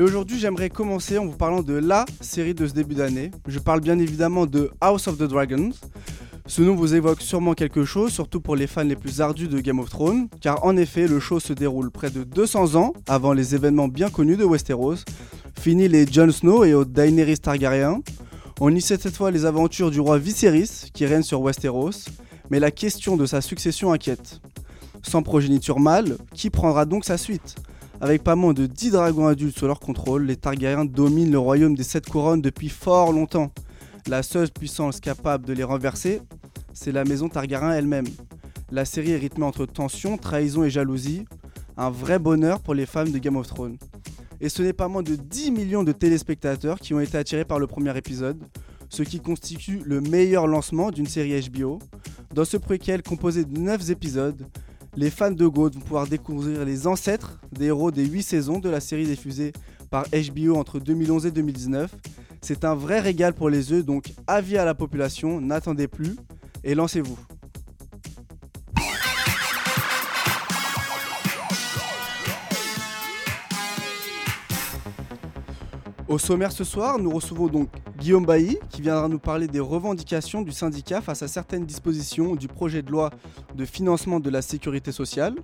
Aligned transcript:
Et 0.00 0.02
aujourd'hui, 0.02 0.38
j'aimerais 0.38 0.70
commencer 0.70 1.18
en 1.18 1.26
vous 1.26 1.36
parlant 1.36 1.60
de 1.60 1.74
LA 1.74 2.06
série 2.22 2.54
de 2.54 2.66
ce 2.66 2.72
début 2.72 2.94
d'année. 2.94 3.30
Je 3.46 3.58
parle 3.58 3.82
bien 3.82 3.98
évidemment 3.98 4.46
de 4.46 4.70
House 4.80 5.06
of 5.08 5.18
the 5.18 5.24
Dragons. 5.24 5.72
Ce 6.46 6.62
nom 6.62 6.74
vous 6.74 6.94
évoque 6.94 7.20
sûrement 7.20 7.52
quelque 7.52 7.84
chose, 7.84 8.10
surtout 8.10 8.40
pour 8.40 8.56
les 8.56 8.66
fans 8.66 8.82
les 8.82 8.96
plus 8.96 9.20
ardus 9.20 9.46
de 9.46 9.60
Game 9.60 9.78
of 9.78 9.90
Thrones, 9.90 10.28
car 10.40 10.64
en 10.64 10.78
effet, 10.78 11.06
le 11.06 11.20
show 11.20 11.38
se 11.38 11.52
déroule 11.52 11.90
près 11.90 12.08
de 12.08 12.24
200 12.24 12.76
ans 12.76 12.94
avant 13.08 13.34
les 13.34 13.54
événements 13.54 13.88
bien 13.88 14.08
connus 14.08 14.38
de 14.38 14.44
Westeros. 14.46 15.04
Fini 15.60 15.86
les 15.86 16.06
Jon 16.06 16.30
Snow 16.30 16.64
et 16.64 16.72
aux 16.72 16.86
Daenerys 16.86 17.36
Targaryen. 17.36 18.00
On 18.58 18.74
y 18.74 18.80
sait 18.80 18.96
cette 18.96 19.18
fois 19.18 19.30
les 19.30 19.44
aventures 19.44 19.90
du 19.90 20.00
roi 20.00 20.16
Viserys 20.16 20.88
qui 20.94 21.04
règne 21.04 21.22
sur 21.22 21.42
Westeros, 21.42 22.08
mais 22.48 22.58
la 22.58 22.70
question 22.70 23.18
de 23.18 23.26
sa 23.26 23.42
succession 23.42 23.92
inquiète. 23.92 24.40
Sans 25.02 25.22
progéniture 25.22 25.78
mâle, 25.78 26.16
qui 26.32 26.48
prendra 26.48 26.86
donc 26.86 27.04
sa 27.04 27.18
suite? 27.18 27.56
Avec 28.00 28.24
pas 28.24 28.34
moins 28.34 28.54
de 28.54 28.66
10 28.66 28.92
dragons 28.92 29.26
adultes 29.26 29.58
sous 29.58 29.66
leur 29.66 29.78
contrôle, 29.78 30.24
les 30.24 30.36
Targaryens 30.36 30.86
dominent 30.86 31.30
le 31.30 31.38
royaume 31.38 31.74
des 31.74 31.82
Sept 31.82 32.08
Couronnes 32.08 32.40
depuis 32.40 32.70
fort 32.70 33.12
longtemps. 33.12 33.52
La 34.06 34.22
seule 34.22 34.50
puissance 34.50 35.00
capable 35.00 35.44
de 35.44 35.52
les 35.52 35.64
renverser, 35.64 36.22
c'est 36.72 36.92
la 36.92 37.04
maison 37.04 37.28
Targaryen 37.28 37.72
elle-même. 37.72 38.06
La 38.70 38.86
série 38.86 39.10
est 39.10 39.18
rythmée 39.18 39.44
entre 39.44 39.66
tension, 39.66 40.16
trahison 40.16 40.64
et 40.64 40.70
jalousie. 40.70 41.26
Un 41.76 41.90
vrai 41.90 42.18
bonheur 42.18 42.60
pour 42.60 42.74
les 42.74 42.86
fans 42.86 43.04
de 43.04 43.18
Game 43.18 43.36
of 43.36 43.46
Thrones. 43.46 43.76
Et 44.40 44.48
ce 44.48 44.62
n'est 44.62 44.72
pas 44.72 44.88
moins 44.88 45.02
de 45.02 45.16
10 45.16 45.50
millions 45.50 45.84
de 45.84 45.92
téléspectateurs 45.92 46.78
qui 46.78 46.94
ont 46.94 47.00
été 47.00 47.18
attirés 47.18 47.44
par 47.44 47.58
le 47.58 47.66
premier 47.66 47.94
épisode, 47.98 48.38
ce 48.88 49.02
qui 49.02 49.20
constitue 49.20 49.82
le 49.84 50.00
meilleur 50.00 50.46
lancement 50.46 50.90
d'une 50.90 51.06
série 51.06 51.38
HBO. 51.50 51.78
Dans 52.34 52.46
ce 52.46 52.56
préquel 52.56 53.02
composé 53.02 53.44
de 53.44 53.58
9 53.58 53.90
épisodes, 53.90 54.46
les 54.96 55.10
fans 55.10 55.30
de 55.30 55.46
GOAT 55.46 55.70
vont 55.70 55.80
pouvoir 55.80 56.06
découvrir 56.06 56.64
les 56.64 56.86
ancêtres 56.86 57.40
des 57.52 57.66
héros 57.66 57.90
des 57.90 58.04
8 58.06 58.22
saisons 58.22 58.58
de 58.58 58.68
la 58.68 58.80
série 58.80 59.06
diffusée 59.06 59.52
par 59.90 60.06
HBO 60.10 60.56
entre 60.56 60.80
2011 60.80 61.26
et 61.26 61.30
2019. 61.30 61.94
C'est 62.42 62.64
un 62.64 62.74
vrai 62.74 63.00
régal 63.00 63.34
pour 63.34 63.50
les 63.50 63.70
yeux, 63.70 63.82
donc 63.82 64.12
avis 64.26 64.56
à 64.56 64.64
la 64.64 64.74
population, 64.74 65.40
n'attendez 65.40 65.88
plus 65.88 66.16
et 66.64 66.74
lancez-vous. 66.74 67.18
Au 76.10 76.18
sommaire 76.18 76.50
ce 76.50 76.64
soir, 76.64 76.98
nous 76.98 77.10
recevons 77.10 77.46
donc 77.46 77.68
Guillaume 77.96 78.26
Bailly 78.26 78.58
qui 78.68 78.82
viendra 78.82 79.06
nous 79.06 79.20
parler 79.20 79.46
des 79.46 79.60
revendications 79.60 80.42
du 80.42 80.50
syndicat 80.50 81.00
face 81.00 81.22
à 81.22 81.28
certaines 81.28 81.64
dispositions 81.64 82.34
du 82.34 82.48
projet 82.48 82.82
de 82.82 82.90
loi 82.90 83.10
de 83.54 83.64
financement 83.64 84.18
de 84.18 84.28
la 84.28 84.42
sécurité 84.42 84.90
sociale. 84.90 85.36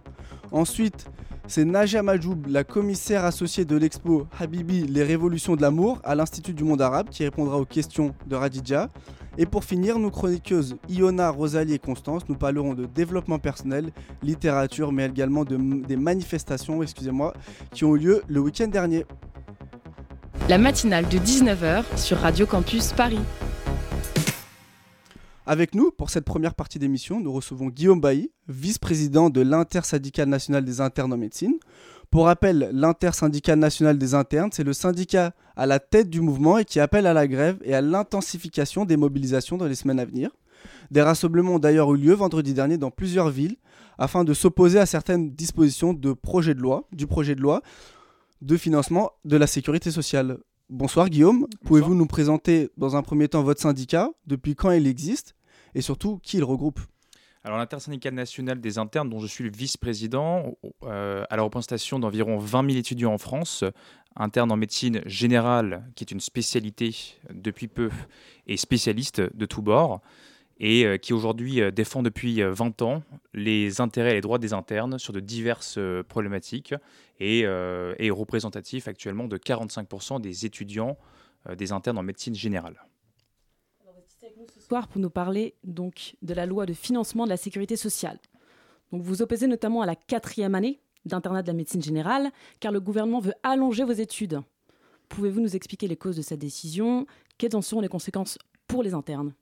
Ensuite, 0.50 1.06
c'est 1.46 1.64
Naja 1.64 2.02
Majoub, 2.02 2.48
la 2.48 2.64
commissaire 2.64 3.24
associée 3.24 3.64
de 3.64 3.76
l'expo 3.76 4.26
Habibi, 4.40 4.88
les 4.88 5.04
révolutions 5.04 5.54
de 5.54 5.62
l'amour 5.62 6.00
à 6.02 6.16
l'Institut 6.16 6.52
du 6.52 6.64
monde 6.64 6.82
arabe 6.82 7.10
qui 7.10 7.22
répondra 7.22 7.58
aux 7.58 7.64
questions 7.64 8.12
de 8.26 8.34
Radija. 8.34 8.90
Et 9.38 9.46
pour 9.46 9.62
finir, 9.62 10.00
nos 10.00 10.10
chroniqueuses 10.10 10.78
Iona, 10.88 11.30
Rosalie 11.30 11.74
et 11.74 11.78
Constance 11.78 12.22
nous 12.28 12.34
parleront 12.34 12.74
de 12.74 12.86
développement 12.86 13.38
personnel, 13.38 13.92
littérature, 14.20 14.90
mais 14.90 15.06
également 15.06 15.44
de, 15.44 15.56
des 15.86 15.96
manifestations 15.96 16.82
excusez-moi, 16.82 17.34
qui 17.70 17.84
ont 17.84 17.94
eu 17.94 18.00
lieu 18.00 18.22
le 18.26 18.40
week-end 18.40 18.66
dernier 18.66 19.04
la 20.48 20.58
matinale 20.58 21.08
de 21.08 21.18
19h 21.18 21.82
sur 21.96 22.18
Radio 22.18 22.46
Campus 22.46 22.92
Paris. 22.92 23.18
Avec 25.44 25.74
nous, 25.74 25.90
pour 25.90 26.10
cette 26.10 26.24
première 26.24 26.54
partie 26.54 26.78
d'émission, 26.78 27.18
nous 27.18 27.32
recevons 27.32 27.66
Guillaume 27.66 28.00
Bailly, 28.00 28.30
vice-président 28.46 29.28
de 29.28 29.40
l'Intersyndicale 29.40 30.28
nationale 30.28 30.64
des 30.64 30.80
internes 30.80 31.12
en 31.12 31.16
médecine. 31.16 31.54
Pour 32.12 32.26
rappel, 32.26 32.70
l'Intersyndicale 32.72 33.58
nationale 33.58 33.98
des 33.98 34.14
internes, 34.14 34.50
c'est 34.52 34.62
le 34.62 34.72
syndicat 34.72 35.32
à 35.56 35.66
la 35.66 35.80
tête 35.80 36.10
du 36.10 36.20
mouvement 36.20 36.58
et 36.58 36.64
qui 36.64 36.78
appelle 36.78 37.08
à 37.08 37.12
la 37.12 37.26
grève 37.26 37.58
et 37.64 37.74
à 37.74 37.80
l'intensification 37.80 38.84
des 38.84 38.96
mobilisations 38.96 39.56
dans 39.56 39.66
les 39.66 39.74
semaines 39.74 39.98
à 39.98 40.04
venir. 40.04 40.30
Des 40.92 41.02
rassemblements 41.02 41.54
ont 41.54 41.58
d'ailleurs 41.58 41.92
eu 41.92 41.98
lieu 41.98 42.14
vendredi 42.14 42.54
dernier 42.54 42.78
dans 42.78 42.92
plusieurs 42.92 43.30
villes 43.30 43.56
afin 43.98 44.22
de 44.22 44.32
s'opposer 44.32 44.78
à 44.78 44.86
certaines 44.86 45.30
dispositions 45.30 45.92
de 45.92 46.12
projet 46.12 46.54
de 46.54 46.60
loi, 46.60 46.86
du 46.92 47.08
projet 47.08 47.34
de 47.34 47.40
loi 47.40 47.62
de 48.42 48.56
financement 48.56 49.12
de 49.24 49.36
la 49.36 49.46
sécurité 49.46 49.90
sociale. 49.90 50.38
Bonsoir 50.68 51.08
Guillaume, 51.08 51.46
pouvez-vous 51.64 51.94
nous 51.94 52.06
présenter 52.06 52.70
dans 52.76 52.96
un 52.96 53.02
premier 53.02 53.28
temps 53.28 53.42
votre 53.42 53.60
syndicat, 53.60 54.10
depuis 54.26 54.54
quand 54.54 54.70
il 54.72 54.86
existe 54.86 55.34
et 55.74 55.80
surtout 55.80 56.18
qui 56.22 56.38
il 56.38 56.44
regroupe? 56.44 56.80
Alors 57.44 57.58
l'intersyndicale 57.58 58.14
nationale 58.14 58.60
des 58.60 58.78
internes, 58.78 59.08
dont 59.08 59.20
je 59.20 59.28
suis 59.28 59.44
le 59.44 59.50
vice-président, 59.50 60.56
euh, 60.82 61.24
à 61.30 61.36
la 61.36 61.42
représentation 61.42 62.00
d'environ 62.00 62.38
20 62.38 62.66
000 62.70 62.78
étudiants 62.78 63.12
en 63.12 63.18
France, 63.18 63.62
internes 64.16 64.50
en 64.50 64.56
médecine 64.56 65.00
générale, 65.06 65.88
qui 65.94 66.02
est 66.02 66.10
une 66.10 66.20
spécialité 66.20 66.96
depuis 67.32 67.68
peu, 67.68 67.90
et 68.48 68.56
spécialistes 68.56 69.20
de 69.20 69.46
tous 69.46 69.62
bords 69.62 70.00
et 70.58 70.84
euh, 70.84 70.96
qui 70.96 71.12
aujourd'hui 71.12 71.60
euh, 71.60 71.70
défend 71.70 72.02
depuis 72.02 72.42
20 72.42 72.82
euh, 72.82 72.84
ans 72.84 73.02
les 73.34 73.80
intérêts 73.80 74.12
et 74.12 74.14
les 74.14 74.20
droits 74.20 74.38
des 74.38 74.52
internes 74.52 74.98
sur 74.98 75.12
de 75.12 75.20
diverses 75.20 75.78
problématiques 76.08 76.74
et 77.20 77.40
est 77.40 78.10
représentatif 78.10 78.88
actuellement 78.88 79.26
de 79.26 79.38
45% 79.38 80.20
des 80.20 80.44
étudiants 80.44 80.98
des 81.56 81.72
internes 81.72 81.98
en 81.98 82.02
médecine 82.02 82.34
générale. 82.34 82.82
Vous 83.84 84.46
ce 84.54 84.60
soir 84.60 84.88
pour 84.88 85.00
nous 85.00 85.10
parler 85.10 85.54
donc 85.64 86.16
de 86.22 86.34
la 86.34 86.46
loi 86.46 86.66
de 86.66 86.72
financement 86.72 87.24
de 87.24 87.30
la 87.30 87.36
sécurité 87.36 87.76
sociale. 87.76 88.18
Donc 88.92 89.02
vous 89.02 89.22
opposez 89.22 89.46
notamment 89.46 89.82
à 89.82 89.86
la 89.86 89.96
quatrième 89.96 90.54
année 90.54 90.80
d'internat 91.04 91.42
de 91.42 91.46
la 91.46 91.54
médecine 91.54 91.82
générale, 91.82 92.30
car 92.60 92.72
le 92.72 92.80
gouvernement 92.80 93.20
veut 93.20 93.34
allonger 93.42 93.84
vos 93.84 93.92
études. 93.92 94.40
Pouvez-vous 95.08 95.40
nous 95.40 95.56
expliquer 95.56 95.86
les 95.86 95.96
causes 95.96 96.16
de 96.16 96.22
cette 96.22 96.40
décision? 96.40 97.06
Quelles 97.38 97.56
en 97.56 97.62
sont 97.62 97.80
les 97.80 97.88
conséquences 97.88 98.38
pour 98.66 98.82
les 98.82 98.92
internes? 98.92 99.32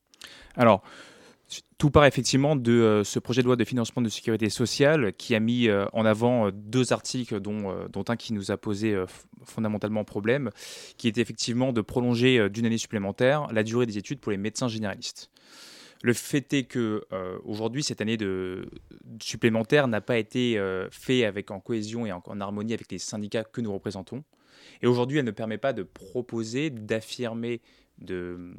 Alors, 0.57 0.83
tout 1.79 1.91
part 1.91 2.07
effectivement 2.07 2.57
de 2.57 2.73
euh, 2.73 3.05
ce 3.05 3.19
projet 3.19 3.43
de 3.43 3.47
loi 3.47 3.57
de 3.57 3.65
financement 3.65 4.03
de 4.03 4.09
sécurité 4.09 4.49
sociale 4.49 5.12
qui 5.12 5.35
a 5.35 5.41
mis 5.41 5.69
euh, 5.69 5.87
en 5.93 6.05
avant 6.05 6.47
euh, 6.47 6.51
deux 6.51 6.93
articles, 6.93 7.41
dont, 7.41 7.75
un 8.09 8.17
qui 8.17 8.33
nous 8.33 8.51
a 8.51 8.57
posé 8.57 8.97
fondamentalement 9.45 10.05
problème, 10.05 10.51
qui 10.97 11.09
est 11.09 11.19
effectivement 11.19 11.73
de 11.73 11.81
prolonger 11.81 12.49
d'une 12.49 12.67
année 12.67 12.79
supplémentaire 12.79 13.49
la 13.53 13.63
durée 13.63 13.87
des 13.87 13.99
études 13.99 14.21
pour 14.21 14.33
les 14.33 14.39
médecins 14.39 14.69
généralistes. 14.69 15.31
Le 16.03 16.13
fait 16.13 16.53
est 16.53 16.65
que 16.65 17.03
aujourd'hui, 17.45 17.83
cette 17.83 18.01
année 18.03 18.19
de, 18.19 18.69
supplémentaire 19.23 19.89
n'a 19.89 20.03
pas 20.03 20.19
été 20.19 20.61
faite 20.91 21.25
avec 21.25 21.51
en 21.51 21.61
cohésion 21.61 22.05
et 22.05 22.13
en, 22.13 22.23
harmonie 22.41 22.75
avec 22.75 22.93
les 22.93 22.99
syndicats 22.99 23.45
que 23.45 23.61
nous 23.63 23.73
représentons. 23.73 24.23
Et 24.83 24.87
aujourd'hui, 24.87 25.19
elle 25.19 25.25
ne 25.25 25.31
permet 25.31 25.59
pas 25.59 25.73
de 25.73 25.83
proposer, 25.83 26.69
d'affirmer, 26.69 27.63
de, 27.99 28.55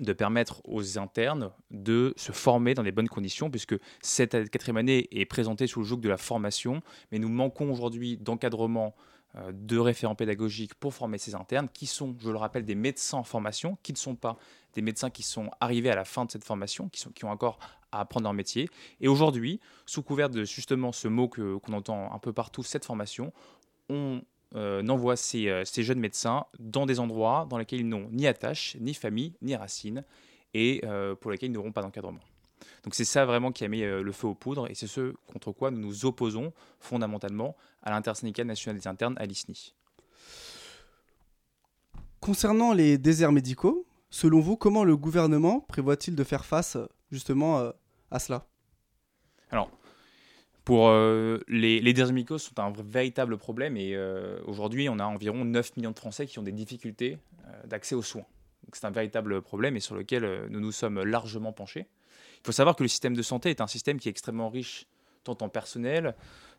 de 0.00 0.12
permettre 0.12 0.60
aux 0.64 0.98
internes 0.98 1.50
de 1.70 2.14
se 2.16 2.32
former 2.32 2.74
dans 2.74 2.82
les 2.82 2.92
bonnes 2.92 3.08
conditions, 3.08 3.50
puisque 3.50 3.76
cette 4.00 4.50
quatrième 4.50 4.76
année 4.76 5.08
est 5.10 5.26
présentée 5.26 5.66
sous 5.66 5.80
le 5.80 5.86
joug 5.86 5.98
de 5.98 6.08
la 6.08 6.16
formation, 6.16 6.80
mais 7.12 7.18
nous 7.18 7.28
manquons 7.28 7.70
aujourd'hui 7.70 8.16
d'encadrement 8.16 8.94
euh, 9.36 9.52
de 9.52 9.76
référents 9.76 10.14
pédagogiques 10.14 10.74
pour 10.74 10.94
former 10.94 11.18
ces 11.18 11.34
internes, 11.34 11.68
qui 11.72 11.86
sont, 11.86 12.16
je 12.18 12.30
le 12.30 12.38
rappelle, 12.38 12.64
des 12.64 12.74
médecins 12.74 13.18
en 13.18 13.24
formation, 13.24 13.76
qui 13.82 13.92
ne 13.92 13.98
sont 13.98 14.14
pas 14.14 14.38
des 14.74 14.82
médecins 14.82 15.10
qui 15.10 15.22
sont 15.22 15.50
arrivés 15.60 15.90
à 15.90 15.96
la 15.96 16.04
fin 16.04 16.24
de 16.24 16.30
cette 16.30 16.44
formation, 16.44 16.88
qui, 16.88 17.00
sont, 17.00 17.10
qui 17.10 17.24
ont 17.24 17.30
encore 17.30 17.58
à 17.92 18.00
apprendre 18.00 18.24
leur 18.24 18.34
métier. 18.34 18.68
Et 19.00 19.08
aujourd'hui, 19.08 19.60
sous 19.84 20.02
couvert 20.02 20.30
de 20.30 20.44
justement 20.44 20.92
ce 20.92 21.08
mot 21.08 21.28
qu'on 21.28 21.72
entend 21.72 22.12
un 22.12 22.18
peu 22.18 22.32
partout, 22.32 22.62
cette 22.62 22.84
formation, 22.84 23.32
on 23.88 24.22
euh, 24.54 24.82
n'envoie 24.82 25.14
euh, 25.34 25.64
ces, 25.64 25.82
jeunes 25.82 26.00
médecins 26.00 26.46
dans 26.58 26.86
des 26.86 27.00
endroits 27.00 27.46
dans 27.50 27.58
lesquels 27.58 27.80
ils 27.80 27.88
n'ont 27.88 28.08
ni 28.10 28.26
attache, 28.26 28.76
ni 28.80 28.94
famille, 28.94 29.34
ni 29.42 29.54
racines, 29.54 30.04
et 30.54 30.80
euh, 30.84 31.14
pour 31.14 31.30
lesquels 31.30 31.50
ils 31.50 31.52
n'auront 31.52 31.72
pas 31.72 31.82
d'encadrement. 31.82 32.20
Donc 32.84 32.94
c'est 32.94 33.04
ça 33.04 33.26
vraiment 33.26 33.52
qui 33.52 33.64
a 33.64 33.68
mis 33.68 33.82
le 33.82 34.12
feu 34.12 34.28
aux 34.28 34.34
poudres, 34.34 34.66
et 34.70 34.74
c'est 34.74 34.86
ce 34.86 35.14
contre 35.26 35.52
quoi 35.52 35.70
nous 35.70 35.80
nous 35.80 36.06
opposons 36.06 36.52
fondamentalement 36.80 37.56
à 37.82 37.90
l'intersyndicale 37.90 38.46
nationale 38.46 38.80
des 38.80 38.88
internes, 38.88 39.16
à 39.18 39.26
l'ISNI. 39.26 39.74
Concernant 42.20 42.72
les 42.72 42.96
déserts 42.96 43.32
médicaux, 43.32 43.86
selon 44.10 44.40
vous, 44.40 44.56
comment 44.56 44.84
le 44.84 44.96
gouvernement 44.96 45.60
prévoit-il 45.60 46.14
de 46.14 46.24
faire 46.24 46.44
face 46.44 46.78
justement 47.10 47.72
à 48.10 48.18
cela? 48.18 48.46
Alors, 49.50 49.70
pour 50.68 50.90
euh, 50.90 51.38
les, 51.48 51.80
les 51.80 51.96
sont 51.96 52.58
un 52.58 52.70
véritable 52.76 53.38
problème 53.38 53.78
et 53.78 53.94
euh, 53.94 54.38
aujourd'hui 54.44 54.90
on 54.90 54.98
a 54.98 55.06
environ 55.06 55.46
9 55.46 55.78
millions 55.78 55.92
de 55.92 55.98
Français 55.98 56.26
qui 56.26 56.38
ont 56.38 56.42
des 56.42 56.52
difficultés 56.52 57.16
euh, 57.46 57.66
d'accès 57.66 57.94
aux 57.94 58.02
soins. 58.02 58.26
C'est 58.74 58.84
un 58.84 58.90
véritable 58.90 59.40
problème 59.40 59.78
et 59.78 59.80
sur 59.80 59.94
lequel 59.94 60.46
nous 60.50 60.60
nous 60.60 60.70
sommes 60.70 61.02
largement 61.02 61.54
penchés. 61.54 61.86
Il 62.34 62.40
faut 62.44 62.52
savoir 62.52 62.76
que 62.76 62.82
le 62.82 62.88
système 62.90 63.16
de 63.16 63.22
santé 63.22 63.48
est 63.48 63.62
un 63.62 63.66
système 63.66 63.98
qui 63.98 64.08
est 64.08 64.10
extrêmement 64.10 64.50
riche, 64.50 64.86
tant 65.24 65.38
en 65.40 65.48
personnel, 65.48 66.14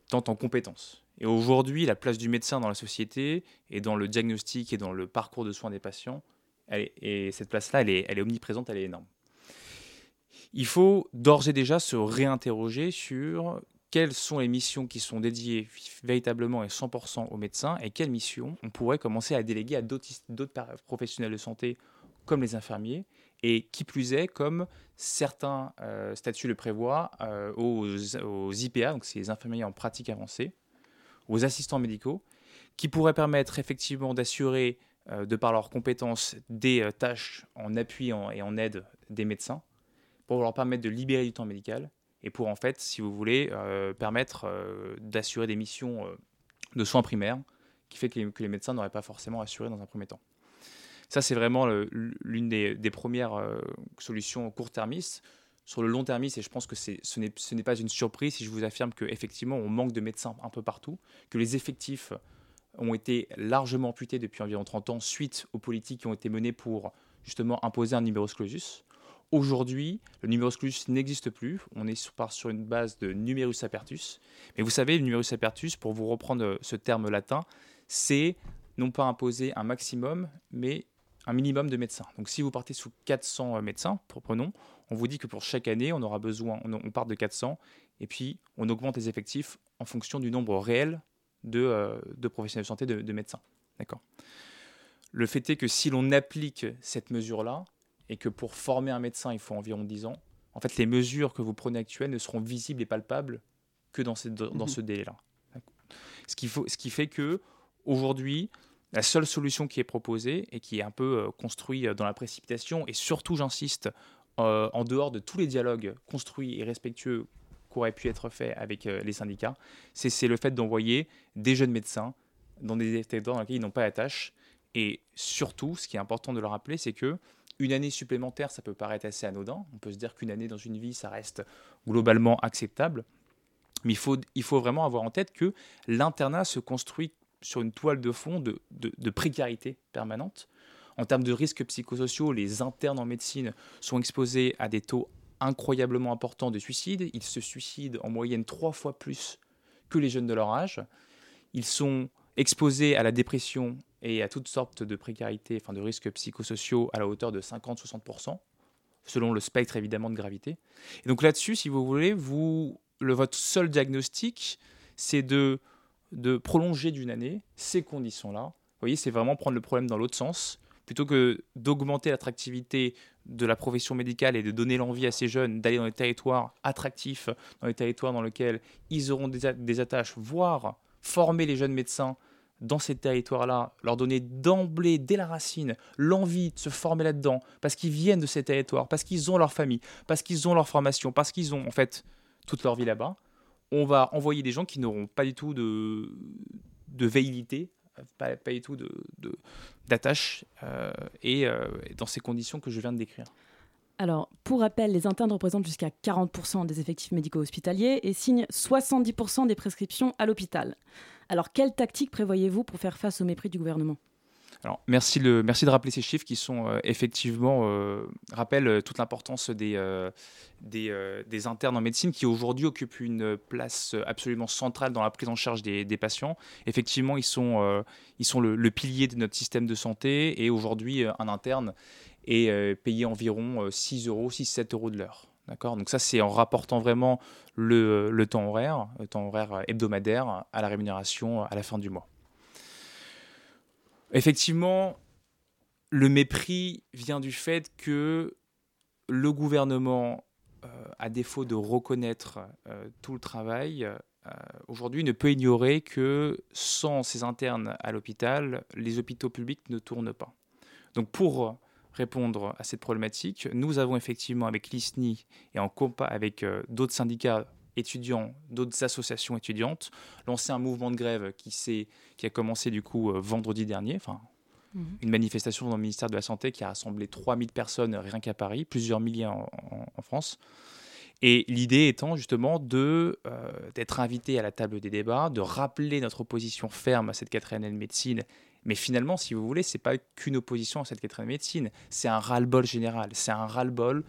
tant 0.10 0.24
en 0.28 0.36
compétences. 0.36 1.04
Et 1.20 1.28
aujourd'hui, 1.28 1.86
la 1.86 1.96
place 1.96 2.18
du 2.18 2.30
médecin 2.30 2.60
dans 2.60 2.68
la 2.68 2.74
société 2.74 3.44
et 3.70 3.80
dans 3.80 3.96
le 3.96 4.08
diagnostic 4.08 4.74
et 4.74 4.78
dans 4.78 4.92
le 4.92 5.06
parcours 5.06 5.46
de 5.46 5.52
soins 5.52 5.70
des 5.70 5.78
patients, 5.78 6.24
et 6.72 7.32
cette 7.32 7.50
place-là, 7.50 7.82
elle 7.82 7.92
est, 7.92 8.06
elle 8.10 8.18
est 8.18 8.24
omniprésente, 8.24 8.72
elle 8.72 8.78
est 8.78 8.86
énorme. 8.86 9.06
Il 10.54 10.66
faut 10.66 11.08
d'ores 11.14 11.48
et 11.48 11.54
déjà 11.54 11.80
se 11.80 11.96
réinterroger 11.96 12.90
sur 12.90 13.62
quelles 13.92 14.14
sont 14.14 14.40
les 14.40 14.48
missions 14.48 14.88
qui 14.88 15.00
sont 15.00 15.20
dédiées 15.20 15.68
véritablement 16.04 16.64
et 16.64 16.68
100% 16.68 17.28
aux 17.30 17.38
médecins 17.38 17.78
et 17.78 17.90
quelles 17.90 18.12
missions 18.12 18.58
on 18.64 18.70
pourrait 18.70 19.00
commencer 19.00 19.36
à 19.36 19.44
déléguer 19.44 19.78
à 19.78 19.82
d'autres 19.82 20.08
professionnels 20.86 21.32
de 21.32 21.38
santé 21.38 21.78
comme 22.26 22.42
les 22.42 22.56
infirmiers 22.56 23.06
et 23.42 23.64
qui 23.72 23.84
plus 23.84 24.14
est 24.14 24.28
comme 24.28 24.68
certains 24.96 25.74
euh, 25.82 26.14
statuts 26.14 26.48
le 26.48 26.56
prévoient 26.56 27.12
euh, 27.22 27.54
aux, 27.54 28.52
IPA, 28.52 28.92
donc 28.92 29.06
c'est 29.06 29.20
les 29.20 29.30
infirmiers 29.30 29.64
en 29.64 29.72
pratique 29.72 30.10
avancée, 30.10 30.52
aux 31.28 31.46
assistants 31.46 31.80
médicaux, 31.80 32.22
qui 32.76 32.90
pourraient 32.90 33.14
permettre 33.14 33.60
effectivement 33.60 34.14
d'assurer, 34.14 34.78
euh, 35.10 35.26
de 35.26 35.36
par 35.36 35.54
leurs 35.54 35.70
compétences, 35.70 36.36
des 36.50 36.88
tâches 37.00 37.46
en 37.56 37.76
appui 37.78 38.10
et 38.10 38.42
en 38.42 38.58
aide 38.58 38.84
des 39.10 39.26
médecins, 39.26 39.62
pour 40.28 40.42
leur 40.42 40.54
permettre 40.54 40.84
de 40.84 40.90
libérer 40.90 41.24
du 41.24 41.34
temps 41.34 41.46
médical 41.46 41.90
et 42.24 42.30
pour 42.30 42.48
en 42.48 42.56
fait, 42.56 42.80
si 42.80 43.02
vous 43.02 43.16
voulez, 43.16 43.50
permettre 43.98 44.48
d'assurer 45.00 45.48
des 45.48 45.56
missions 45.56 46.06
de 46.76 46.84
soins 46.84 47.02
primaires 47.02 47.40
qui 47.90 47.98
fait 47.98 48.10
que 48.10 48.20
les, 48.20 48.48
médecins 48.48 48.74
n'auraient 48.74 48.90
pas 48.90 49.02
forcément 49.02 49.42
assuré 49.42 49.70
dans 49.70 49.82
un 49.82 49.86
premier 49.86 50.06
temps. 50.08 50.20
Ça, 51.10 51.22
c'est 51.22 51.36
vraiment 51.36 51.66
l'une 51.66 52.50
des, 52.50 52.92
premières 52.92 53.34
euh, 53.34 53.60
solutions 53.98 54.50
court-termistes. 54.52 55.24
Sur 55.66 55.84
le 55.84 55.88
long 55.88 56.04
termiste, 56.04 56.40
et 56.40 56.42
je 56.42 56.50
pense 56.50 56.66
que 56.66 56.76
ce 56.76 57.20
n'est 57.20 57.64
pas 57.64 57.76
une 57.76 57.90
surprise 57.90 58.36
si 58.36 58.44
je 58.44 58.50
vous 58.50 58.64
affirme 58.64 58.92
qu'effectivement, 58.92 59.56
on 59.56 59.70
manque 59.70 59.92
de 59.92 60.02
médecins 60.02 60.36
un 60.42 60.50
peu 60.50 60.64
partout, 60.64 60.98
que 61.30 61.38
les 61.38 61.56
effectifs 61.56 62.12
ont 62.80 62.96
été 62.96 63.28
largement 63.38 63.90
amputés 63.90 64.18
depuis 64.18 64.42
environ 64.42 64.64
30 64.64 64.90
ans 64.90 65.00
suite 65.00 65.46
aux 65.54 65.60
politiques 65.60 66.02
qui 66.02 66.08
ont 66.08 66.14
été 66.14 66.28
menées 66.28 66.54
pour 66.54 66.92
justement 67.24 67.64
imposer 67.64 67.96
un 67.96 68.02
numerus 68.02 68.34
clausus. 68.34 68.84
Aujourd'hui, 69.32 70.00
le 70.22 70.30
numerus 70.30 70.58
clausus 70.58 70.88
n'existe 70.88 71.30
plus. 71.30 71.62
On 71.76 71.88
est 71.88 71.96
sur, 71.96 72.14
sur 72.32 72.50
une 72.50 72.66
base 72.66 72.98
de 72.98 73.14
numerus 73.14 73.64
apertus. 73.64 74.20
Mais 74.58 74.64
vous 74.64 74.72
savez, 74.72 74.98
le 74.98 75.04
numerus 75.04 75.32
apertus, 75.34 75.76
pour 75.76 75.94
vous 75.94 76.08
reprendre 76.08 76.58
ce 76.62 76.76
terme 76.76 77.10
latin, 77.10 77.42
c'est 77.88 78.36
non 78.78 78.90
pas 78.90 79.04
imposer 79.04 79.54
un 79.56 79.64
maximum, 79.64 80.30
mais 80.52 80.86
un 81.28 81.34
minimum 81.34 81.70
de 81.70 81.78
médecins. 81.78 82.06
Donc 82.18 82.30
si 82.30 82.42
vous 82.42 82.50
partez 82.50 82.74
sous 82.74 82.92
400 83.06 83.58
euh, 83.58 83.62
médecins, 83.62 84.00
prenons, 84.08 84.52
on 84.90 84.96
vous 84.96 85.08
dit 85.08 85.20
que 85.20 85.28
pour 85.28 85.44
chaque 85.44 85.68
année, 85.68 85.94
on 85.94 86.02
aura 86.02 86.18
besoin, 86.18 86.60
on, 86.66 86.92
part 86.92 87.06
de 87.06 87.14
400, 87.14 87.60
et 88.00 88.08
puis 88.08 88.40
on 88.58 88.68
augmente 88.70 88.98
les 88.98 89.10
effectifs 89.10 89.60
en 89.80 89.86
fonction 89.86 90.20
du 90.20 90.32
nombre 90.32 90.58
réel 90.58 91.02
de, 91.44 91.60
euh, 91.60 92.30
professionnels 92.30 92.64
de 92.64 92.68
santé, 92.68 92.86
de, 92.86 93.14
médecins. 93.14 93.42
D'accord? 93.78 94.02
Le 95.12 95.26
fait 95.26 95.50
est 95.50 95.56
que 95.56 95.68
si 95.68 95.90
l'on 95.90 96.12
applique 96.12 96.66
cette 96.82 97.12
mesure-là, 97.12 97.66
et 98.10 98.18
que 98.18 98.30
pour 98.30 98.56
former 98.56 98.92
un 98.92 99.00
médecin, 99.00 99.32
il 99.32 99.40
faut 99.40 99.56
environ 99.56 99.84
10 99.84 100.06
ans, 100.06 100.16
en 100.54 100.60
fait, 100.60 100.78
les 100.78 100.86
mesures 100.86 101.34
que 101.34 101.42
vous 101.42 101.54
prenez 101.54 101.80
actuelles 101.80 102.10
ne 102.10 102.18
seront 102.18 102.42
visibles 102.42 102.82
et 102.82 102.86
palpables 102.86 103.42
que 103.92 104.02
dans, 104.02 104.16
dans 104.26 104.66
mmh 104.66 104.68
ce 104.68 104.82
délai-là. 104.82 105.16
Ce 106.28 106.36
qui, 106.36 106.48
faut, 106.48 106.68
ce 106.68 106.78
qui 106.78 106.90
fait 106.90 107.08
que 107.08 107.42
aujourd'hui, 107.86 108.50
la 108.92 109.02
seule 109.02 109.26
solution 109.26 109.68
qui 109.68 109.80
est 109.80 109.86
proposée 109.86 110.48
et 110.52 110.60
qui 110.60 110.80
est 110.80 110.84
un 110.84 110.92
peu 110.92 111.26
euh, 111.26 111.32
construite 111.32 111.86
euh, 111.86 111.94
dans 111.94 112.06
la 112.06 112.14
précipitation, 112.14 112.86
et 112.88 112.94
surtout, 112.94 113.36
j'insiste, 113.36 113.90
euh, 114.40 114.70
en 114.74 114.84
dehors 114.84 115.12
de 115.12 115.20
tous 115.20 115.38
les 115.38 115.48
dialogues 115.48 115.96
construits 116.06 116.60
et 116.60 116.64
respectueux 116.64 117.28
qu'auraient 117.70 117.92
pu 117.92 118.08
être 118.08 118.30
faits 118.30 118.56
avec 118.58 118.86
les 118.86 119.12
syndicats, 119.12 119.54
c'est 119.94 120.28
le 120.28 120.38
fait 120.38 120.52
d'envoyer 120.52 121.08
des 121.36 121.56
jeunes 121.56 121.70
médecins 121.70 122.16
dans 122.62 122.76
des 122.76 123.06
territoires 123.06 123.36
dans 123.36 123.42
lesquels 123.42 123.58
ils 123.58 123.62
n'ont 123.62 123.70
pas 123.70 123.84
la 123.84 123.92
tâche. 123.92 124.34
Et 124.74 125.02
surtout, 125.14 125.76
ce 125.76 125.88
qui 125.88 125.98
est 125.98 126.00
important 126.00 126.34
de 126.34 126.40
le 126.40 126.48
rappeler, 126.48 126.78
c'est 126.78 126.94
que 126.94 127.20
une 127.60 127.74
année 127.74 127.90
supplémentaire, 127.90 128.52
ça 128.52 128.62
peut 128.62 128.74
paraître 128.74 129.06
assez 129.06 129.26
anodin. 129.26 129.66
On 129.74 129.78
peut 129.78 129.92
se 129.92 129.98
dire 129.98 130.16
qu'une 130.16 130.32
année 130.32 130.48
dans 130.48 130.58
une 130.58 130.78
vie, 130.78 130.94
ça 130.94 131.10
reste 131.10 131.44
globalement 131.88 132.38
acceptable. 132.38 133.04
Mais 133.84 133.94
il 133.94 133.98
faut, 133.98 134.18
il 134.36 134.44
faut 134.44 134.60
vraiment 134.60 134.86
avoir 134.86 135.04
en 135.04 135.12
tête 135.12 135.32
que 135.32 135.54
l'internat 135.88 136.46
se 136.46 136.60
construit 136.60 137.14
sur 137.42 137.62
une 137.62 137.72
toile 137.72 138.02
de 138.02 138.12
fond 138.12 138.40
de, 138.40 138.62
de, 138.72 139.10
précarité 139.10 139.78
permanente. 139.94 140.50
En 140.98 141.06
termes 141.06 141.24
de 141.24 141.32
risques 141.32 141.64
psychosociaux, 141.66 142.34
les 142.34 142.62
internes 142.62 143.00
en 143.00 143.06
médecine 143.06 143.54
sont 143.80 144.00
exposés 144.00 144.56
à 144.60 144.68
des 144.68 144.82
taux 144.82 145.10
incroyablement 145.40 146.12
importants 146.12 146.52
de 146.52 146.60
suicide. 146.60 147.10
Ils 147.14 147.24
se 147.24 147.40
suicident 147.40 148.00
en 148.04 148.10
moyenne 148.10 148.44
trois 148.44 148.74
fois 148.74 148.98
plus 148.98 149.40
que 149.90 149.98
les 149.98 150.10
jeunes 150.10 150.28
de 150.28 150.34
leur 150.34 150.54
âge. 150.54 150.82
Ils 151.54 151.66
sont 151.66 152.10
exposés 152.40 152.96
à 152.96 153.04
la 153.04 153.12
dépression 153.12 153.78
et 154.02 154.24
à 154.24 154.30
toutes 154.30 154.48
sortes 154.48 154.84
de 154.84 154.96
précarité, 154.96 155.60
enfin 155.62 155.74
de 155.74 155.82
risques 155.82 156.10
psychosociaux 156.12 156.90
à 156.94 157.00
la 157.00 157.08
hauteur 157.08 157.32
de 157.32 157.42
50-60%, 157.42 158.38
selon 159.06 159.34
le 159.34 159.40
spectre 159.40 159.76
évidemment 159.76 160.10
de 160.10 160.16
gravité. 160.16 160.58
Et 161.04 161.10
donc 161.10 161.22
là-dessus, 161.22 161.56
si 161.56 161.70
vous 161.70 161.86
voulez, 161.86 162.14
vous, 162.14 162.80
votre 163.02 163.38
seul 163.38 163.70
diagnostic, 163.70 164.60
c'est 164.96 165.24
de 165.24 165.60
de 166.12 166.38
prolonger 166.38 166.92
d'une 166.92 167.12
année 167.12 167.42
ces 167.56 167.84
conditions-là. 167.84 168.42
Vous 168.44 168.82
voyez, 168.82 168.96
c'est 168.96 169.12
vraiment 169.12 169.36
prendre 169.36 169.56
le 169.56 169.62
problème 169.62 169.88
dans 169.88 169.98
l'autre 169.98 170.18
sens. 170.18 170.60
Plutôt 170.86 171.06
que 171.06 171.44
d'augmenter 171.56 172.10
l'attractivité 172.10 172.96
de 173.26 173.46
la 173.46 173.56
profession 173.56 173.94
médicale 173.94 174.36
et 174.36 174.42
de 174.42 174.50
donner 174.50 174.78
l'envie 174.78 175.06
à 175.06 175.12
ces 175.12 175.28
jeunes 175.28 175.62
d'aller 175.62 175.78
dans 175.78 175.86
des 175.86 175.92
territoires 175.92 176.56
attractifs, 176.64 177.30
dans 177.62 177.68
les 177.68 177.76
territoires 177.76 178.12
dans 178.12 178.24
lesquels 178.24 178.60
ils 178.90 179.12
auront 179.12 179.28
des, 179.28 179.80
attaches, 179.80 180.14
voire 180.18 180.80
former 181.02 181.46
les 181.46 181.56
jeunes 181.56 181.74
médecins 181.74 182.18
dans 182.62 182.80
ces 182.80 182.96
territoires-là, 182.96 183.74
leur 183.84 183.98
donner 183.98 184.20
d'emblée, 184.20 184.98
dès 184.98 185.16
la 185.16 185.28
racine, 185.28 185.76
l'envie 185.98 186.52
de 186.52 186.60
se 186.60 186.70
former 186.70 187.04
là-dedans, 187.04 187.40
parce 187.62 187.76
qu'ils 187.76 187.92
viennent 187.92 188.20
de 188.20 188.26
ces 188.26 188.44
territoires, 188.44 188.88
parce 188.88 189.04
qu'ils 189.04 189.32
ont 189.32 189.38
leur 189.38 189.54
famille, 189.54 189.82
parce 190.08 190.22
qu'ils 190.22 190.48
ont 190.48 190.54
leur 190.54 190.68
formation, 190.68 191.12
parce 191.12 191.32
qu'ils 191.32 191.56
ont 191.56 191.66
en 191.66 191.72
fait 191.72 192.04
toute 192.48 192.64
leur 192.64 192.76
vie 192.76 192.86
là-bas, 192.86 193.16
on 193.72 193.86
va 193.86 194.10
envoyer 194.14 194.44
des 194.44 194.52
gens 194.52 194.66
qui 194.66 194.80
n'auront 194.80 195.08
pas 195.08 195.24
du 195.24 195.34
tout 195.34 195.54
de, 195.54 196.12
de 196.88 197.08
pas, 198.18 198.52
du 198.52 198.62
tout 198.62 198.78
d'attache, 199.88 200.46
de, 200.62 200.68
euh, 200.68 200.92
et 201.22 201.46
euh, 201.46 201.68
dans 201.98 202.06
ces 202.06 202.20
conditions 202.20 202.60
que 202.60 202.72
je 202.72 202.80
viens 202.80 202.94
de 202.94 202.98
décrire. 202.98 203.26
Alors, 203.98 204.30
pour 204.46 204.62
rappel, 204.62 204.94
les 204.94 205.08
internes 205.08 205.32
représentent 205.32 205.66
jusqu'à 205.66 205.90
40% 205.90 206.66
des 206.66 206.80
effectifs 206.80 207.12
médicaux 207.12 207.40
hospitaliers 207.40 208.00
et 208.04 208.14
signent 208.14 208.46
70% 208.46 209.48
des 209.48 209.56
prescriptions 209.56 210.16
à 210.18 210.26
l'hôpital. 210.26 210.78
Alors, 211.30 211.54
quelle 211.54 211.74
tactique 211.74 212.12
prévoyez-vous 212.12 212.64
pour 212.64 212.80
faire 212.80 212.98
face 212.98 213.22
au 213.22 213.26
mépris 213.26 213.50
du 213.50 213.60
gouvernement? 213.60 213.98
Alors, 214.64 214.82
merci, 214.88 215.20
le, 215.20 215.42
de 215.42 215.70
rappeler 215.70 215.92
ces 215.92 216.02
chiffres 216.02 216.26
qui 216.26 216.36
sont 216.36 216.68
euh, 216.68 216.80
effectivement 216.84 217.62
euh, 217.64 218.04
rappellent 218.34 218.68
euh, 218.68 218.82
toute 218.82 218.98
l'importance 218.98 219.52
des, 219.52 219.80
des, 220.62 221.48
internes 221.48 221.78
en 221.78 221.82
médecine 221.82 222.12
qui 222.12 222.26
aujourd'hui 222.26 222.66
occupent 222.66 223.00
une 223.00 223.38
place 223.38 223.96
absolument 224.06 224.48
centrale 224.48 224.92
dans 224.92 225.02
la 225.02 225.12
prise 225.12 225.30
en 225.30 225.36
charge 225.36 225.62
des, 225.62 225.98
patients. 225.98 226.36
Effectivement, 226.66 227.16
ils 227.16 227.24
sont, 227.24 227.84
ils 228.18 228.26
sont 228.26 228.42
le, 228.42 228.72
pilier 228.72 229.08
de 229.08 229.16
notre 229.16 229.36
système 229.36 229.66
de 229.66 229.76
santé 229.76 230.44
et 230.44 230.50
aujourd'hui, 230.50 231.06
un 231.06 231.28
interne 231.30 231.74
est 232.26 232.76
payé 232.84 233.06
environ 233.06 233.72
6 233.72 234.08
euros, 234.08 234.30
6-7 234.30 234.74
euros 234.74 234.90
de 234.90 234.98
l'heure. 234.98 235.29
D'accord 235.50 235.76
Donc 235.78 235.90
ça, 235.90 235.98
c'est 235.98 236.22
en 236.22 236.30
rapportant 236.30 236.80
vraiment 236.80 237.20
le, 237.56 238.24
temps 238.26 238.48
horaire, 238.48 238.88
le 239.00 239.08
temps 239.08 239.28
horaire 239.28 239.64
hebdomadaire 239.68 240.46
à 240.54 240.62
la 240.62 240.68
rémunération 240.68 241.44
à 241.44 241.56
la 241.56 241.64
fin 241.64 241.80
du 241.80 241.90
mois. 241.90 242.08
Effectivement, 244.12 244.96
le 245.90 246.08
mépris 246.08 246.84
vient 246.94 247.20
du 247.20 247.32
fait 247.32 247.72
que 247.78 248.38
le 249.08 249.34
gouvernement, 249.34 250.24
euh, 250.66 250.86
à 251.00 251.10
défaut 251.10 251.46
de 251.46 251.56
reconnaître 251.56 252.40
euh, 252.68 252.88
tout 253.02 253.14
le 253.14 253.20
travail, 253.20 253.86
euh, 253.86 253.98
aujourd'hui 254.68 255.04
ne 255.04 255.12
peut 255.12 255.32
ignorer 255.32 255.82
que 255.82 256.38
sans 256.52 257.02
ces 257.02 257.24
internes 257.24 257.76
à 257.80 257.92
l'hôpital, 257.92 258.66
les 258.76 259.00
hôpitaux 259.00 259.32
publics 259.32 259.68
ne 259.70 259.80
tournent 259.80 260.14
pas. 260.14 260.36
Donc 260.94 261.10
pour 261.10 261.60
répondre 261.94 262.56
à 262.58 262.64
cette 262.64 262.80
problématique, 262.80 263.48
nous 263.54 263.80
avons 263.80 263.96
effectivement 263.96 264.48
avec 264.48 264.70
l'ISNI 264.70 265.26
et 265.56 265.60
en 265.60 265.70
compas 265.70 266.06
avec 266.06 266.46
d'autres 266.70 266.94
syndicats 266.94 267.46
étudiants, 267.80 268.34
d'autres 268.50 268.84
associations 268.84 269.38
étudiantes, 269.38 269.90
lancé 270.28 270.52
un 270.52 270.60
mouvement 270.60 270.92
de 270.92 270.96
grève 270.96 271.34
qui, 271.34 271.88
qui 272.18 272.26
a 272.26 272.30
commencé 272.30 272.70
du 272.70 272.84
coup 272.84 273.12
euh, 273.12 273.20
vendredi 273.20 273.66
dernier, 273.66 273.96
enfin 273.96 274.22
mhm. 274.74 274.98
une 275.02 275.10
manifestation 275.10 275.68
dans 275.68 275.78
le 275.78 275.82
ministère 275.82 276.10
de 276.10 276.16
la 276.16 276.22
Santé 276.22 276.52
qui 276.52 276.64
a 276.64 276.68
rassemblé 276.68 277.08
3000 277.08 277.52
personnes 277.52 277.96
rien 277.96 278.20
qu'à 278.20 278.34
Paris, 278.34 278.66
plusieurs 278.66 279.00
milliers 279.00 279.26
en, 279.26 279.48
France. 280.04 280.38
Et 281.22 281.44
l'idée 281.50 281.90
étant 281.90 282.16
justement 282.16 282.60
de 282.60 283.20
euh, 283.28 283.52
d'être 283.76 284.00
invité 284.00 284.40
à 284.40 284.42
la 284.42 284.52
table 284.54 284.80
des 284.80 284.90
débats, 284.90 285.30
de 285.30 285.42
rappeler 285.42 286.00
notre 286.00 286.24
position 286.24 286.70
ferme 286.70 287.10
à 287.10 287.14
cette 287.14 287.30
quatrième 287.30 287.64
année 287.64 287.74
de 287.74 287.78
médecine 287.78 288.24
Mais 288.66 288.76
finalement, 288.76 289.18
si 289.18 289.34
vous 289.34 289.46
voulez, 289.46 289.64
c'est 289.64 289.78
pas 289.78 289.98
qu'une 289.98 290.38
opposition 290.38 290.82
à 290.82 290.86
cette 290.86 291.00
quatrième 291.00 291.30
médecine, 291.30 291.70
c'est 291.90 292.08
un 292.08 292.20
ras-le-bol 292.20 292.66
général, 292.66 293.10
c'est 293.14 293.32
un 293.32 293.46
ras-le-bol 293.46 294.04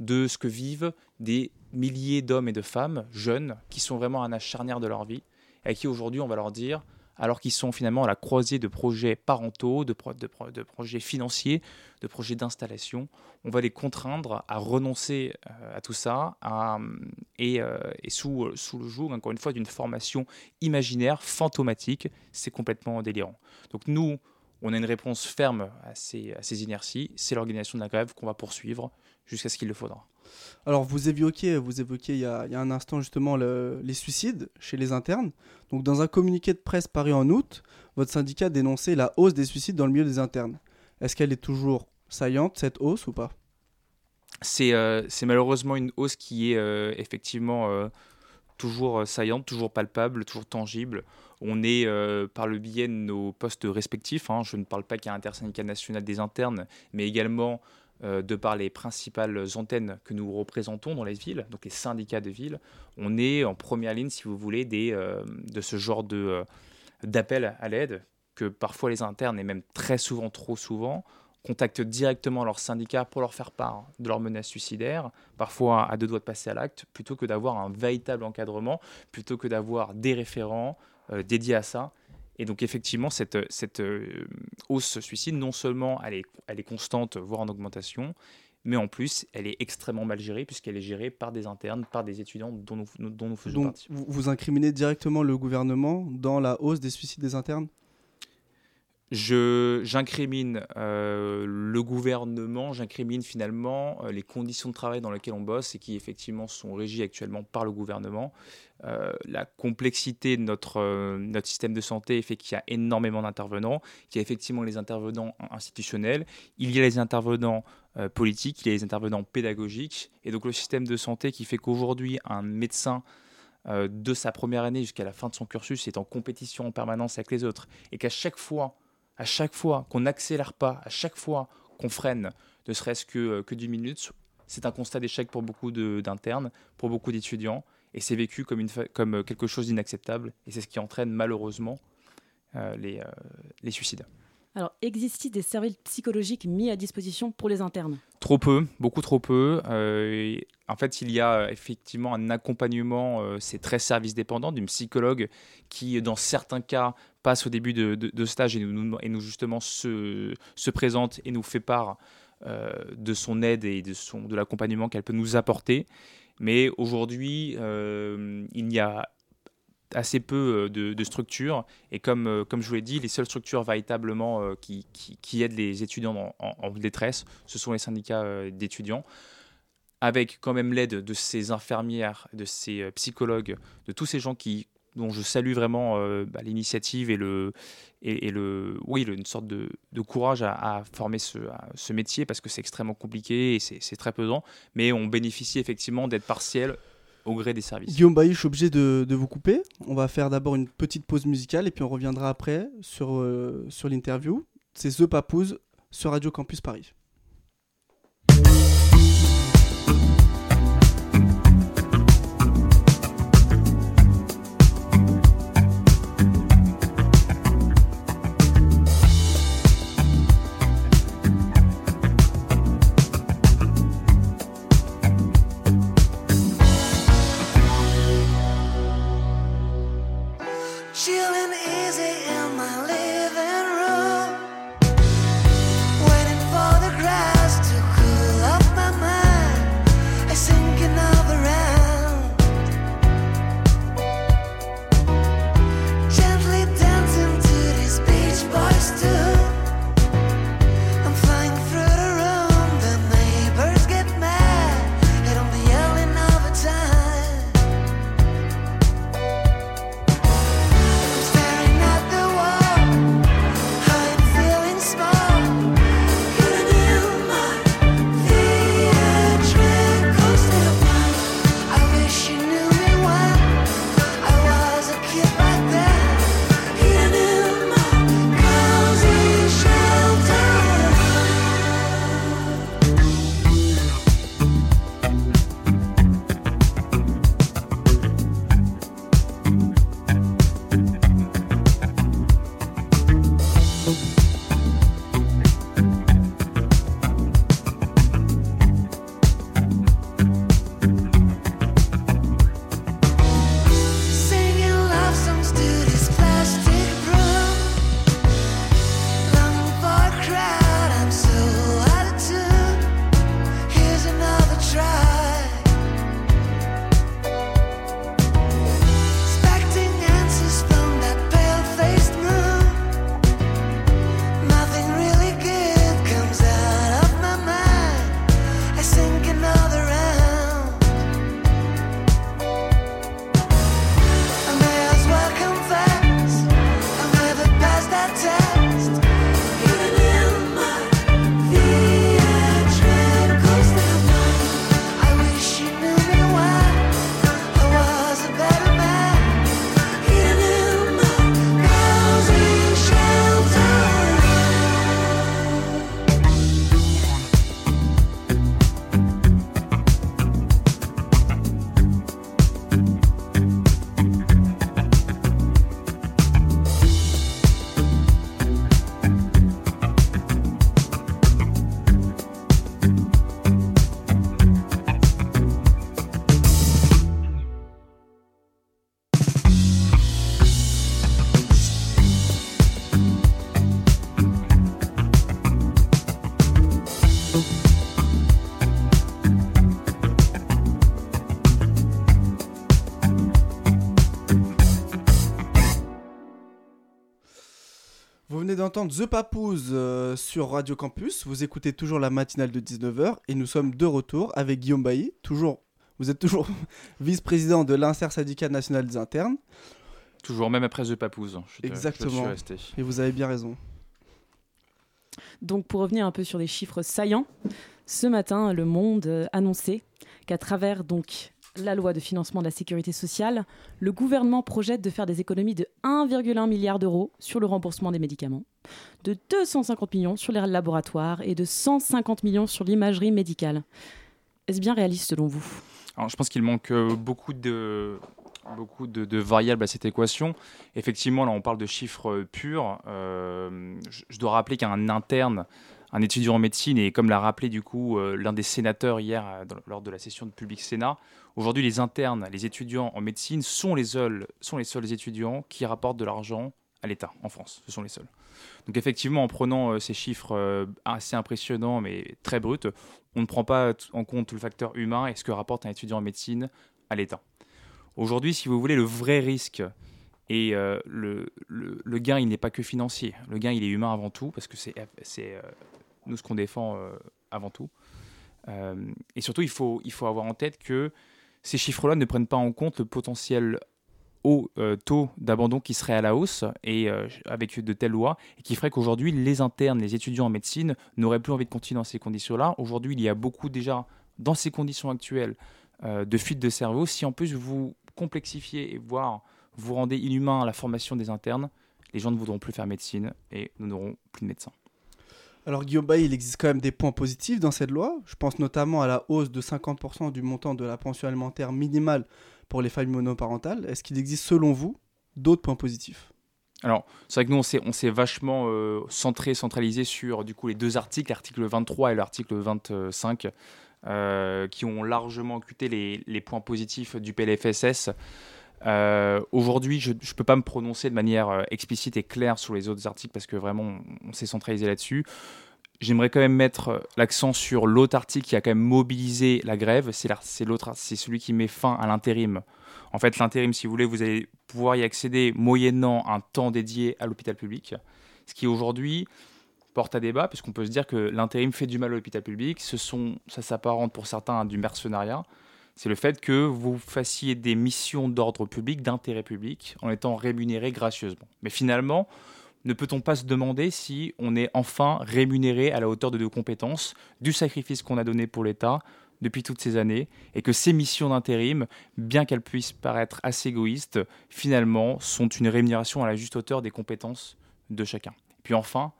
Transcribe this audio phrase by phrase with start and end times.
[0.00, 4.26] de ce que vivent des milliers d'hommes et de femmes jeunes qui sont vraiment à
[4.26, 5.22] un âge charnière de leur vie
[5.64, 6.82] et à qui aujourd'hui on va leur dire
[7.22, 11.62] alors qu'ils sont finalement à la croisée de projets parentaux, de, projets financiers,
[12.00, 13.08] de projets d'installation.
[13.44, 16.36] On va les contraindre à renoncer euh, à tout ça
[17.38, 20.26] et, euh, et sous, sous, le joug, encore une fois, d'une formation
[20.62, 22.08] imaginaire, fantomatique.
[22.32, 23.38] C'est complètement délirant.
[23.70, 24.18] Donc nous,
[24.62, 27.10] on a une réponse ferme à ces, à ces inerties.
[27.16, 28.90] C'est l'organisation de la grève qu'on va poursuivre
[29.26, 30.06] jusqu'à ce qu'il le faudra.
[30.66, 33.94] Alors vous évoquiez, vous évoquiez il y a, il y a un instant justement les
[33.94, 35.32] suicides chez les internes.
[35.70, 37.62] Donc dans un communiqué de presse paru en août,
[37.96, 40.58] votre syndicat dénonçait la hausse des suicides dans le milieu des internes.
[41.00, 43.32] Est-ce qu'elle est toujours saillante cette hausse ou pas?
[44.40, 47.88] C'est, euh, malheureusement une hausse qui est euh, effectivement euh,
[48.58, 51.04] toujours saillante, toujours palpable, toujours tangible.
[51.44, 51.86] On est
[52.34, 56.04] par le biais de nos postes respectifs, hein, je ne parle pas qu'à Intersyndicat national
[56.04, 57.60] des internes, mais également
[58.04, 62.20] euh, de par les principales antennes que nous représentons dans les villes, donc les syndicats
[62.20, 62.58] de ville,
[62.96, 65.22] on est en première ligne, si vous voulez, des, euh,
[65.52, 66.44] de ce genre de, euh,
[67.04, 68.02] d'appel à l'aide
[68.34, 71.04] que parfois les internes, et même très souvent, trop souvent,
[71.44, 76.08] contactent directement leurs syndicats pour leur faire part de leurs menaces suicidaires, parfois à deux
[76.08, 78.80] doigts de passer à l'acte, plutôt que d'avoir un véritable encadrement,
[79.12, 80.76] plutôt que d'avoir des référents
[81.10, 81.92] dédiés à ça.
[82.38, 84.26] Et donc effectivement, cette, cette euh,
[84.68, 88.14] hausse suicide, non seulement elle est, elle est constante, voire en augmentation,
[88.64, 92.04] mais en plus, elle est extrêmement mal gérée puisqu'elle est gérée par des internes, par
[92.04, 96.60] des étudiants dont nous, dont nous faisons donc, Vous incriminez directement le gouvernement dans la
[96.60, 97.68] hausse des suicides des internes?
[99.12, 105.74] J'incrimine euh, le gouvernement, j'incrimine finalement euh, les conditions de travail dans lesquelles on bosse
[105.74, 108.32] et qui effectivement sont régies actuellement par le gouvernement.
[108.84, 113.82] Euh, la complexité de notre, notre système de santé fait qu'il y a énormément d'intervenants,
[114.08, 116.24] qu'il y a effectivement les intervenants institutionnels,
[116.56, 117.64] il y a les intervenants
[118.14, 121.58] politiques, il y a les intervenants pédagogiques, et donc le système de santé qui fait
[121.58, 123.02] qu'aujourd'hui un médecin
[123.68, 127.18] de sa première année jusqu'à la fin de son cursus est en compétition en permanence
[127.18, 128.74] avec les autres, et qu'à chaque fois
[129.16, 132.32] à chaque fois qu'on n'accélère pas, à chaque fois qu'on freine,
[132.68, 134.12] ne serait-ce que, euh, que 10 minutes,
[134.46, 137.64] c'est un constat d'échec pour beaucoup d'internes, pour beaucoup d'étudiants,
[137.94, 141.78] et c'est vécu comme, euh, quelque chose d'inacceptable, et c'est ce qui entraîne malheureusement
[142.56, 144.06] euh, les suicides.
[144.54, 147.98] Alors, existe-t-il des services psychologiques mis à disposition pour les internes?
[148.20, 149.62] Trop peu, beaucoup trop peu.
[149.66, 150.36] Euh,
[150.68, 155.28] en fait, il y a effectivement un accompagnement, euh, c'est très service dépendant, d'une psychologue
[155.70, 161.20] qui, dans certains cas, passe au début de, stage et nous, justement se, se, présente
[161.24, 161.96] et nous fait part
[162.44, 163.94] euh, de son aide et de,
[164.28, 165.86] de l'accompagnement qu'elle peut nous apporter.
[166.40, 169.08] Mais aujourd'hui, il n'y a
[169.94, 171.64] assez peu euh, de, structures.
[171.90, 175.42] Et comme, euh, comme je vous l'ai dit, les seules structures véritablement euh, qui, qui,
[175.42, 179.04] aident les étudiants en, détresse, ce sont les syndicats d'étudiants
[180.00, 183.56] avec quand même l'aide de ces infirmières, de ces psychologues,
[183.86, 187.52] de tous ces gens qui, dont je salue vraiment bah, l'initiative et le,
[188.02, 191.38] et, le, oui, une sorte de, de courage à, former ce,
[191.76, 194.42] ce, métier parce que c'est extrêmement compliqué et c'est très pesant.
[194.74, 196.76] Mais on bénéficie effectivement d'être partiel
[197.24, 197.94] au gré des services.
[197.94, 199.62] Guillaume Bailly, je suis obligé de, vous couper.
[199.86, 203.66] On va faire d'abord une petite pause musicale et puis on reviendra après sur, euh,
[203.68, 204.44] sur l'interview.
[204.74, 205.58] C'est The Papouze
[205.90, 206.94] sur Radio Campus Paris.
[398.72, 401.26] D'entendre The Papouze euh, sur Radio Campus.
[401.26, 405.12] Vous écoutez toujours la matinale de 19h et nous sommes de retour avec Guillaume Bailly.
[405.20, 405.60] Toujours,
[405.98, 406.48] vous êtes toujours
[407.00, 409.36] vice-président de l'Inser Syndicat National des Internes.
[410.22, 411.38] Toujours, même après The Papouze.
[411.62, 412.32] Exactement.
[412.78, 413.58] et vous avez bien raison.
[415.42, 417.26] Donc pour revenir un peu sur des chiffres saillants,
[417.84, 419.82] ce matin, Le Monde annonçait
[420.26, 423.44] qu'à travers donc la loi de financement de la sécurité sociale,
[423.80, 427.98] le gouvernement projette de faire des économies de 1,1 milliard d'euros sur le remboursement des
[427.98, 428.44] médicaments,
[429.04, 433.62] de 250 millions sur les laboratoires et de 150 millions sur l'imagerie médicale.
[434.48, 435.44] Est-ce bien réaliste selon vous?
[435.96, 437.98] Alors, Je pense qu'il manque euh, beaucoup de,
[439.18, 440.34] variables à cette équation.
[440.74, 442.80] Effectivement, là, on parle de chiffres euh, purs.
[442.86, 445.44] Euh, je, dois rappeler qu'un interne,
[445.92, 449.44] un étudiant en médecine, et comme l'a rappelé du coup euh, l'un des sénateurs hier
[449.66, 450.98] lors de la session de Public Sénat,
[451.36, 455.66] aujourd'hui les internes, les étudiants en médecine sont les seuls, sont les seuls étudiants qui
[455.66, 456.52] rapportent de l'argent
[456.82, 457.62] à l'État en France.
[457.66, 458.08] Ce sont les seuls.
[458.66, 462.58] Donc effectivement, en prenant ces chiffres assez impressionnants mais très bruts,
[463.14, 465.98] on ne prend pas en compte le facteur humain et ce que rapporte un étudiant
[465.98, 466.48] en médecine
[466.90, 467.20] à l'État.
[467.96, 469.62] Aujourd'hui, si vous voulez, le vrai risque
[470.28, 473.14] et euh, le, le, gain, il n'est pas que financier.
[473.28, 475.42] Le gain, il est humain avant tout, parce que c'est euh,
[476.06, 476.92] nous ce qu'on défend euh,
[477.30, 477.68] avant tout.
[479.16, 480.90] et surtout, il faut, il faut avoir en tête que
[481.42, 483.58] ces chiffres-là ne prennent pas en compte le potentiel
[484.24, 484.50] haut
[484.84, 486.88] taux d'abandon qui serait à la hausse et
[487.24, 491.20] avec de telles lois et qui ferait qu'aujourd'hui les internes, les étudiants en médecine n'auraient
[491.20, 492.54] plus envie de continuer dans ces conditions-là.
[492.58, 493.86] Aujourd'hui, il y a beaucoup déjà
[494.18, 495.36] dans ces conditions actuelles
[495.82, 496.84] de fuite de cerveau.
[496.84, 499.22] Si en plus vous complexifier et voire
[499.56, 501.48] vous rendez inhumain la formation des internes,
[501.92, 504.52] les gens ne voudront plus faire médecine et nous n'aurons plus de médecins.
[505.44, 507.98] Alors Guillaume Bay, il existe quand même des points positifs dans cette loi.
[508.06, 512.06] Je pense notamment à la hausse de 50% du montant de la pension alimentaire minimale
[512.48, 513.64] pour les familles monoparentales.
[513.66, 514.76] Est-ce qu'il existe selon vous
[515.16, 516.12] d'autres points positifs?
[516.62, 520.54] Alors, c'est vrai que nous, on s'est vachement euh, centré, centralisé sur du coup les
[520.54, 523.26] deux articles, l'article 23 et l'article 25,
[523.86, 525.68] euh, qui ont largement occulté
[526.06, 527.90] les, points positifs du PLFSS.
[528.66, 532.54] Euh, aujourd'hui, je ne peux pas me prononcer de manière euh, explicite et claire sur
[532.54, 535.04] les autres articles parce que vraiment, on, s'est centralisé là-dessus.
[535.80, 539.90] J'aimerais quand même mettre l'accent sur l'autre article qui a quand même mobilisé la grève.
[539.90, 542.42] C'est l'autre, c'est celui qui met fin à l'intérim.
[542.92, 546.96] En fait, l'intérim, si vous voulez, vous allez pouvoir y accéder moyennant un temps dédié
[547.00, 547.74] à l'hôpital public.
[548.26, 549.08] Ce qui aujourd'hui
[549.74, 552.60] porte à débat, puisqu'on peut se dire que l'intérim fait du mal à l'hôpital public.
[552.60, 555.24] Ce sont, ça s'apparente pour certains à du mercenariat.
[555.74, 560.70] C'est le fait que vous fassiez des missions d'ordre public, d'intérêt public, en étant rémunéré
[560.70, 561.26] gracieusement.
[561.42, 562.08] Mais finalement,
[562.64, 566.30] ne peut-on pas se demander si on est enfin rémunéré à la hauteur de nos
[566.30, 568.80] compétences, du sacrifice qu'on a donné pour l'État
[569.20, 574.00] depuis toutes ces années, et que ces missions d'intérim, bien qu'elles puissent paraître assez égoïstes,
[574.28, 577.36] finalement sont une rémunération à la juste hauteur des compétences
[577.70, 578.12] de chacun.
[578.42, 578.92] puis enfin,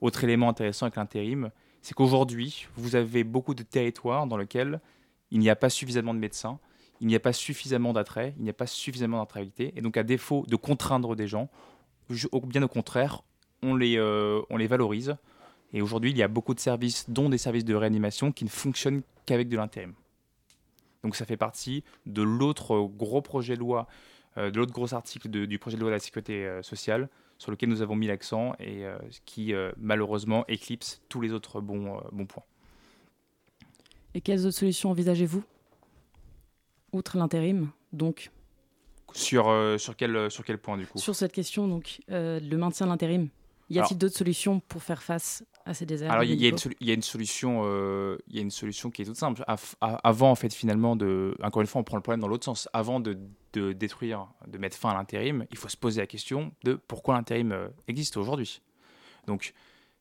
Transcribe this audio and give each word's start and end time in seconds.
autre 0.00 0.22
élément 0.24 0.48
intéressant 0.48 0.86
avec 0.86 0.96
l'intérim, 0.96 1.50
c'est 1.82 1.94
qu'aujourd'hui, 1.94 2.66
vous 2.76 2.94
avez 2.94 3.24
beaucoup 3.24 3.54
de 3.54 3.62
territoires 3.62 4.26
dans 4.26 4.36
lesquels 4.36 4.80
il 5.30 5.38
n'y 5.38 5.50
a 5.50 5.56
pas 5.56 5.70
suffisamment 5.70 6.14
de 6.14 6.18
médecins, 6.18 6.58
il 7.00 7.06
n'y 7.06 7.16
a 7.16 7.20
pas 7.20 7.32
suffisamment 7.32 7.92
d'attrait, 7.92 8.34
il 8.36 8.44
n'y 8.44 8.50
a 8.50 8.54
pas 8.54 8.66
suffisamment 8.66 9.18
d'attractivité. 9.18 9.72
Et 9.76 9.80
donc, 9.80 9.96
à 9.96 10.02
défaut 10.02 10.44
de 10.46 10.56
contraindre 10.56 11.16
des 11.16 11.26
gens, 11.26 11.48
bien 12.44 12.62
au 12.62 12.68
contraire, 12.68 13.22
on 13.62 13.74
les, 13.74 13.96
euh, 13.96 14.42
on 14.50 14.56
les 14.56 14.66
valorise. 14.66 15.16
Et 15.72 15.82
aujourd'hui, 15.82 16.10
il 16.10 16.18
y 16.18 16.22
a 16.22 16.28
beaucoup 16.28 16.54
de 16.54 16.60
services, 16.60 17.08
dont 17.08 17.28
des 17.28 17.38
services 17.38 17.64
de 17.64 17.74
réanimation, 17.74 18.32
qui 18.32 18.44
ne 18.44 18.50
fonctionnent 18.50 19.02
qu'avec 19.24 19.48
de 19.48 19.56
l'intérim. 19.56 19.94
Donc, 21.02 21.16
ça 21.16 21.24
fait 21.24 21.38
partie 21.38 21.84
de 22.04 22.22
l'autre 22.22 22.80
gros 22.82 23.22
projet 23.22 23.54
de 23.54 23.60
loi, 23.60 23.86
euh, 24.36 24.50
de 24.50 24.58
l'autre 24.58 24.72
gros 24.72 24.92
article 24.92 25.28
du 25.28 25.58
projet 25.58 25.76
de 25.76 25.80
loi 25.80 25.90
de 25.90 25.94
la 25.94 26.00
sécurité 26.00 26.44
euh, 26.44 26.62
sociale, 26.62 27.08
sur 27.38 27.50
lequel 27.50 27.70
nous 27.70 27.80
avons 27.80 27.96
mis 27.96 28.08
l'accent 28.08 28.52
et 28.58 28.84
qui 29.24 29.54
malheureusement 29.78 30.44
éclipse 30.46 31.00
tous 31.08 31.22
les 31.22 31.32
autres 31.32 31.62
bons 31.62 32.26
points. 32.28 32.44
Et 34.14 34.20
quelles 34.20 34.46
autres 34.46 34.58
solutions 34.58 34.90
envisagez-vous 34.90 35.42
Outre 36.92 37.16
l'intérim, 37.16 37.70
donc 37.92 38.30
sur, 39.12 39.52
sur, 39.78 39.96
quel, 39.96 40.30
sur 40.30 40.44
quel 40.44 40.58
point 40.58 40.76
du 40.76 40.86
coup? 40.86 40.98
Sur 40.98 41.14
cette 41.14 41.32
question, 41.32 41.68
donc 41.68 42.00
le 42.08 42.56
maintien 42.56 42.86
de 42.86 42.90
l'intérim. 42.90 43.28
Y 43.68 43.78
a-t-il 43.78 43.98
d'autres 43.98 44.16
solutions 44.16 44.58
pour 44.58 44.82
faire 44.82 45.02
face 45.02 45.44
à 45.64 45.74
ces 45.74 45.86
déserts 45.86 46.10
Alors, 46.10 46.24
il 46.24 46.32
y, 46.32 46.42
y, 46.42 46.46
a 46.46 46.48
une 46.48 47.02
solution, 47.02 48.18
il 48.26 48.34
y 48.34 48.38
a 48.38 48.42
une 48.42 48.50
solution 48.50 48.90
qui 48.90 49.02
est 49.02 49.04
toute 49.04 49.16
simple. 49.16 49.44
avant, 49.80 50.30
en 50.30 50.34
fait, 50.34 50.52
finalement, 50.52 50.96
de, 50.96 51.36
encore 51.42 51.62
une 51.62 51.68
fois, 51.68 51.80
on 51.80 51.84
prend 51.84 51.96
le 51.96 52.02
problème 52.02 52.20
dans 52.20 52.26
l'autre 52.26 52.44
sens. 52.44 52.68
Avant 52.72 52.98
de 52.98 53.16
de 53.52 53.72
détruire, 53.72 54.28
de 54.46 54.58
mettre 54.58 54.76
fin 54.76 54.90
à 54.90 54.94
l'intérim, 54.94 55.46
il 55.50 55.56
faut 55.56 55.68
se 55.68 55.76
poser 55.76 56.00
la 56.00 56.06
question 56.06 56.52
de 56.64 56.74
pourquoi 56.74 57.14
l'intérim 57.14 57.52
euh, 57.52 57.68
existe 57.88 58.16
aujourd'hui. 58.16 58.60
Donc 59.26 59.54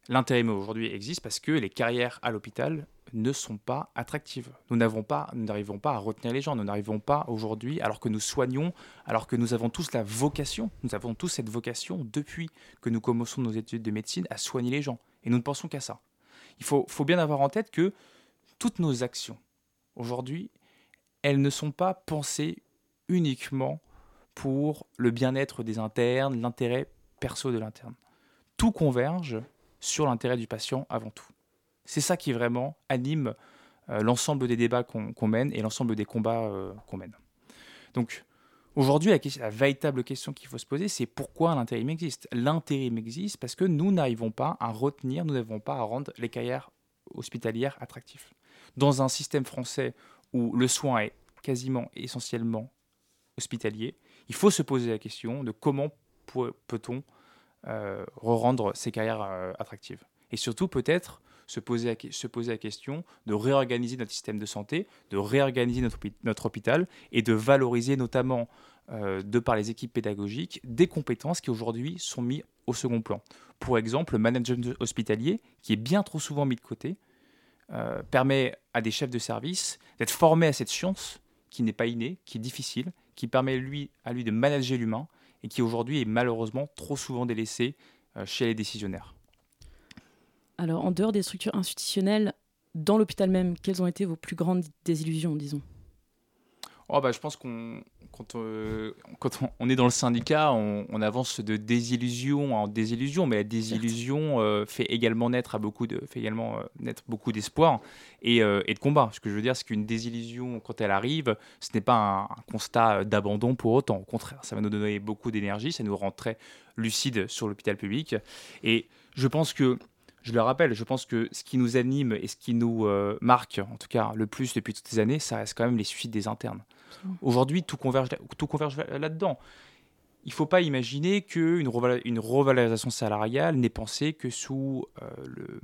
l'intérim 0.07 0.49
aujourd'hui 0.49 0.93
existe 0.93 1.21
parce 1.21 1.39
que 1.39 1.51
les 1.51 1.69
carrières 1.69 2.19
à 2.21 2.31
l'hôpital 2.31 2.87
ne 3.13 3.31
sont 3.31 3.57
pas 3.57 3.91
attractives. 3.95 4.51
Nous 4.69 4.77
n'avons 4.77 5.03
pas, 5.03 5.29
n'arrivons 5.33 5.79
pas 5.79 5.93
à 5.93 5.97
retenir 5.97 6.33
les 6.33 6.41
gens. 6.41 6.55
Nous 6.55 6.63
n'arrivons 6.63 6.99
pas 6.99 7.25
aujourd'hui, 7.27 7.81
alors 7.81 7.99
que 7.99 8.09
nous 8.09 8.19
soignons, 8.19 8.73
alors 9.05 9.27
que 9.27 9.35
nous 9.35 9.53
avons 9.53 9.69
tous 9.69 9.91
la 9.91 10.03
vocation, 10.03 10.71
nous 10.83 10.95
avons 10.95 11.15
tous 11.15 11.27
cette 11.27 11.49
vocation 11.49 12.05
depuis 12.11 12.49
que 12.81 12.89
nous 12.89 13.01
commençons 13.01 13.41
nos 13.41 13.51
études 13.51 13.81
de 13.81 13.91
médecine 13.91 14.25
à 14.29 14.37
soigner 14.37 14.71
les 14.71 14.81
gens. 14.81 14.99
Et 15.23 15.29
nous 15.29 15.37
ne 15.37 15.43
pensons 15.43 15.67
qu'à 15.67 15.81
ça. 15.81 16.01
Il 16.59 16.65
faut, 16.65 16.85
faut 16.87 17.05
bien 17.05 17.19
avoir 17.19 17.41
en 17.41 17.49
tête 17.49 17.71
que 17.71 17.93
toutes 18.57 18.79
nos 18.79 19.03
actions 19.03 19.37
aujourd'hui, 19.95 20.51
elles 21.21 21.41
ne 21.41 21.49
sont 21.49 21.71
pas 21.71 21.93
pensées 21.93 22.63
uniquement 23.07 23.81
pour 24.35 24.85
le 24.97 25.11
bien-être 25.11 25.63
des 25.63 25.79
internes, 25.79 26.39
l'intérêt 26.41 26.89
perso 27.19 27.51
de 27.51 27.57
l'interne. 27.57 27.95
Tout 28.57 28.71
converge 28.71 29.41
sur 29.79 30.05
l'intérêt 30.05 30.37
du 30.37 30.47
patient 30.47 30.85
avant 30.89 31.09
tout. 31.09 31.27
C'est 31.89 32.01
ça 32.01 32.17
qui 32.17 32.33
vraiment 32.33 32.77
anime 32.87 33.33
euh, 33.89 34.01
l'ensemble 34.01 34.47
des 34.47 34.55
débats 34.55 34.83
qu'on 34.83 35.27
mène 35.27 35.51
et 35.53 35.63
l'ensemble 35.63 35.95
des 35.95 36.05
combats 36.05 36.43
euh, 36.43 36.71
qu'on 36.85 36.97
mène. 36.97 37.15
Donc 37.95 38.25
aujourd'hui, 38.75 39.09
la, 39.09 39.49
véritable 39.49 40.03
question 40.03 40.31
qu'il 40.31 40.47
faut 40.49 40.59
se 40.59 40.67
poser, 40.67 40.87
c'est 40.87 41.07
pourquoi 41.07 41.55
l'intérim 41.55 41.89
existe? 41.89 42.27
L'intérim 42.31 42.99
existe 42.99 43.37
parce 43.37 43.55
que 43.55 43.65
nous 43.65 43.91
n'arrivons 43.91 44.29
pas 44.29 44.55
à 44.59 44.71
retenir, 44.71 45.25
nous 45.25 45.33
n'avons 45.33 45.59
pas 45.59 45.77
à 45.77 45.81
rendre 45.81 46.13
les 46.19 46.29
carrières 46.29 46.69
hospitalières 47.15 47.75
attractives. 47.81 48.33
Dans 48.77 49.01
un 49.01 49.07
système 49.07 49.45
français 49.45 49.95
où 50.31 50.55
le 50.55 50.67
soin 50.67 50.99
est 50.99 51.13
quasiment 51.41 51.89
essentiellement 51.95 52.71
hospitalier, 53.35 53.97
il 54.27 54.35
faut 54.35 54.51
se 54.51 54.61
poser 54.61 54.91
la 54.91 54.99
question 54.99 55.43
de 55.43 55.49
comment 55.49 55.89
peut-on 56.67 57.01
re-rendre 57.63 58.73
ces 58.75 58.91
carrières 58.91 59.23
attractives. 59.57 60.03
Et 60.29 60.37
surtout, 60.37 60.67
peut-être 60.67 61.23
se 61.49 61.59
poser, 61.59 61.97
se 62.11 62.27
poser 62.27 62.51
la 62.51 62.57
question 62.59 63.03
de 63.25 63.33
réorganiser 63.33 63.97
notre 63.97 64.11
système 64.11 64.37
de 64.37 64.45
santé, 64.45 64.87
de 65.09 65.17
réorganiser 65.17 65.81
notre, 65.81 66.45
hôpital 66.45 66.87
et 67.11 67.23
de 67.23 67.33
valoriser 67.33 67.97
notamment, 67.97 68.47
de 68.91 69.39
par 69.39 69.55
les 69.55 69.69
équipes 69.69 69.93
pédagogiques, 69.93 70.61
des 70.63 70.87
compétences 70.87 71.41
qui 71.41 71.49
aujourd'hui 71.49 71.95
sont 71.97 72.21
mises 72.21 72.43
au 72.67 72.73
second 72.73 73.01
plan. 73.01 73.21
Pour 73.59 73.77
exemple, 73.77 74.13
le 74.13 74.19
management 74.19 74.75
hospitalier, 74.79 75.41
qui 75.61 75.73
est 75.73 75.75
bien 75.75 76.03
trop 76.03 76.19
souvent 76.19 76.45
mis 76.45 76.55
de 76.55 76.61
côté, 76.61 76.97
euh, 77.71 78.01
permet 78.03 78.55
à 78.73 78.81
des 78.81 78.91
chefs 78.91 79.09
de 79.09 79.19
service 79.19 79.77
d'être 79.99 80.11
formés 80.11 80.47
à 80.47 80.53
cette 80.53 80.69
science 80.69 81.19
qui 81.49 81.61
n'est 81.61 81.73
pas 81.73 81.85
innée, 81.85 82.19
qui 82.25 82.37
est 82.37 82.41
difficile, 82.41 82.91
qui 83.15 83.27
permet 83.27 83.61
à 84.05 84.13
lui 84.13 84.23
de 84.23 84.31
manager 84.31 84.77
l'humain 84.77 85.07
et 85.43 85.47
qui 85.49 85.61
aujourd'hui 85.61 86.01
est 86.01 86.05
malheureusement 86.05 86.67
trop 86.75 86.97
souvent 86.97 87.25
délaissé 87.25 87.75
euh, 88.17 88.25
chez 88.25 88.45
les 88.45 88.55
décisionnaires. 88.55 89.13
Alors, 90.59 90.83
en 90.83 90.91
dehors 90.91 91.13
des 91.13 91.23
structures 91.23 91.55
institutionnelles, 91.55 92.33
dans 92.75 92.97
l'hôpital 92.97 93.29
même, 93.29 93.57
quelles 93.57 93.81
ont 93.81 93.87
été 93.87 94.03
vos 94.03 94.17
plus 94.17 94.35
grandes 94.35 94.65
désillusions, 94.83 95.37
disons? 95.37 95.61
Oh 96.89 96.99
bah, 96.99 97.13
Je 97.13 97.19
pense 97.19 97.37
qu'on 97.37 97.81
quand, 98.11 98.35
euh, 98.35 98.91
quand 99.19 99.39
on, 99.59 99.69
est 99.69 99.77
dans 99.77 99.85
le 99.85 99.89
syndicat, 99.89 100.51
on, 100.51 101.01
avance 101.01 101.39
de 101.39 101.55
désillusion 101.55 102.55
en 102.57 102.67
désillusion, 102.67 103.25
mais 103.25 103.37
la 103.37 103.43
désillusion 103.45 104.41
euh, 104.41 104.65
fait 104.65 104.83
également 104.83 105.29
naître 105.29 105.55
à 105.55 105.59
beaucoup 105.59 105.87
de, 105.87 106.01
fait 106.07 106.19
également 106.19 106.57
euh, 106.57 106.63
naître 106.79 107.03
beaucoup 107.07 107.31
d'espoir 107.31 107.79
et, 108.21 108.37
et, 108.39 108.73
de 108.73 108.79
combat. 108.79 109.11
Ce 109.13 109.21
que 109.21 109.29
je 109.29 109.35
veux 109.35 109.41
dire, 109.41 109.55
c'est 109.55 109.63
qu'une 109.63 109.85
désillusion, 109.85 110.59
quand 110.59 110.81
elle 110.81 110.91
arrive, 110.91 111.37
ce 111.61 111.69
n'est 111.73 111.81
pas 111.81 111.95
un, 111.95 112.23
un 112.23 112.43
constat 112.51 113.05
d'abandon 113.05 113.55
pour 113.55 113.71
autant. 113.71 113.97
Au 113.97 114.05
contraire, 114.05 114.43
ça 114.43 114.57
va 114.57 114.61
nous 114.61 114.69
donner 114.69 114.99
beaucoup 114.99 115.31
d'énergie, 115.31 115.71
ça 115.71 115.83
nous 115.83 115.95
rend 115.95 116.11
très 116.11 116.37
lucides 116.75 117.27
sur 117.27 117.47
l'hôpital 117.47 117.77
public. 117.77 118.17
Et 118.63 118.89
je 119.15 119.27
pense 119.27 119.53
que 119.53 119.77
je 120.21 120.33
le 120.33 120.41
rappelle, 120.41 120.73
je 120.73 120.83
pense 120.83 121.05
que 121.05 121.29
ce 121.31 121.43
qui 121.43 121.57
nous 121.57 121.77
anime 121.77 122.13
et 122.13 122.27
ce 122.27 122.35
qui 122.35 122.53
nous 122.53 122.87
marque, 123.21 123.59
en 123.59 123.77
tout 123.77 123.87
cas 123.87 124.11
le 124.15 124.27
plus 124.27 124.53
depuis 124.53 124.73
toutes 124.73 124.87
ces 124.87 124.99
années, 124.99 125.19
ça 125.19 125.37
reste 125.37 125.57
quand 125.57 125.65
même 125.65 125.77
les 125.77 125.83
suicides 125.83 126.11
des 126.11 126.27
internes. 126.27 126.61
Aujourd'hui, 127.21 127.63
tout 127.63 127.77
converge, 127.77 128.09
tout 128.37 128.47
converge 128.47 128.77
là-dedans. 128.77 129.39
Il 130.25 130.29
ne 130.29 130.33
faut 130.33 130.45
pas 130.45 130.61
imaginer 130.61 131.21
qu'une 131.21 131.71
une 132.05 132.19
revalorisation 132.19 132.89
salariale 132.89 133.55
n'est 133.55 133.69
pensée 133.69 134.13
que 134.13 134.29
sous 134.29 134.85
euh, 135.01 135.09
le, 135.25 135.61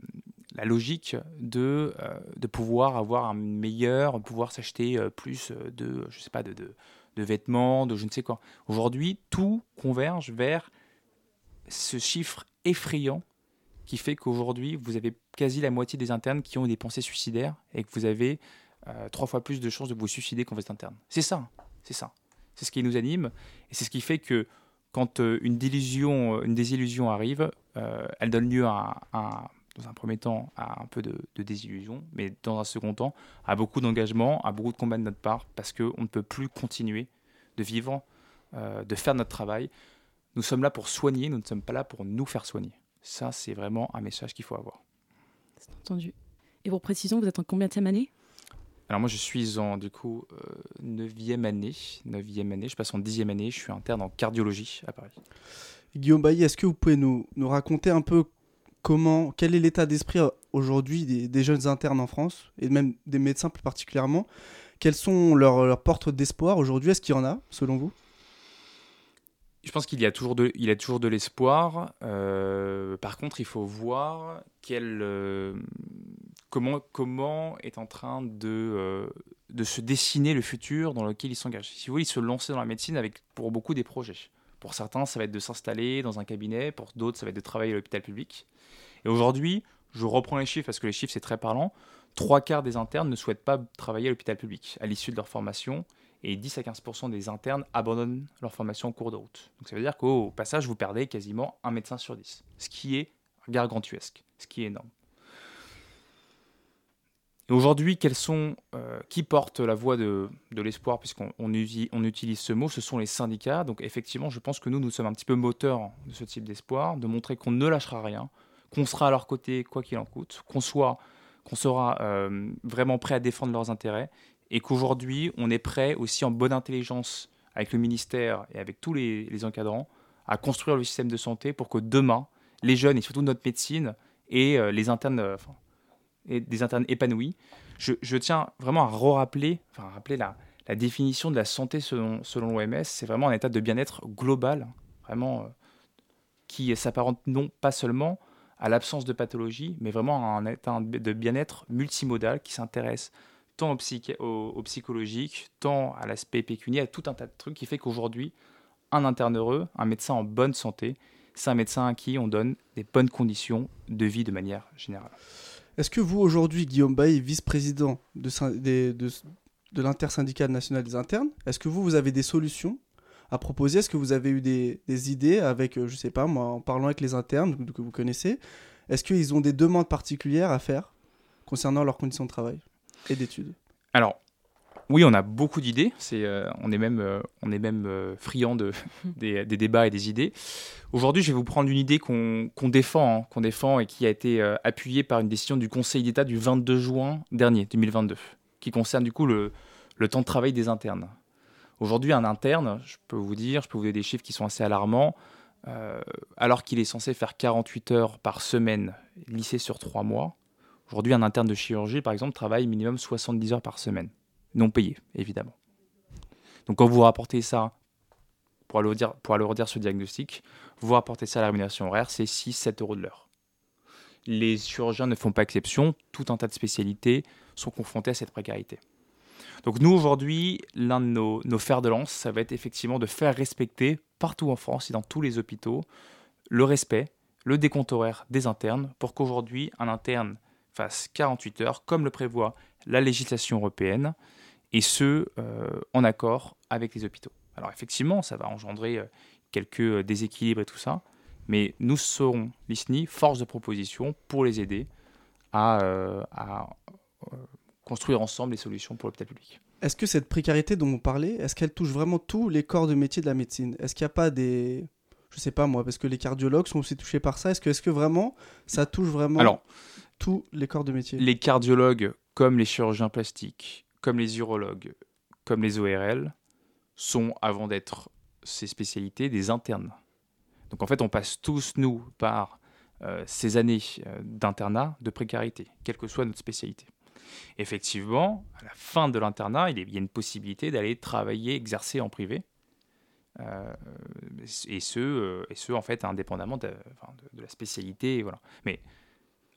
la 0.55 0.63
logique 0.63 1.17
de, 1.39 1.93
euh, 1.99 2.19
de 2.37 2.47
pouvoir 2.47 2.95
avoir 2.95 3.25
un 3.25 3.33
meilleur, 3.33 4.21
pouvoir 4.21 4.51
s'acheter 4.51 4.97
euh, 4.97 5.09
plus 5.09 5.51
de, 5.51 6.07
je 6.09 6.19
sais 6.19 6.29
pas, 6.29 6.41
de, 6.41 6.53
de, 6.53 6.73
de, 7.17 7.23
vêtements, 7.23 7.85
de 7.85 7.95
je 7.95 8.05
ne 8.05 8.09
sais 8.09 8.23
quoi. 8.23 8.39
Aujourd'hui, 8.67 9.19
tout 9.29 9.61
converge 9.79 10.31
vers 10.31 10.71
ce 11.67 11.97
chiffre 11.97 12.45
effrayant 12.63 13.21
qui 13.85 13.97
fait 13.97 14.15
qu'aujourd'hui, 14.15 14.75
vous 14.75 14.97
avez 14.97 15.13
quasi 15.37 15.61
la 15.61 15.71
moitié 15.71 15.97
des 15.97 16.11
internes 16.11 16.41
qui 16.41 16.57
ont 16.57 16.67
des 16.67 16.77
pensées 16.77 17.01
suicidaires 17.01 17.55
et 17.73 17.83
que 17.83 17.89
vous 17.93 18.05
avez 18.05 18.39
euh, 18.87 19.09
trois 19.09 19.27
fois 19.27 19.43
plus 19.43 19.59
de 19.59 19.69
chances 19.69 19.89
de 19.89 19.95
vous 19.95 20.07
suicider 20.07 20.45
qu'en 20.45 20.55
veste 20.55 20.71
interne. 20.71 20.95
C'est 21.09 21.21
ça, 21.21 21.49
c'est 21.83 21.93
ça. 21.93 22.13
C'est 22.55 22.65
ce 22.65 22.71
qui 22.71 22.83
nous 22.83 22.97
anime 22.97 23.31
et 23.71 23.75
c'est 23.75 23.85
ce 23.85 23.89
qui 23.89 24.01
fait 24.01 24.19
que 24.19 24.47
quand 24.91 25.19
euh, 25.19 25.39
une, 25.41 25.57
désillusion, 25.57 26.41
une 26.43 26.55
désillusion 26.55 27.09
arrive, 27.09 27.51
euh, 27.77 28.07
elle 28.19 28.29
donne 28.29 28.49
lieu 28.49 28.65
à, 28.65 29.01
dans 29.75 29.89
un 29.89 29.93
premier 29.93 30.17
temps 30.17 30.51
à 30.55 30.81
un 30.83 30.85
peu 30.85 31.01
de, 31.01 31.17
désillusion, 31.35 32.03
mais 32.13 32.33
dans 32.43 32.59
un 32.59 32.63
second 32.63 32.93
temps 32.93 33.13
à 33.43 33.55
beaucoup 33.55 33.81
d'engagement, 33.81 34.39
à 34.41 34.51
beaucoup 34.51 34.71
de 34.71 34.77
combats 34.77 34.97
de 34.97 35.03
notre 35.03 35.17
part, 35.17 35.45
parce 35.55 35.73
qu'on 35.73 36.01
ne 36.01 36.07
peut 36.07 36.23
plus 36.23 36.47
continuer 36.47 37.07
de 37.57 37.63
vivre, 37.63 38.03
de 38.53 38.95
faire 38.95 39.15
notre 39.15 39.29
travail. 39.29 39.69
Nous 40.35 40.43
sommes 40.43 40.63
là 40.63 40.69
pour 40.69 40.87
soigner, 40.87 41.27
nous 41.27 41.39
ne 41.39 41.43
sommes 41.43 41.61
pas 41.61 41.73
là 41.73 41.83
pour 41.83 42.05
nous 42.05 42.25
faire 42.25 42.45
soigner. 42.45 42.71
Ça, 43.05 43.31
c'est 43.31 43.53
vraiment 43.53 43.95
un 43.95 44.01
message 44.01 44.33
qu'il 44.33 44.43
faut 44.43 44.55
avoir. 44.55 44.81
C'est 45.57 45.71
entendu. 45.75 46.15
Et 46.65 46.71
pour 46.71 46.81
précision, 46.81 47.19
vous 47.19 47.27
êtes 47.27 47.37
en 47.37 47.43
combien 47.43 47.67
de 47.67 47.87
année? 47.87 48.11
Alors 48.89 48.99
moi 48.99 49.09
je 49.09 49.17
suis 49.17 49.57
en 49.57 49.77
du 49.77 49.89
coup 49.89 50.25
9e 50.83 51.43
euh, 51.43 51.47
année, 51.47 51.75
9e 52.07 52.51
année, 52.51 52.67
je 52.67 52.75
passe 52.75 52.93
en 52.93 52.99
10e 52.99 53.29
année, 53.29 53.49
je 53.49 53.59
suis 53.59 53.71
interne 53.71 54.01
en 54.01 54.09
cardiologie 54.09 54.81
à 54.87 54.91
Paris. 54.91 55.11
Guillaume 55.95 56.21
Bailly, 56.21 56.43
est-ce 56.43 56.57
que 56.57 56.65
vous 56.65 56.73
pouvez 56.73 56.97
nous, 56.97 57.27
nous 57.35 57.47
raconter 57.47 57.89
un 57.91 58.01
peu 58.01 58.25
comment, 58.81 59.31
quel 59.31 59.53
est 59.53 59.59
l'état 59.59 59.85
d'esprit 59.85 60.19
euh, 60.19 60.29
aujourd'hui 60.51 61.05
des, 61.05 61.43
jeunes 61.43 61.67
internes 61.67 61.99
en 61.99 62.07
France, 62.07 62.51
et 62.59 62.69
même 62.69 62.95
des 63.05 63.19
médecins 63.19 63.49
plus 63.49 63.63
particulièrement? 63.63 64.25
Quelles 64.79 64.95
sont 64.95 65.35
leurs, 65.35 65.65
leurs 65.65 65.81
portes 65.81 66.09
d'espoir 66.09 66.57
aujourd'hui? 66.57 66.91
Est-ce 66.91 67.01
qu'il 67.01 67.15
y 67.15 67.17
en 67.17 67.25
a, 67.25 67.39
selon 67.51 67.77
vous? 67.77 67.91
Je 69.65 69.71
pense 69.71 69.86
qu'il 69.86 69.99
y 69.99 70.06
a 70.06 70.12
toujours 70.12 70.36
de, 70.36 70.51
il 70.56 70.69
a 70.69 70.75
toujours 70.75 70.99
de 70.99 71.08
l'espoir. 71.08 71.93
Euh, 72.04 72.97
par 72.97 73.17
contre, 73.17 73.39
il 73.39 73.45
faut 73.45 73.65
voir 73.65 74.43
quel, 74.62 75.01
comment, 76.56 76.80
comment 76.93 77.58
est 77.63 77.78
en 77.78 77.86
train 77.86 78.21
de, 78.21 78.47
euh, 78.47 79.10
de 79.49 79.63
se 79.65 79.82
dessiner 79.82 80.34
le 80.34 80.41
futur 80.41 80.93
dans 80.93 81.04
lequel 81.04 81.32
il 81.32 81.36
s'engage. 81.36 81.69
Si 81.69 81.88
vous 81.88 81.95
voulez, 81.95 82.04
il 82.04 82.08
se 82.08 82.21
lancer 82.21 82.54
dans 82.54 82.60
la 82.60 82.65
médecine 82.65 82.95
avec 82.95 83.23
pour 83.34 83.51
beaucoup 83.51 83.73
des 83.73 83.84
projets. 83.84 84.15
Pour 84.62 84.73
certains, 84.73 85.06
ça 85.06 85.19
va 85.19 85.25
être 85.25 85.32
de 85.32 85.39
s'installer 85.39 86.01
dans 86.01 86.17
un 86.17 86.23
cabinet, 86.23 86.71
pour 86.71 86.91
d'autres, 86.95 87.17
ça 87.17 87.25
va 87.25 87.32
être 87.32 87.36
de 87.36 87.41
travailler 87.41 87.73
à 87.73 87.75
l'hôpital 87.75 88.01
public. 88.01 88.47
Et 89.04 89.10
aujourd'hui, 89.10 89.63
je 89.91 90.06
reprends 90.06 90.38
les 90.38 90.45
chiffres 90.45 90.65
parce 90.65 90.80
que 90.80 90.88
les 90.88 90.93
chiffres, 90.93 91.12
c'est 91.12 91.19
très 91.19 91.38
parlant. 91.38 91.73
Trois 92.15 92.39
quarts 92.39 92.63
des 92.63 92.78
internes 92.78 93.10
ne 93.10 93.15
souhaitent 93.17 93.43
pas 93.43 93.58
travailler 93.78 94.08
à 94.08 94.12
l'hôpital 94.12 94.38
public 94.38 94.78
à 94.80 94.86
l'issue 94.86 95.12
de 95.12 95.17
leur 95.17 95.28
formation 95.28 95.84
et 96.23 96.36
10 96.36 96.58
à 96.58 96.62
15% 96.62 97.10
des 97.10 97.30
internes 97.30 97.65
abandonnent 97.73 98.25
leur 98.41 98.54
formation 98.54 98.89
en 98.89 98.91
cours 98.91 99.12
de 99.12 99.15
route. 99.15 99.51
Donc 99.60 99.69
ça 99.69 99.75
veut 99.75 99.82
dire 99.82 99.97
qu'au 99.97 100.32
passage, 100.32 100.67
vous 100.67 100.75
perdez 100.75 101.08
quasiment 101.08 101.58
un 101.63 101.71
médecin 101.71 101.97
sur 101.97 102.15
10, 102.15 102.43
ce 102.58 102.69
qui 102.69 102.97
est 102.97 103.12
gargantuesque, 103.47 104.23
ce 104.38 104.47
qui 104.47 104.63
est 104.63 104.67
énorme. 104.67 104.89
Aujourd'hui, 107.51 107.99
euh, 108.73 108.99
qui 109.08 109.21
portent 109.21 109.60
la 109.60 109.75
voix 109.75 109.97
de, 109.97 110.30
l'espoir, 110.51 110.97
puisqu'on 110.97 111.32
on, 111.38 111.54
utilise 111.54 112.39
ce 112.39 112.54
mot, 112.54 112.69
ce 112.69 112.82
sont 112.82 112.97
les 112.97 113.06
syndicats. 113.06 113.63
Donc 113.63 113.82
effectivement, 113.82 114.32
je 114.32 114.39
pense 114.39 114.60
que 114.60 114.69
nous, 114.69 114.80
nous 114.80 114.89
sommes 114.89 115.06
un 115.06 115.13
petit 115.13 115.25
peu 115.25 115.36
moteurs 115.36 115.91
de 116.08 116.13
ce 116.13 116.23
type 116.23 116.43
d'espoir, 116.43 116.97
de 116.97 117.06
montrer 117.06 117.38
qu'on 117.38 117.51
ne 117.51 117.67
lâchera 117.67 118.01
rien, 118.01 118.32
qu'on 118.73 118.88
sera 118.88 119.08
à 119.08 119.12
leur 119.12 119.28
côté 119.28 119.63
quoi 119.63 119.84
qu'il 119.84 119.99
en 119.99 120.06
coûte, 120.06 120.41
qu'on 120.47 120.60
soit, 120.60 120.97
qu'on 121.43 121.56
sera 121.56 122.01
euh, 122.01 122.49
vraiment 122.63 122.97
prêt 122.97 123.13
à 123.13 123.19
défendre 123.19 123.54
leurs 123.54 123.69
intérêts, 123.69 124.10
et 124.51 124.60
qu'aujourd'hui, 124.60 125.31
on 125.38 125.49
est 125.49 125.60
prêt 125.60 125.95
aussi 125.95 126.25
en 126.25 126.31
bonne 126.31 126.53
intelligence 126.53 127.29
avec 127.55 127.71
le 127.71 127.79
ministère 127.79 128.45
et 128.53 128.60
avec 128.60 128.81
tous 128.81 128.93
les, 128.93 129.45
encadrants 129.45 129.88
à 130.27 130.38
construire 130.38 130.77
le 130.77 130.84
système 130.84 131.10
de 131.10 131.17
santé 131.17 131.53
pour 131.53 131.69
que 131.69 131.77
demain, 131.77 132.27
les 132.63 132.75
jeunes 132.75 132.97
et 132.97 133.01
surtout 133.01 133.21
notre 133.21 133.41
médecine 133.45 133.95
et 134.29 134.58
euh, 134.58 134.71
les 134.71 134.89
internes, 134.89 135.38
et 136.27 136.39
des 136.39 136.63
internes 136.63 136.86
épanouis. 136.88 137.36
Je, 137.77 138.17
tiens 138.17 138.49
vraiment 138.60 138.84
à 138.84 138.88
re-rappeler, 138.88 139.60
enfin, 139.71 139.89
rappeler 139.89 140.17
la, 140.17 140.36
définition 140.75 141.29
de 141.29 141.36
la 141.36 141.45
santé 141.45 141.79
selon, 141.79 142.23
selon 142.23 142.58
l'OMS. 142.58 142.84
C'est 142.84 143.05
vraiment 143.05 143.27
un 143.27 143.34
état 143.34 143.49
de 143.49 143.60
bien-être 143.60 144.08
global, 144.08 144.67
vraiment, 145.03 145.41
euh, 145.43 145.47
qui 146.47 146.75
s'apparente 146.75 147.19
non 147.27 147.49
pas 147.62 147.71
seulement 147.71 148.19
à 148.58 148.69
l'absence 148.69 149.05
de 149.05 149.13
pathologie, 149.13 149.75
mais 149.81 149.91
vraiment 149.91 150.36
à 150.36 150.38
un 150.38 150.45
état 150.45 150.79
de 150.81 151.13
bien-être 151.13 151.65
multimodal 151.69 152.41
qui 152.41 152.53
s'intéresse 152.53 153.12
tant 153.57 153.77
au, 154.19 154.63
psychologique, 154.63 155.49
tant 155.59 155.93
à 155.95 156.07
l'aspect 156.07 156.43
pécuniaire, 156.43 156.83
à 156.83 156.87
tout 156.87 157.03
un 157.07 157.13
tas 157.13 157.27
de 157.27 157.33
trucs 157.37 157.55
qui 157.55 157.65
fait 157.65 157.77
qu'aujourd'hui, 157.77 158.33
un 158.91 159.05
interne 159.05 159.37
heureux, 159.37 159.67
un 159.75 159.85
médecin 159.85 160.13
en 160.13 160.23
bonne 160.23 160.53
santé, 160.53 160.97
c'est 161.33 161.49
un 161.49 161.55
médecin 161.55 161.87
à 161.87 161.93
qui 161.93 162.17
on 162.17 162.27
donne 162.27 162.55
des 162.75 162.83
bonnes 162.83 163.09
conditions 163.09 163.69
de 163.89 164.05
vie 164.05 164.23
de 164.23 164.31
manière 164.31 164.67
générale. 164.77 165.11
Est-ce 165.77 165.89
que 165.89 166.01
vous, 166.01 166.19
aujourd'hui, 166.19 166.65
Guillaume 166.65 166.95
Bailly, 166.95 167.19
vice-président 167.19 167.99
de, 168.15 168.29
de, 168.57 169.09
de, 169.71 169.81
l'intersyndicale 169.81 170.49
nationale 170.49 170.83
des 170.83 170.95
internes, 170.95 171.29
est-ce 171.45 171.59
que 171.59 171.67
vous, 171.67 171.83
vous 171.83 171.95
avez 171.95 172.13
des 172.13 172.23
solutions 172.23 172.79
à 173.29 173.37
proposer? 173.37 173.79
Est-ce 173.79 173.89
que 173.89 173.97
vous 173.97 174.13
avez 174.13 174.29
eu 174.29 174.41
des, 174.41 174.79
des 174.87 175.11
idées 175.11 175.39
avec, 175.39 175.77
euh, 175.77 175.87
je 175.87 175.97
sais 175.97 176.11
pas 176.11 176.27
moi, 176.27 176.45
en 176.45 176.61
parlant 176.61 176.85
avec 176.85 177.01
les 177.01 177.13
internes 177.13 177.69
que 177.73 177.81
vous 177.81 177.91
connaissez 177.91 178.39
Est-ce 178.87 179.03
qu'ils 179.03 179.33
ont 179.33 179.41
des 179.41 179.51
demandes 179.51 179.89
particulières 179.89 180.51
à 180.51 180.59
faire 180.59 180.93
concernant 181.45 181.83
leurs 181.83 181.97
conditions 181.97 182.23
de 182.23 182.29
travail? 182.29 182.59
Et 183.09 183.15
d'études 183.15 183.53
Alors, 183.93 184.19
oui, 184.89 185.03
on 185.03 185.13
a 185.13 185.21
beaucoup 185.21 185.61
d'idées. 185.61 185.93
C'est, 185.97 186.23
euh, 186.23 186.49
on 186.61 186.71
est 186.71 186.77
même, 186.77 186.99
euh, 186.99 187.19
on 187.41 187.51
est 187.51 187.59
même 187.59 187.85
euh, 187.87 188.15
friand 188.17 188.55
de, 188.55 188.71
des, 189.05 189.45
débats 189.45 189.87
et 189.87 189.89
des 189.89 190.09
idées. 190.09 190.31
Aujourd'hui, 190.91 191.23
je 191.23 191.31
vais 191.31 191.35
vous 191.35 191.43
prendre 191.43 191.69
une 191.69 191.77
idée 191.77 191.97
qu'on, 191.97 192.51
défend, 192.63 193.21
hein, 193.21 193.27
qu'on 193.31 193.41
défend 193.41 193.79
et 193.79 193.85
qui 193.85 194.05
a 194.05 194.09
été 194.09 194.41
appuyée 194.63 195.03
par 195.03 195.19
une 195.19 195.27
décision 195.27 195.57
du 195.57 195.69
Conseil 195.69 196.03
d'État 196.03 196.23
du 196.23 196.37
22 196.37 196.79
juin 196.79 197.21
dernier, 197.31 197.65
2022, 197.65 198.15
qui 198.59 198.71
concerne 198.71 199.03
du 199.03 199.11
coup 199.11 199.25
le, 199.25 199.51
le 199.97 200.07
temps 200.07 200.21
de 200.21 200.25
travail 200.25 200.53
des 200.53 200.69
internes. 200.69 201.09
Aujourd'hui, 201.79 202.13
un 202.13 202.23
interne, 202.23 202.79
je 202.85 202.95
peux 203.07 203.17
vous 203.17 203.35
dire, 203.35 203.61
je 203.61 203.67
peux 203.67 203.77
vous 203.77 203.83
donner 203.83 203.93
des 203.93 204.03
chiffres 204.03 204.23
qui 204.23 204.31
sont 204.31 204.45
assez 204.45 204.63
alarmants. 204.63 205.15
alors 206.37 206.63
qu'il 206.63 206.79
est 206.79 206.85
censé 206.85 207.13
faire 207.13 207.35
48 207.35 207.91
heures 207.91 208.19
par 208.19 208.41
semaine, 208.41 208.93
lycée 209.27 209.57
sur 209.57 209.79
3 209.79 210.03
mois, 210.03 210.37
aujourd'hui, 210.87 211.13
un 211.13 211.21
interne 211.21 211.47
de 211.47 211.53
chirurgie, 211.53 212.01
par 212.01 212.13
exemple, 212.13 212.33
travaille 212.33 212.67
minimum 212.67 212.97
70 212.97 213.53
heures 213.53 213.61
par 213.61 213.79
semaine 213.79 214.09
non 214.55 214.69
payés, 214.69 214.97
évidemment. 215.13 215.55
Donc 216.65 216.77
quand 216.77 216.87
vous 216.87 217.01
rapportez 217.01 217.41
ça 217.41 217.77
pour 218.67 218.81
pour 219.21 219.35
alourdir 219.35 219.69
ce 219.69 219.79
diagnostic, 219.79 220.43
voire 220.79 220.99
apporter 220.99 221.25
ça 221.25 221.39
à 221.39 221.41
la 221.41 221.47
rémunération 221.47 221.87
horaire, 221.87 222.09
c'est 222.09 222.23
6-7 222.23 222.81
euros 222.81 222.95
de 222.95 223.01
l'heure. 223.01 223.29
Les 224.25 224.57
chirurgiens 224.57 225.07
ne 225.07 225.15
font 225.15 225.31
pas 225.31 225.43
exception, 225.43 225.93
tout 226.11 226.25
un 226.29 226.37
tas 226.37 226.47
de 226.47 226.53
spécialités 226.53 227.23
sont 227.55 227.69
confrontés 227.69 228.11
à 228.11 228.13
cette 228.15 228.31
précarité. 228.31 228.79
Donc 229.63 229.79
nous, 229.79 229.91
aujourd'hui, 229.91 230.61
l'un 230.73 230.99
de 230.99 231.05
nos, 231.05 231.41
nos 231.45 231.59
fers 231.59 231.81
de 231.81 231.89
lance, 231.89 232.11
ça 232.11 232.31
va 232.31 232.41
être 232.41 232.51
effectivement 232.51 232.97
de 232.97 233.05
faire 233.05 233.35
respecter 233.35 233.99
partout 234.17 234.49
en 234.49 234.55
France 234.55 234.89
et 234.89 234.93
dans 234.93 235.01
tous 235.01 235.21
les 235.21 235.37
hôpitaux 235.37 235.81
le 236.49 236.63
respect, 236.63 237.11
le 237.43 237.57
décompte 237.57 237.91
horaire 237.91 238.25
des 238.29 238.47
internes 238.47 238.91
pour 238.99 239.13
qu'aujourd'hui, 239.13 239.71
un 239.79 239.87
interne 239.87 240.37
fasse 240.75 241.07
48 241.13 241.61
heures, 241.61 241.85
comme 241.85 242.03
le 242.03 242.11
prévoit 242.11 242.55
la 242.85 243.01
législation 243.01 243.57
européenne, 243.57 244.13
et 244.73 244.81
ce, 244.81 245.25
euh, 245.39 245.69
en 245.93 246.03
accord 246.03 246.57
avec 246.69 246.93
les 246.95 247.05
hôpitaux. 247.05 247.31
Alors 247.55 247.71
effectivement, 247.71 248.21
ça 248.21 248.35
va 248.35 248.47
engendrer 248.47 248.97
euh, 248.97 249.05
quelques 249.51 249.79
euh, 249.79 250.03
déséquilibres 250.03 250.61
et 250.61 250.65
tout 250.65 250.77
ça, 250.77 251.01
mais 251.47 251.75
nous 251.79 251.97
serons, 251.97 252.51
l'ISNI, 252.67 253.05
force 253.05 253.39
de 253.39 253.45
proposition 253.45 254.13
pour 254.27 254.43
les 254.43 254.59
aider 254.59 254.88
à, 255.53 255.79
à 256.31 256.69
construire 257.85 258.19
ensemble 258.19 258.51
les 258.51 258.57
solutions 258.57 258.95
pour 258.97 259.07
l'hôpital 259.07 259.27
public. 259.27 259.61
Est-ce 259.81 259.95
que 259.95 260.05
cette 260.05 260.27
précarité 260.27 260.75
dont 260.75 260.88
vous 260.88 260.99
parlez, 260.99 261.35
est-ce 261.35 261.55
qu'elle 261.55 261.71
touche 261.71 261.89
vraiment 261.89 262.19
tous 262.19 262.49
les 262.49 262.63
corps 262.63 262.88
de 262.88 262.95
métier 262.95 263.21
de 263.21 263.27
la 263.27 263.35
médecine? 263.35 263.75
Est-ce 263.79 263.95
qu'il 263.95 264.03
n'y 264.03 264.07
a 264.07 264.13
pas 264.13 264.31
des... 264.31 264.88
Je 265.29 265.39
sais 265.39 265.51
pas 265.51 265.67
moi, 265.67 265.83
parce 265.83 265.97
que 265.97 266.07
les 266.07 266.17
cardiologues 266.17 266.67
sont 266.67 266.79
aussi 266.79 266.97
touchés 266.97 267.19
par 267.19 267.38
ça. 267.38 267.51
Est-ce 267.51 267.61
que, 267.61 267.69
est 267.69 267.73
-ce 267.73 267.81
que 267.81 267.89
vraiment 267.89 268.35
ça 268.65 268.85
touche 268.85 269.09
vraiment? 269.09 269.39
Alors, 269.39 269.61
tous 270.19 270.45
les 270.51 270.67
corps 270.67 270.84
de 270.84 270.91
métier 270.91 271.19
Les 271.19 271.38
cardiologues, 271.38 272.13
comme 272.34 272.58
les 272.58 272.65
chirurgiens 272.65 273.10
plastiques, 273.10 273.86
comme 274.01 274.19
les 274.19 274.39
urologues, 274.39 274.93
comme 275.43 275.63
les 275.63 275.80
ORL, 275.80 276.34
sont, 276.95 277.34
avant 277.41 277.67
d'être 277.67 278.10
ces 278.43 278.67
spécialités, 278.67 279.30
des 279.30 279.49
internes. 279.49 279.91
Donc 280.69 280.84
en 280.84 280.88
fait, 280.88 281.01
on 281.01 281.10
passe 281.10 281.41
tous, 281.41 281.73
nous, 281.78 282.04
par 282.17 282.60
euh, 283.01 283.23
ces 283.28 283.58
années 283.58 283.82
euh, 284.08 284.19
d'internat 284.23 284.97
de 285.01 285.10
précarité, 285.10 285.67
quelle 285.84 285.97
que 285.97 286.08
soit 286.08 286.25
notre 286.25 286.39
spécialité. 286.39 286.86
Effectivement, 287.58 288.45
à 288.60 288.63
la 288.63 288.71
fin 288.73 289.10
de 289.10 289.19
l'internat, 289.19 289.71
il, 289.71 289.89
y 289.91 289.95
a 289.95 289.99
une 289.99 290.08
possibilité 290.08 290.71
d'aller 290.71 290.95
travailler, 290.95 291.56
exercer 291.56 291.99
en 291.99 292.10
privé, 292.10 292.43
euh, 293.41 293.73
et, 294.67 294.80
ce, 294.80 295.45
et 295.49 295.56
ce, 295.56 295.73
en 295.73 295.82
fait, 295.82 296.06
indépendamment 296.06 296.58
de, 296.58 296.71
la 297.34 297.49
spécialité. 297.49 298.23
Mais 298.65 298.80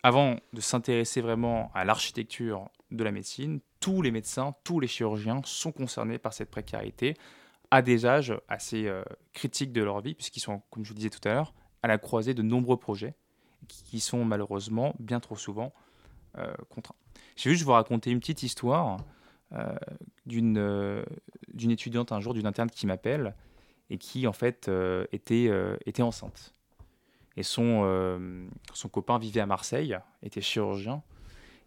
avant 0.02 0.36
de 0.52 0.60
s'intéresser 0.60 1.20
vraiment 1.20 1.70
à 1.74 1.84
l'architecture 1.84 2.70
de 2.90 3.04
la 3.04 3.10
médecine, 3.10 3.60
tous 3.80 4.02
les 4.02 4.10
médecins, 4.10 4.54
tous 4.64 4.80
les 4.80 4.86
chirurgiens 4.86 5.40
sont 5.44 5.72
concernés 5.72 6.18
par 6.18 6.32
cette 6.32 6.50
précarité 6.50 7.14
à 7.70 7.82
des 7.82 8.06
âges 8.06 8.34
assez 8.48 8.86
euh, 8.86 9.02
critiques 9.32 9.72
de 9.72 9.82
leur 9.82 10.00
vie, 10.00 10.14
puisqu'ils 10.14 10.40
sont, 10.40 10.62
comme 10.70 10.84
je 10.84 10.88
vous 10.88 10.94
disais 10.94 11.10
tout 11.10 11.26
à 11.28 11.34
l'heure, 11.34 11.52
à 11.82 11.88
la 11.88 11.98
croisée 11.98 12.34
de 12.34 12.42
nombreux 12.42 12.78
projets 12.78 13.14
qui 13.66 14.00
sont 14.00 14.24
malheureusement 14.24 14.94
bien 14.98 15.20
trop 15.20 15.36
souvent 15.36 15.74
euh, 16.38 16.54
contraints. 16.70 16.94
Je 17.36 17.48
vais 17.48 17.54
juste 17.54 17.64
vous 17.64 17.72
raconter 17.72 18.10
une 18.10 18.20
petite 18.20 18.42
histoire 18.42 18.98
euh, 19.52 19.74
d'une 20.26 21.04
étudiante 21.70 22.12
un 22.12 22.20
jour, 22.20 22.34
d'une 22.34 22.46
interne 22.46 22.70
qui 22.70 22.86
m'appelle 22.86 23.34
et 23.90 23.98
qui 23.98 24.26
en 24.26 24.32
fait 24.32 24.70
était 25.12 26.02
enceinte 26.02 26.54
et 27.38 27.44
son, 27.44 27.82
euh, 27.84 28.48
son 28.74 28.88
copain 28.88 29.16
vivait 29.16 29.40
à 29.40 29.46
Marseille, 29.46 29.96
était 30.24 30.40
chirurgien 30.40 31.04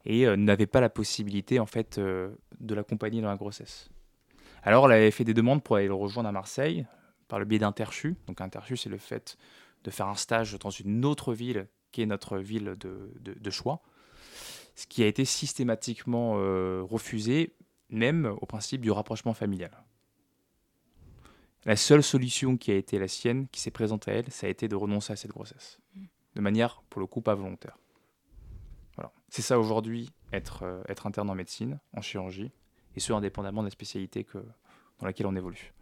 et 0.04 0.28
euh, 0.28 0.36
n'avait 0.36 0.68
pas 0.68 0.82
la 0.82 0.90
possibilité 0.90 1.60
en 1.60 1.66
fait 1.66 1.98
euh, 1.98 2.36
de 2.60 2.76
l'accompagner 2.76 3.22
dans 3.22 3.30
la 3.30 3.38
grossesse. 3.38 3.90
Alors 4.64 4.86
elle 4.88 4.98
avait 4.98 5.12
fait 5.12 5.24
des 5.24 5.34
demandes 5.34 5.64
pour 5.64 5.78
aller 5.78 5.88
le 5.88 5.94
rejoindre 5.94 6.28
à 6.28 6.34
Marseille 6.34 6.86
par 7.30 7.40
le 7.40 7.46
biais 7.46 7.58
d'Interchu. 7.58 8.18
Donc 8.28 8.42
Interchu 8.42 8.76
c'est 8.76 8.90
le 8.90 8.98
fait 8.98 9.38
de 9.86 9.92
faire 9.92 10.08
un 10.08 10.16
stage 10.16 10.60
dans 10.60 10.72
une 10.72 11.06
autre 11.06 11.34
ville 11.34 11.68
qui 11.94 12.02
est 12.02 12.06
notre 12.06 12.38
ville 12.38 12.76
de, 12.78 13.50
choix, 13.50 13.82
ce 14.76 14.88
qui 14.88 15.04
a 15.04 15.08
été 15.08 15.24
systématiquement 15.24 16.34
refusé, 16.84 17.56
même 17.90 18.26
au 18.42 18.46
principe 18.46 18.82
du 18.82 18.92
rapprochement 18.92 19.34
familial. 19.34 19.72
La 21.66 21.76
seule 21.76 22.02
solution 22.02 22.58
qui 22.58 22.72
a 22.72 22.76
été 22.76 22.98
la 22.98 23.08
sienne, 23.08 23.48
qui 23.52 23.62
s'est 23.62 23.72
présentée 23.72 24.12
à 24.12 24.14
elle, 24.16 24.32
ça 24.32 24.48
a 24.48 24.50
été 24.50 24.68
de 24.68 24.76
renoncer 24.76 25.14
à 25.14 25.16
cette 25.16 25.32
grossesse. 25.32 25.80
Mm. 25.96 26.06
De 26.36 26.42
manière, 26.42 26.82
pour 26.90 27.02
le 27.02 27.08
coup, 27.08 27.22
pas 27.22 27.36
volontaire. 27.36 27.78
Voilà. 28.96 29.12
C'est 29.30 29.44
ça 29.44 29.60
aujourd'hui, 29.60 30.10
être, 30.34 30.64
euh, 30.64 30.82
être 30.88 31.06
interne 31.06 31.30
en 31.30 31.36
médecine, 31.36 31.80
en 31.94 32.02
chirurgie, 32.02 32.52
et 32.96 33.00
ce, 33.00 33.14
indépendamment 33.14 33.62
de 33.62 33.68
la 33.68 33.72
spécialité 33.72 34.24
que, 34.24 34.40
dans 35.00 35.06
laquelle 35.06 35.28
on 35.28 35.36
évolue. 35.36 35.74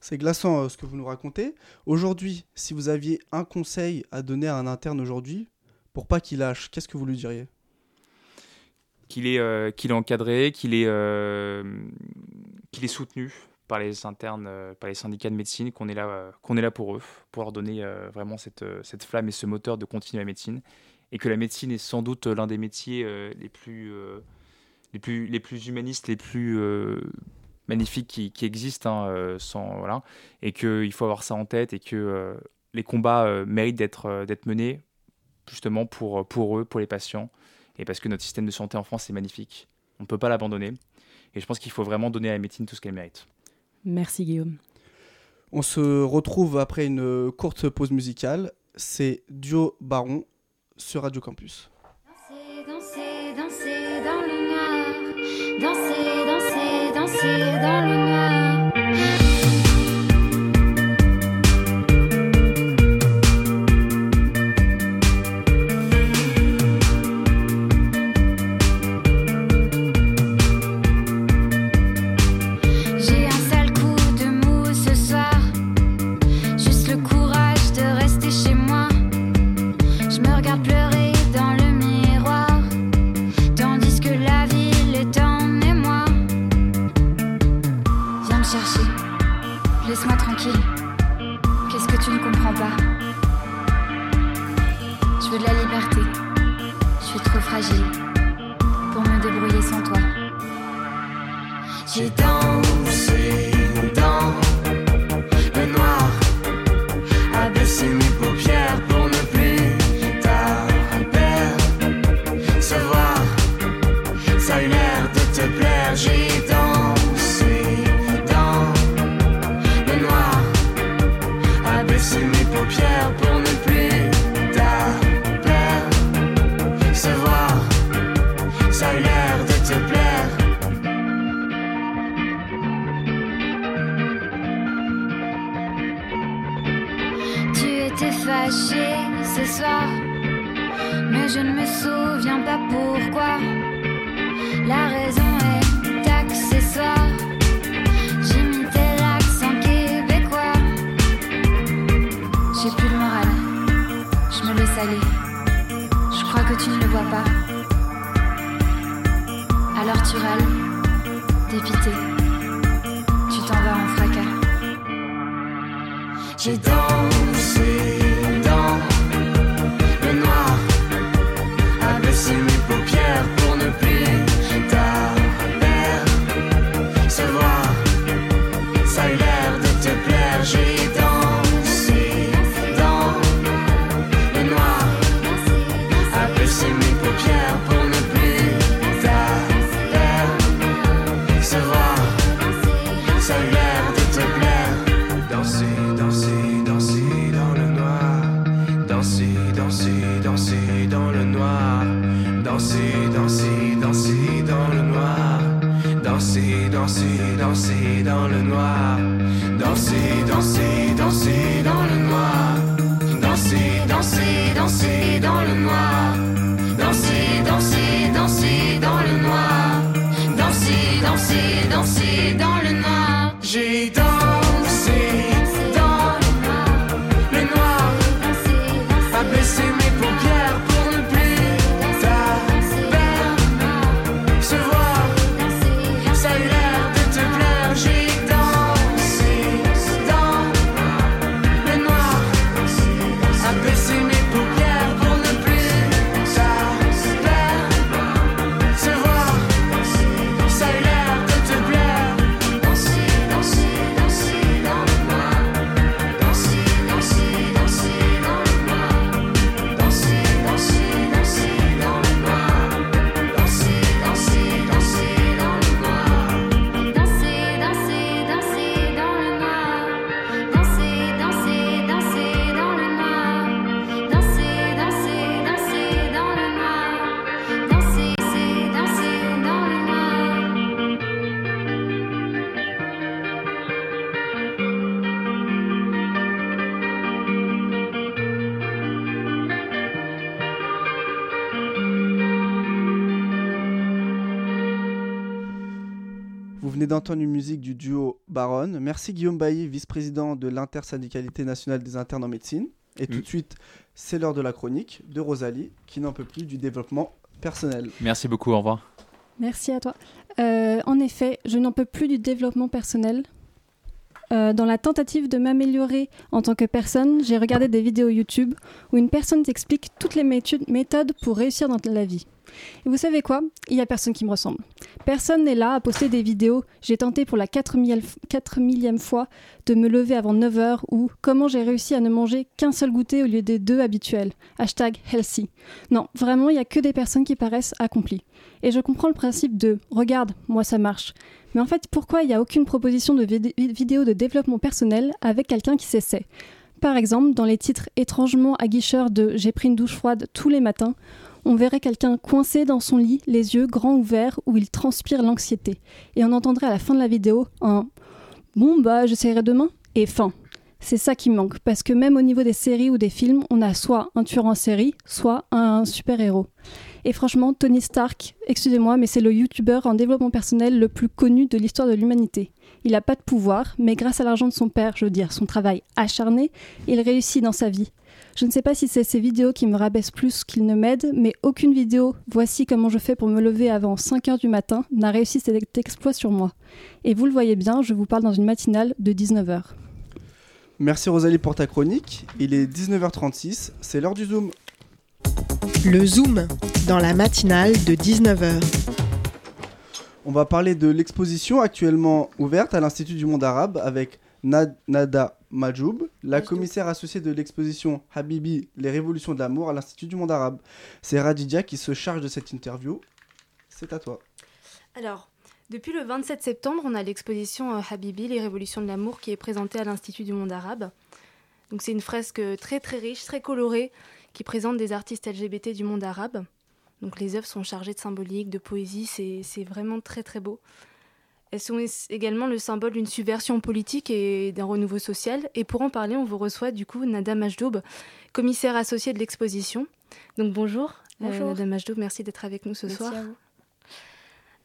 C'est 0.00 0.18
glaçant 0.18 0.62
euh, 0.62 0.68
ce 0.68 0.76
que 0.76 0.86
vous 0.86 0.96
nous 0.96 1.04
racontez. 1.04 1.54
Aujourd'hui, 1.84 2.44
si 2.54 2.72
vous 2.72 2.88
aviez 2.88 3.18
un 3.32 3.44
conseil 3.44 4.04
à 4.12 4.22
donner 4.22 4.46
à 4.46 4.56
un 4.56 4.68
interne 4.68 5.00
aujourd'hui, 5.00 5.48
pour 5.92 6.06
pas 6.06 6.20
qu'il 6.20 6.38
lâche, 6.38 6.70
qu'est-ce 6.70 6.86
que 6.86 6.96
vous 6.96 7.06
lui 7.06 7.16
diriez? 7.16 7.48
Qu'il 9.08 9.26
est, 9.26 9.38
euh, 9.38 9.72
qu'il 9.72 9.90
est 9.90 9.94
encadré, 9.94 10.52
qu'il 10.52 10.74
est, 10.74 10.84
qu'il 12.70 12.84
est 12.84 12.88
soutenu, 12.88 13.32
par 13.68 13.78
les 13.78 14.06
internes, 14.06 14.46
euh, 14.48 14.74
par 14.74 14.88
les 14.88 14.94
syndicats 14.94 15.30
de 15.30 15.36
médecine, 15.36 15.70
qu'on 15.70 15.88
est, 15.88 15.94
là, 15.94 16.08
euh, 16.08 16.30
qu'on 16.42 16.56
est 16.56 16.62
là 16.62 16.70
pour 16.70 16.96
eux, 16.96 17.02
pour 17.30 17.44
leur 17.44 17.52
donner 17.52 17.84
euh, 17.84 18.08
vraiment 18.08 18.36
cette, 18.36 18.64
flamme 19.04 19.28
et 19.28 19.32
ce 19.32 19.46
moteur 19.46 19.78
de 19.78 19.84
continuer 19.84 20.20
la 20.20 20.24
médecine. 20.24 20.62
Et 21.12 21.18
que 21.18 21.28
la 21.28 21.36
médecine 21.36 21.70
est 21.70 21.78
sans 21.78 22.02
doute 22.02 22.26
l'un 22.26 22.46
des 22.46 22.58
métiers 22.58 23.02
les, 23.34 23.48
plus, 23.48 23.90
les, 24.92 24.98
plus, 24.98 25.26
les 25.26 25.40
plus 25.40 25.66
humanistes, 25.66 26.06
les 26.06 26.16
plus 26.16 26.60
magnifiques 27.66 28.30
qui, 28.34 28.44
existent. 28.44 29.06
Hein, 29.06 29.36
sans, 29.38 29.78
voilà. 29.78 30.02
Et 30.42 30.52
qu'il 30.52 30.92
faut 30.92 31.06
avoir 31.06 31.22
ça 31.22 31.34
en 31.34 31.46
tête 31.46 31.72
et 31.72 31.78
que 31.78 32.36
les 32.74 32.82
combats 32.82 33.42
méritent 33.46 33.76
d'être, 33.76 34.26
d'être 34.26 34.44
menés 34.44 34.82
justement 35.48 35.86
pour, 35.86 36.28
pour 36.28 36.58
eux, 36.58 36.66
pour 36.66 36.78
les 36.78 36.86
patients. 36.86 37.30
Et 37.78 37.86
parce 37.86 38.00
que 38.00 38.08
notre 38.10 38.22
système 38.22 38.44
de 38.44 38.50
santé 38.50 38.76
en 38.76 38.84
France 38.84 39.08
est 39.08 39.14
magnifique. 39.14 39.66
On 40.00 40.02
ne 40.02 40.08
peut 40.08 40.18
pas 40.18 40.28
l'abandonner. 40.28 40.74
Et 41.34 41.40
je 41.40 41.46
pense 41.46 41.58
qu'il 41.58 41.72
faut 41.72 41.84
vraiment 41.84 42.10
donner 42.10 42.28
à 42.28 42.32
la 42.32 42.38
médecine 42.38 42.66
tout 42.66 42.76
ce 42.76 42.82
qu'elle 42.82 42.92
mérite. 42.92 43.26
Merci 43.84 44.24
Guillaume. 44.24 44.56
On 45.52 45.62
se 45.62 46.02
retrouve 46.02 46.58
après 46.58 46.86
une 46.86 47.32
courte 47.32 47.68
pause 47.68 47.90
musicale. 47.90 48.52
C'est 48.74 49.22
Duo 49.30 49.76
Baron 49.80 50.24
sur 50.76 51.02
Radio 51.02 51.20
Campus. 51.20 51.70
Danser, 52.06 52.64
danser, 52.66 53.34
danser 53.36 54.04
dans 54.04 54.20
le 54.20 54.38
noir. 54.48 54.88
Danser, 55.60 56.24
danser, 56.26 56.92
danser 56.94 57.38
dans 57.60 57.86
le 57.86 58.06
noir. 58.06 58.47
D'entendre 296.88 297.22
une 297.22 297.30
musique 297.30 297.60
du 297.60 297.74
duo 297.74 298.20
Baronne. 298.28 298.78
Merci 298.80 299.12
Guillaume 299.12 299.38
Bailly, 299.38 299.68
vice-président 299.68 300.34
de 300.34 300.48
l'intersyndicalité 300.48 301.44
nationale 301.44 301.82
des 301.82 301.96
internes 301.96 302.24
en 302.24 302.28
médecine. 302.28 302.66
Et 302.98 303.06
tout 303.06 303.18
Mm. 303.18 303.20
de 303.20 303.26
suite, 303.26 303.54
c'est 303.94 304.18
l'heure 304.18 304.34
de 304.34 304.40
la 304.40 304.52
chronique 304.52 305.02
de 305.08 305.20
Rosalie, 305.20 305.70
qui 305.86 306.00
n'en 306.00 306.12
peut 306.12 306.24
plus 306.24 306.44
du 306.44 306.58
développement 306.58 307.14
personnel. 307.40 307.90
Merci 308.00 308.26
beaucoup, 308.26 308.50
au 308.50 308.58
revoir. 308.58 308.90
Merci 309.38 309.70
à 309.70 309.78
toi. 309.78 309.94
Euh, 310.40 310.80
en 310.86 310.98
effet, 310.98 311.38
je 311.44 311.58
n'en 311.58 311.70
peux 311.70 311.84
plus 311.84 312.08
du 312.08 312.18
développement 312.18 312.66
personnel. 312.68 313.22
Euh, 314.32 314.52
dans 314.52 314.66
la 314.66 314.78
tentative 314.78 315.28
de 315.28 315.38
m'améliorer 315.38 316.10
en 316.32 316.42
tant 316.42 316.54
que 316.54 316.66
personne, 316.66 317.24
j'ai 317.24 317.38
regardé 317.38 317.68
des 317.68 317.80
vidéos 317.80 318.08
YouTube 318.08 318.54
où 318.92 318.96
une 318.96 319.08
personne 319.08 319.42
t'explique 319.42 319.88
toutes 319.98 320.14
les 320.14 320.24
méthodes 320.24 321.12
pour 321.22 321.36
réussir 321.36 321.68
dans 321.68 321.78
la 321.84 322.04
vie. 322.04 322.26
Et 322.86 322.88
vous 322.88 322.96
savez 322.96 323.22
quoi? 323.22 323.40
Il 323.68 323.76
n'y 323.76 323.82
a 323.82 323.86
personne 323.86 324.12
qui 324.12 324.24
me 324.24 324.30
ressemble. 324.30 324.58
Personne 325.04 325.44
n'est 325.44 325.54
là 325.54 325.74
à 325.74 325.80
poster 325.80 326.08
des 326.08 326.22
vidéos. 326.22 326.64
J'ai 326.82 326.96
tenté 326.96 327.24
pour 327.24 327.36
la 327.36 327.46
4 327.46 327.76
millième 327.76 328.98
fois 328.98 329.28
de 329.66 329.74
me 329.74 329.88
lever 329.88 330.16
avant 330.16 330.34
9h 330.34 330.80
ou 330.90 331.10
comment 331.20 331.48
j'ai 331.48 331.62
réussi 331.62 331.94
à 331.94 332.00
ne 332.00 332.08
manger 332.08 332.46
qu'un 332.56 332.72
seul 332.72 332.90
goûter 332.90 333.22
au 333.22 333.26
lieu 333.26 333.42
des 333.42 333.58
deux 333.58 333.80
habituels. 333.80 334.32
Hashtag 334.58 334.98
healthy. 335.12 335.48
Non, 335.90 336.08
vraiment, 336.14 336.48
il 336.50 336.54
n'y 336.54 336.58
a 336.58 336.64
que 336.64 336.80
des 336.80 336.92
personnes 336.92 337.24
qui 337.24 337.36
paraissent 337.36 337.74
accomplies. 337.78 338.24
Et 338.62 338.70
je 338.70 338.80
comprends 338.80 339.08
le 339.08 339.14
principe 339.14 339.56
de 339.56 339.78
regarde, 339.90 340.32
moi 340.48 340.64
ça 340.64 340.78
marche. 340.78 341.14
Mais 341.54 341.60
en 341.60 341.66
fait, 341.66 341.84
pourquoi 341.90 342.22
il 342.22 342.28
n'y 342.28 342.34
a 342.34 342.40
aucune 342.40 342.64
proposition 342.64 343.14
de 343.14 343.24
vid- 343.24 343.54
vidéo 343.56 344.04
de 344.04 344.12
développement 344.12 344.58
personnel 344.58 345.12
avec 345.20 345.46
quelqu'un 345.46 345.76
qui 345.76 345.86
s'essaie 345.86 346.26
Par 346.80 346.96
exemple, 346.96 347.34
dans 347.34 347.44
les 347.44 347.58
titres 347.58 347.88
étrangement 347.96 348.54
aguicheurs 348.56 349.10
de 349.10 349.32
J'ai 349.36 349.52
pris 349.52 349.68
une 349.68 349.76
douche 349.76 349.94
froide 349.96 350.26
tous 350.32 350.48
les 350.48 350.60
matins, 350.60 350.94
on 351.44 351.54
verrait 351.54 351.80
quelqu'un 351.80 352.18
coincé 352.18 352.64
dans 352.64 352.80
son 352.80 352.98
lit, 352.98 353.22
les 353.26 353.54
yeux 353.54 353.66
grands 353.66 353.94
ouverts, 353.94 354.38
où 354.44 354.56
il 354.56 354.68
transpire 354.68 355.22
l'anxiété. 355.22 355.80
Et 356.16 356.24
on 356.24 356.32
entendrait 356.32 356.66
à 356.66 356.70
la 356.70 356.78
fin 356.78 356.94
de 356.94 356.98
la 356.98 357.08
vidéo 357.08 357.46
un 357.62 357.86
Bon 358.56 358.80
bah 358.80 359.06
j'essaierai 359.06 359.42
demain 359.42 359.68
et 359.94 360.04
fin. 360.06 360.32
C'est 360.80 360.96
ça 360.96 361.14
qui 361.14 361.30
manque, 361.30 361.58
parce 361.60 361.82
que 361.82 361.92
même 361.92 362.16
au 362.16 362.22
niveau 362.22 362.42
des 362.42 362.52
séries 362.52 362.90
ou 362.90 362.98
des 362.98 363.08
films, 363.08 363.44
on 363.50 363.62
a 363.62 363.72
soit 363.74 364.10
un 364.14 364.24
tueur 364.24 364.46
en 364.46 364.54
série, 364.54 364.94
soit 365.06 365.44
un 365.50 365.84
super-héros. 365.84 366.46
Et 367.04 367.12
franchement, 367.12 367.52
Tony 367.52 367.80
Stark, 367.80 368.34
excusez-moi, 368.46 368.96
mais 368.96 369.06
c'est 369.06 369.20
le 369.20 369.32
youtubeur 369.32 369.86
en 369.86 369.94
développement 369.94 370.30
personnel 370.30 370.78
le 370.78 370.88
plus 370.88 371.08
connu 371.08 371.46
de 371.46 371.58
l'histoire 371.58 371.88
de 371.88 371.94
l'humanité. 371.94 372.50
Il 372.84 372.92
n'a 372.92 373.00
pas 373.00 373.14
de 373.14 373.22
pouvoir, 373.22 373.74
mais 373.78 373.96
grâce 373.96 374.20
à 374.20 374.24
l'argent 374.24 374.48
de 374.48 374.52
son 374.52 374.68
père, 374.68 374.96
je 374.96 375.04
veux 375.04 375.10
dire 375.10 375.32
son 375.32 375.46
travail 375.46 375.82
acharné, 375.96 376.50
il 376.86 377.00
réussit 377.00 377.42
dans 377.42 377.52
sa 377.52 377.68
vie. 377.68 377.90
Je 378.36 378.46
ne 378.46 378.50
sais 378.50 378.62
pas 378.62 378.74
si 378.74 378.86
c'est 378.86 379.04
ces 379.04 379.18
vidéos 379.18 379.52
qui 379.52 379.66
me 379.66 379.76
rabaissent 379.76 380.12
plus 380.12 380.44
qu'ils 380.44 380.64
ne 380.64 380.74
m'aident, 380.74 381.10
mais 381.12 381.32
aucune 381.42 381.74
vidéo, 381.74 382.14
voici 382.30 382.66
comment 382.66 382.88
je 382.88 382.98
fais 382.98 383.16
pour 383.16 383.28
me 383.28 383.40
lever 383.40 383.68
avant 383.68 383.96
5h 383.96 384.38
du 384.38 384.48
matin, 384.48 384.84
n'a 384.92 385.10
réussi 385.10 385.40
cet 385.40 385.76
exploit 385.76 386.12
sur 386.12 386.30
moi. 386.30 386.52
Et 387.04 387.14
vous 387.14 387.26
le 387.26 387.32
voyez 387.32 387.56
bien, 387.56 387.82
je 387.82 387.94
vous 387.94 388.06
parle 388.06 388.22
dans 388.22 388.32
une 388.32 388.44
matinale 388.44 388.94
de 388.98 389.12
19h. 389.12 389.62
Merci 390.78 391.08
Rosalie 391.08 391.38
pour 391.38 391.56
ta 391.56 391.66
chronique. 391.66 392.26
Il 392.38 392.54
est 392.54 392.66
19h36, 392.66 393.72
c'est 393.80 394.00
l'heure 394.00 394.14
du 394.14 394.26
Zoom. 394.26 394.52
Le 395.84 396.06
Zoom, 396.06 396.46
dans 396.88 396.98
la 396.98 397.14
matinale 397.14 397.72
de 397.84 397.94
19h. 397.94 398.60
On 400.24 400.32
va 400.32 400.44
parler 400.44 400.74
de 400.74 400.88
l'exposition 400.88 401.60
actuellement 401.60 402.30
ouverte 402.38 402.74
à 402.74 402.80
l'Institut 402.80 403.14
du 403.14 403.26
monde 403.26 403.44
arabe 403.44 403.78
avec 403.82 404.18
Nad- 404.42 404.76
Nada 404.88 405.38
Majoub, 405.50 406.08
la 406.22 406.40
commissaire 406.40 406.88
associée 406.88 407.20
de 407.20 407.30
l'exposition 407.30 408.02
Habibi, 408.14 408.68
les 408.76 408.90
révolutions 408.90 409.34
de 409.34 409.38
l'amour 409.38 409.70
à 409.70 409.72
l'Institut 409.72 410.06
du 410.06 410.16
monde 410.16 410.30
arabe. 410.30 410.60
C'est 411.02 411.20
Radidia 411.20 411.62
qui 411.62 411.76
se 411.76 411.94
charge 411.94 412.20
de 412.20 412.28
cette 412.28 412.52
interview. 412.52 413.00
C'est 413.68 413.92
à 413.92 413.98
toi. 413.98 414.18
Alors, 414.96 415.28
depuis 415.70 415.92
le 415.92 416.02
27 416.04 416.42
septembre, 416.42 416.82
on 416.84 416.94
a 416.94 417.02
l'exposition 417.02 417.76
euh, 417.76 417.80
Habibi, 417.90 418.28
les 418.28 418.40
révolutions 418.40 418.80
de 418.80 418.86
l'amour, 418.86 419.20
qui 419.20 419.30
est 419.30 419.36
présentée 419.36 419.78
à 419.78 419.84
l'Institut 419.84 420.24
du 420.24 420.32
monde 420.32 420.52
arabe. 420.52 420.90
Donc 421.70 421.82
c'est 421.82 421.92
une 421.92 422.00
fresque 422.00 422.40
très 422.58 422.80
très 422.80 422.98
riche, 422.98 423.24
très 423.24 423.40
colorée, 423.42 423.92
qui 424.32 424.42
présente 424.42 424.76
des 424.78 424.92
artistes 424.92 425.26
LGBT 425.26 425.72
du 425.74 425.84
monde 425.84 426.02
arabe. 426.02 426.44
Donc 427.02 427.20
les 427.20 427.36
œuvres 427.36 427.46
sont 427.46 427.62
chargées 427.62 427.94
de 427.94 427.98
symbolique, 427.98 428.50
de 428.50 428.58
poésie, 428.58 429.06
c'est 429.06 429.40
c'est 429.42 429.64
vraiment 429.64 430.00
très 430.00 430.22
très 430.22 430.40
beau. 430.40 430.60
Elles 431.50 431.60
sont 431.60 431.82
également 432.10 432.46
le 432.46 432.58
symbole 432.58 432.92
d'une 432.92 433.06
subversion 433.06 433.60
politique 433.60 434.10
et 434.10 434.52
d'un 434.52 434.66
renouveau 434.66 434.98
social. 434.98 435.48
Et 435.54 435.64
pour 435.64 435.80
en 435.80 435.88
parler, 435.88 436.14
on 436.14 436.24
vous 436.24 436.36
reçoit 436.36 436.72
du 436.72 436.84
coup 436.84 437.06
Nada 437.06 437.34
Majdoub, 437.34 437.80
commissaire 438.34 438.76
associée 438.76 439.14
de 439.14 439.18
l'exposition. 439.18 439.86
Donc 440.36 440.52
bonjour, 440.52 440.90
euh, 441.22 441.28
Bonjour. 441.28 441.46
Nada 441.48 441.64
Majdoub, 441.64 441.94
merci 441.96 442.22
d'être 442.22 442.44
avec 442.44 442.66
nous 442.66 442.74
ce 442.74 442.86
Merci 442.86 443.02
soir. 443.02 443.14
à 443.14 443.22
vous. 443.22 443.34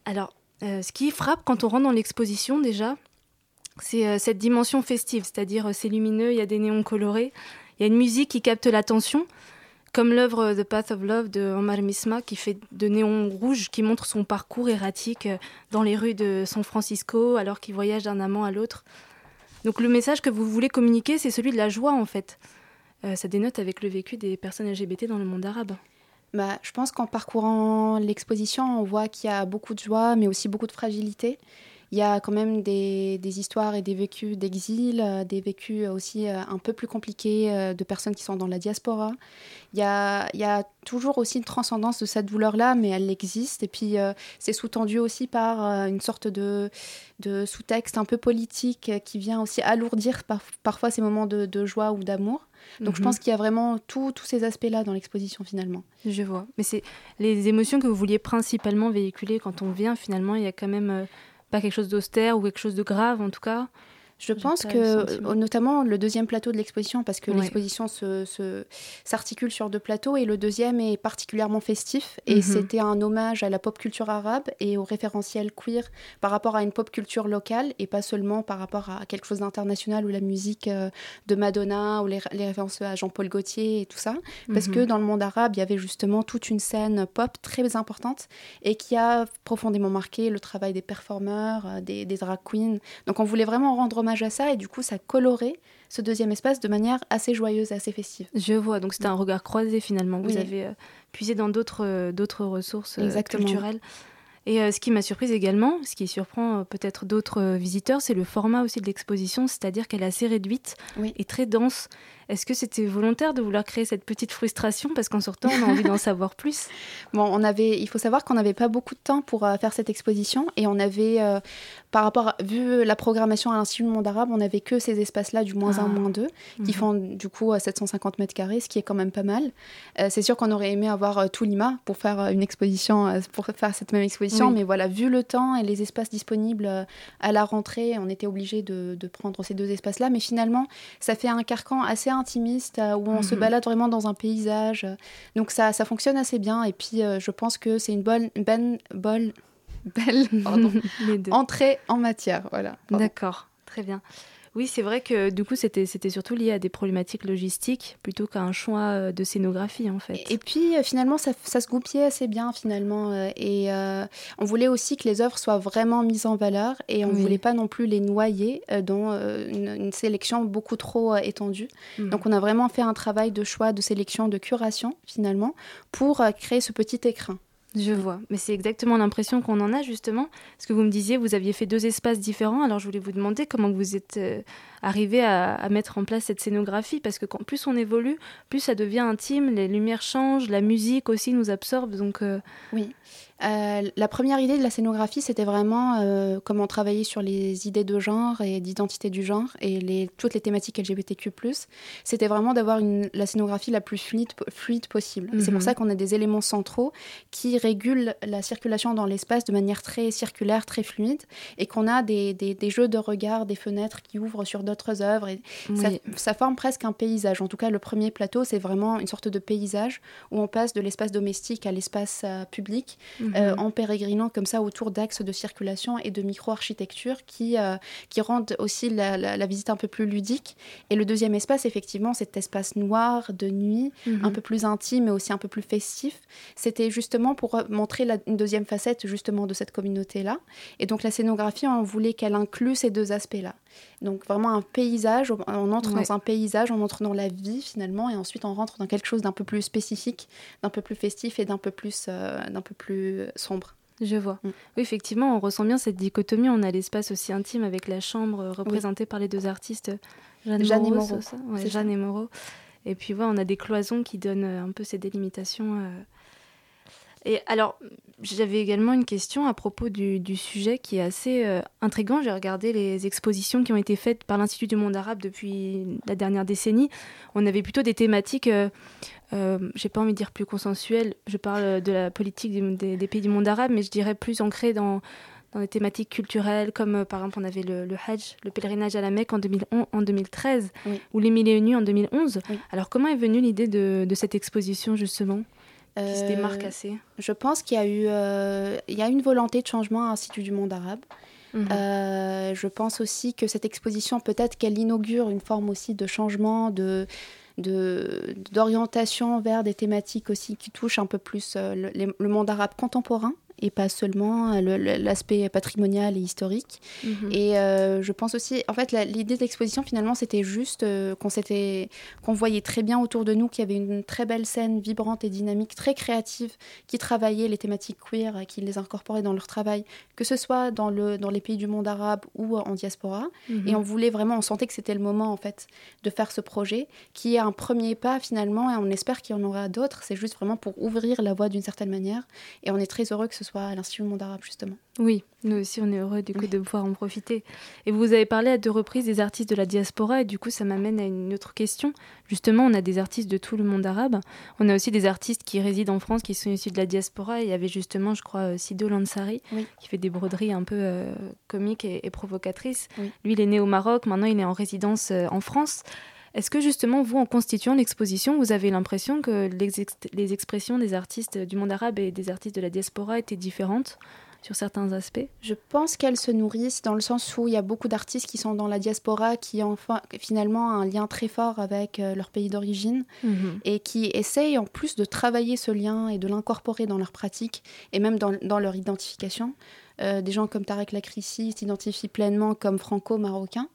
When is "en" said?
21.92-22.04, 63.20-63.30, 151.88-151.96, 159.90-159.98, 166.26-166.36, 179.60-179.72, 185.98-186.04, 217.42-217.48, 223.58-223.70, 289.32-289.38, 289.92-290.02, 291.76-291.82, 318.68-318.74, 332.56-332.74, 335.32-335.36, 339.38-339.42, 346.84-346.92, 355.96-355.98, 364.44-364.52, 365.30-365.40, 367.18-367.26, 384.58-384.64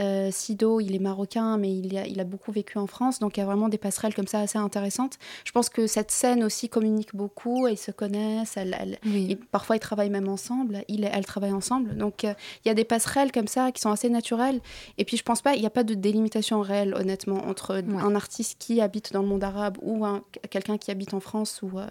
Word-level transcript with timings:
Euh, 0.00 0.30
Sido, 0.32 0.80
il 0.80 0.94
est 0.94 0.98
marocain, 0.98 1.56
mais 1.56 1.72
il 1.74 1.96
a, 1.96 2.06
il 2.06 2.18
a 2.20 2.24
beaucoup 2.24 2.50
vécu 2.52 2.78
en 2.78 2.86
France, 2.86 3.20
donc 3.20 3.36
il 3.36 3.40
y 3.40 3.42
a 3.42 3.46
vraiment 3.46 3.68
des 3.68 3.78
passerelles 3.78 4.12
comme 4.12 4.26
ça 4.26 4.40
assez 4.40 4.58
intéressantes. 4.58 5.18
Je 5.44 5.52
pense 5.52 5.68
que 5.70 5.86
cette 5.86 6.10
scène 6.10 6.42
aussi 6.42 6.68
communique 6.68 7.14
beaucoup, 7.14 7.68
ils 7.68 7.78
se 7.78 7.92
connaissent, 7.92 8.56
elles- 8.56 8.76
elles- 8.78 8.98
Oui. 9.06 9.28
et 9.30 9.36
parfois 9.36 9.76
ils 9.76 9.80
travaillent 9.80 10.10
même 10.10 10.28
ensemble, 10.28 10.82
il 10.88 11.04
et 11.04 11.10
elle 11.12 11.24
travaillent 11.24 11.52
ensemble. 11.52 11.96
Donc 11.96 12.24
euh, 12.24 12.34
il 12.64 12.68
y 12.68 12.70
a 12.70 12.74
des 12.74 12.84
passerelles 12.84 13.30
comme 13.32 13.46
ça 13.46 13.70
qui 13.72 13.80
sont 13.80 13.90
assez 13.90 14.08
naturelles. 14.10 14.60
Et 14.98 15.04
puis 15.04 15.16
je 15.16 15.22
pense 15.22 15.42
pas, 15.42 15.54
il 15.54 15.60
n'y 15.60 15.66
a 15.66 15.70
pas 15.70 15.84
de 15.84 15.94
délimitation 15.94 16.60
réelle, 16.60 16.92
honnêtement, 16.94 17.46
entre 17.46 17.76
Ouais. 17.76 18.02
un 18.02 18.14
artiste 18.16 18.56
qui 18.58 18.80
habite 18.80 19.12
dans 19.12 19.22
le 19.22 19.28
monde 19.28 19.44
arabe 19.44 19.78
ou 19.80 20.04
un- 20.04 20.22
quelqu'un 20.50 20.76
qui 20.76 20.90
habite 20.90 21.14
en 21.14 21.20
France 21.20 21.60
ou 21.62 21.78
euh, 21.78 21.86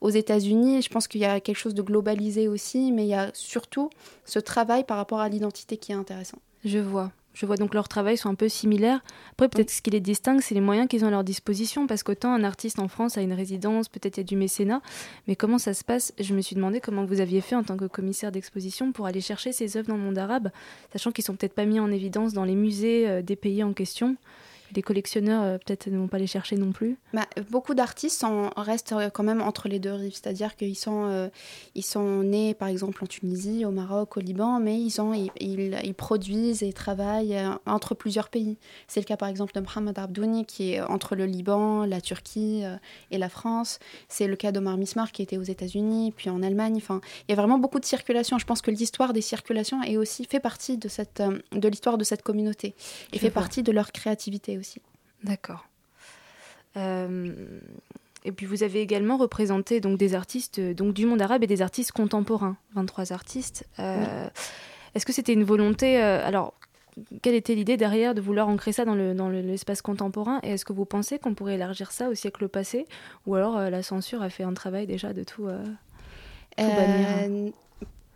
aux 0.00 0.10
États-Unis. 0.10 0.80
Je 0.82 0.88
pense 0.90 1.08
qu'il 1.08 1.20
y 1.20 1.24
a 1.24 1.40
quelque 1.40 1.56
chose 1.58 1.74
de 1.74 1.82
globalisé 1.82 2.46
aussi, 2.46 2.92
mais 2.92 3.02
il 3.04 3.08
y 3.08 3.14
a 3.14 3.17
surtout 3.34 3.90
ce 4.24 4.38
travail 4.38 4.84
par 4.84 4.96
rapport 4.96 5.20
à 5.20 5.28
l'identité 5.28 5.76
qui 5.76 5.92
est 5.92 5.96
intéressant. 5.96 6.38
Je 6.64 6.78
vois. 6.78 7.12
Je 7.38 7.46
vois 7.46 7.56
donc 7.56 7.72
leurs 7.72 7.86
travails 7.86 8.16
sont 8.16 8.30
un 8.30 8.34
peu 8.34 8.48
similaires. 8.48 9.00
Après, 9.30 9.48
peut-être 9.48 9.70
ce 9.70 9.80
qui 9.80 9.90
les 9.90 10.00
distingue, 10.00 10.40
c'est 10.40 10.56
les 10.56 10.60
moyens 10.60 10.88
qu'ils 10.88 11.04
ont 11.04 11.06
à 11.08 11.12
leur 11.12 11.22
disposition. 11.22 11.86
Parce 11.86 12.02
qu'autant 12.02 12.32
un 12.32 12.42
artiste 12.42 12.80
en 12.80 12.88
France 12.88 13.16
a 13.16 13.22
une 13.22 13.32
résidence, 13.32 13.88
peut-être 13.88 14.16
il 14.16 14.20
y 14.20 14.22
a 14.22 14.24
du 14.24 14.34
mécénat. 14.34 14.82
Mais 15.28 15.36
comment 15.36 15.58
ça 15.58 15.72
se 15.72 15.84
passe? 15.84 16.12
Je 16.18 16.34
me 16.34 16.40
suis 16.40 16.56
demandé 16.56 16.80
comment 16.80 17.04
vous 17.04 17.20
aviez 17.20 17.40
fait 17.40 17.54
en 17.54 17.62
tant 17.62 17.76
que 17.76 17.84
commissaire 17.84 18.32
d'exposition 18.32 18.90
pour 18.90 19.06
aller 19.06 19.20
chercher 19.20 19.52
ces 19.52 19.76
œuvres 19.76 19.86
dans 19.86 19.96
le 19.96 20.02
monde 20.02 20.18
arabe, 20.18 20.50
sachant 20.92 21.12
qu'ils 21.12 21.22
sont 21.22 21.36
peut-être 21.36 21.54
pas 21.54 21.64
mis 21.64 21.78
en 21.78 21.92
évidence 21.92 22.32
dans 22.32 22.44
les 22.44 22.56
musées 22.56 23.08
euh, 23.08 23.22
des 23.22 23.36
pays 23.36 23.62
en 23.62 23.72
question. 23.72 24.16
Les 24.74 24.82
collectionneurs, 24.82 25.42
euh, 25.42 25.58
peut-être, 25.58 25.86
ne 25.88 25.98
vont 25.98 26.08
pas 26.08 26.18
les 26.18 26.26
chercher 26.26 26.56
non 26.56 26.72
plus. 26.72 26.96
Bah, 27.14 27.26
beaucoup 27.50 27.74
d'artistes 27.74 28.24
restent 28.56 28.92
euh, 28.92 29.08
quand 29.10 29.22
même 29.22 29.40
entre 29.40 29.68
les 29.68 29.78
deux 29.78 29.92
rives, 29.92 30.12
c'est-à-dire 30.14 30.56
qu'ils 30.56 30.76
sont, 30.76 31.04
euh, 31.06 31.28
ils 31.74 31.82
sont 31.84 32.22
nés 32.22 32.54
par 32.54 32.68
exemple 32.68 33.02
en 33.04 33.06
Tunisie, 33.06 33.64
au 33.64 33.70
Maroc, 33.70 34.16
au 34.16 34.20
Liban, 34.20 34.60
mais 34.60 34.78
ils, 34.80 35.00
ont, 35.00 35.14
ils, 35.14 35.30
ils- 35.40 35.78
ils 35.84 35.94
produisent 35.94 36.62
et 36.62 36.72
travaillent 36.72 37.38
entre 37.66 37.94
plusieurs 37.94 38.28
pays. 38.28 38.58
C'est 38.88 39.00
le 39.00 39.04
cas 39.06 39.16
par 39.16 39.28
exemple 39.28 39.52
de 39.54 39.60
Mohamed 39.60 39.98
Abdouni 39.98 40.44
qui 40.44 40.72
est 40.72 40.80
entre 40.82 41.14
le 41.16 41.24
Liban, 41.26 41.84
la 41.86 42.00
Turquie 42.00 42.62
euh, 42.64 42.76
et 43.10 43.18
la 43.18 43.28
France. 43.28 43.78
C'est 44.08 44.26
le 44.26 44.36
cas 44.36 44.52
d'Omar 44.52 44.76
Mismar 44.76 45.12
qui 45.12 45.22
était 45.22 45.38
aux 45.38 45.42
États-Unis, 45.42 46.12
puis 46.16 46.28
en 46.30 46.42
Allemagne. 46.42 46.74
Enfin, 46.76 47.00
il 47.28 47.30
y 47.30 47.32
a 47.32 47.36
vraiment 47.36 47.58
beaucoup 47.58 47.80
de 47.80 47.84
circulation. 47.86 48.38
Je 48.38 48.44
pense 48.44 48.60
que 48.60 48.70
l'histoire 48.70 49.12
des 49.12 49.22
circulations 49.22 49.82
est 49.82 49.96
aussi 49.96 50.24
fait 50.26 50.40
partie 50.40 50.76
de, 50.76 50.88
cette, 50.88 51.22
de 51.52 51.68
l'histoire 51.68 51.96
de 51.96 52.04
cette 52.04 52.22
communauté 52.22 52.74
et 53.12 53.18
fait 53.18 53.30
partie 53.30 53.62
de 53.62 53.72
leur 53.72 53.92
créativité 53.92 54.57
aussi. 54.58 54.80
D'accord. 55.24 55.66
Euh, 56.76 57.32
et 58.24 58.32
puis 58.32 58.46
vous 58.46 58.62
avez 58.62 58.80
également 58.80 59.16
représenté 59.16 59.80
donc 59.80 59.98
des 59.98 60.14
artistes 60.14 60.58
euh, 60.58 60.74
donc 60.74 60.92
du 60.92 61.06
monde 61.06 61.22
arabe 61.22 61.42
et 61.44 61.46
des 61.46 61.62
artistes 61.62 61.92
contemporains, 61.92 62.56
23 62.74 63.12
artistes. 63.12 63.66
Euh, 63.78 64.28
Est-ce 64.94 65.06
que 65.06 65.12
c'était 65.12 65.32
une 65.32 65.44
volonté 65.44 66.02
euh, 66.02 66.24
Alors, 66.26 66.54
quelle 67.22 67.34
était 67.34 67.54
l'idée 67.54 67.76
derrière 67.76 68.14
de 68.14 68.20
vouloir 68.20 68.48
ancrer 68.48 68.72
ça 68.72 68.84
dans 68.84 68.94
le 68.94 69.14
dans 69.14 69.28
le- 69.28 69.40
l'espace 69.40 69.82
contemporain? 69.82 70.40
Et 70.42 70.50
est-ce 70.50 70.64
que 70.64 70.72
vous 70.72 70.84
pensez 70.84 71.18
qu'on 71.18 71.34
pourrait 71.34 71.54
élargir 71.54 71.90
ça 71.92 72.08
au 72.08 72.14
siècle 72.14 72.48
passé? 72.48 72.86
Ou 73.26 73.34
alors 73.36 73.56
euh, 73.56 73.70
la 73.70 73.82
censure 73.82 74.20
a 74.22 74.30
fait 74.30 74.42
un 74.44 74.54
travail 74.54 74.86
déjà 74.86 75.12
de 75.12 75.24
tout, 75.24 75.48
tout 76.56 76.72
bannir? 76.74 77.08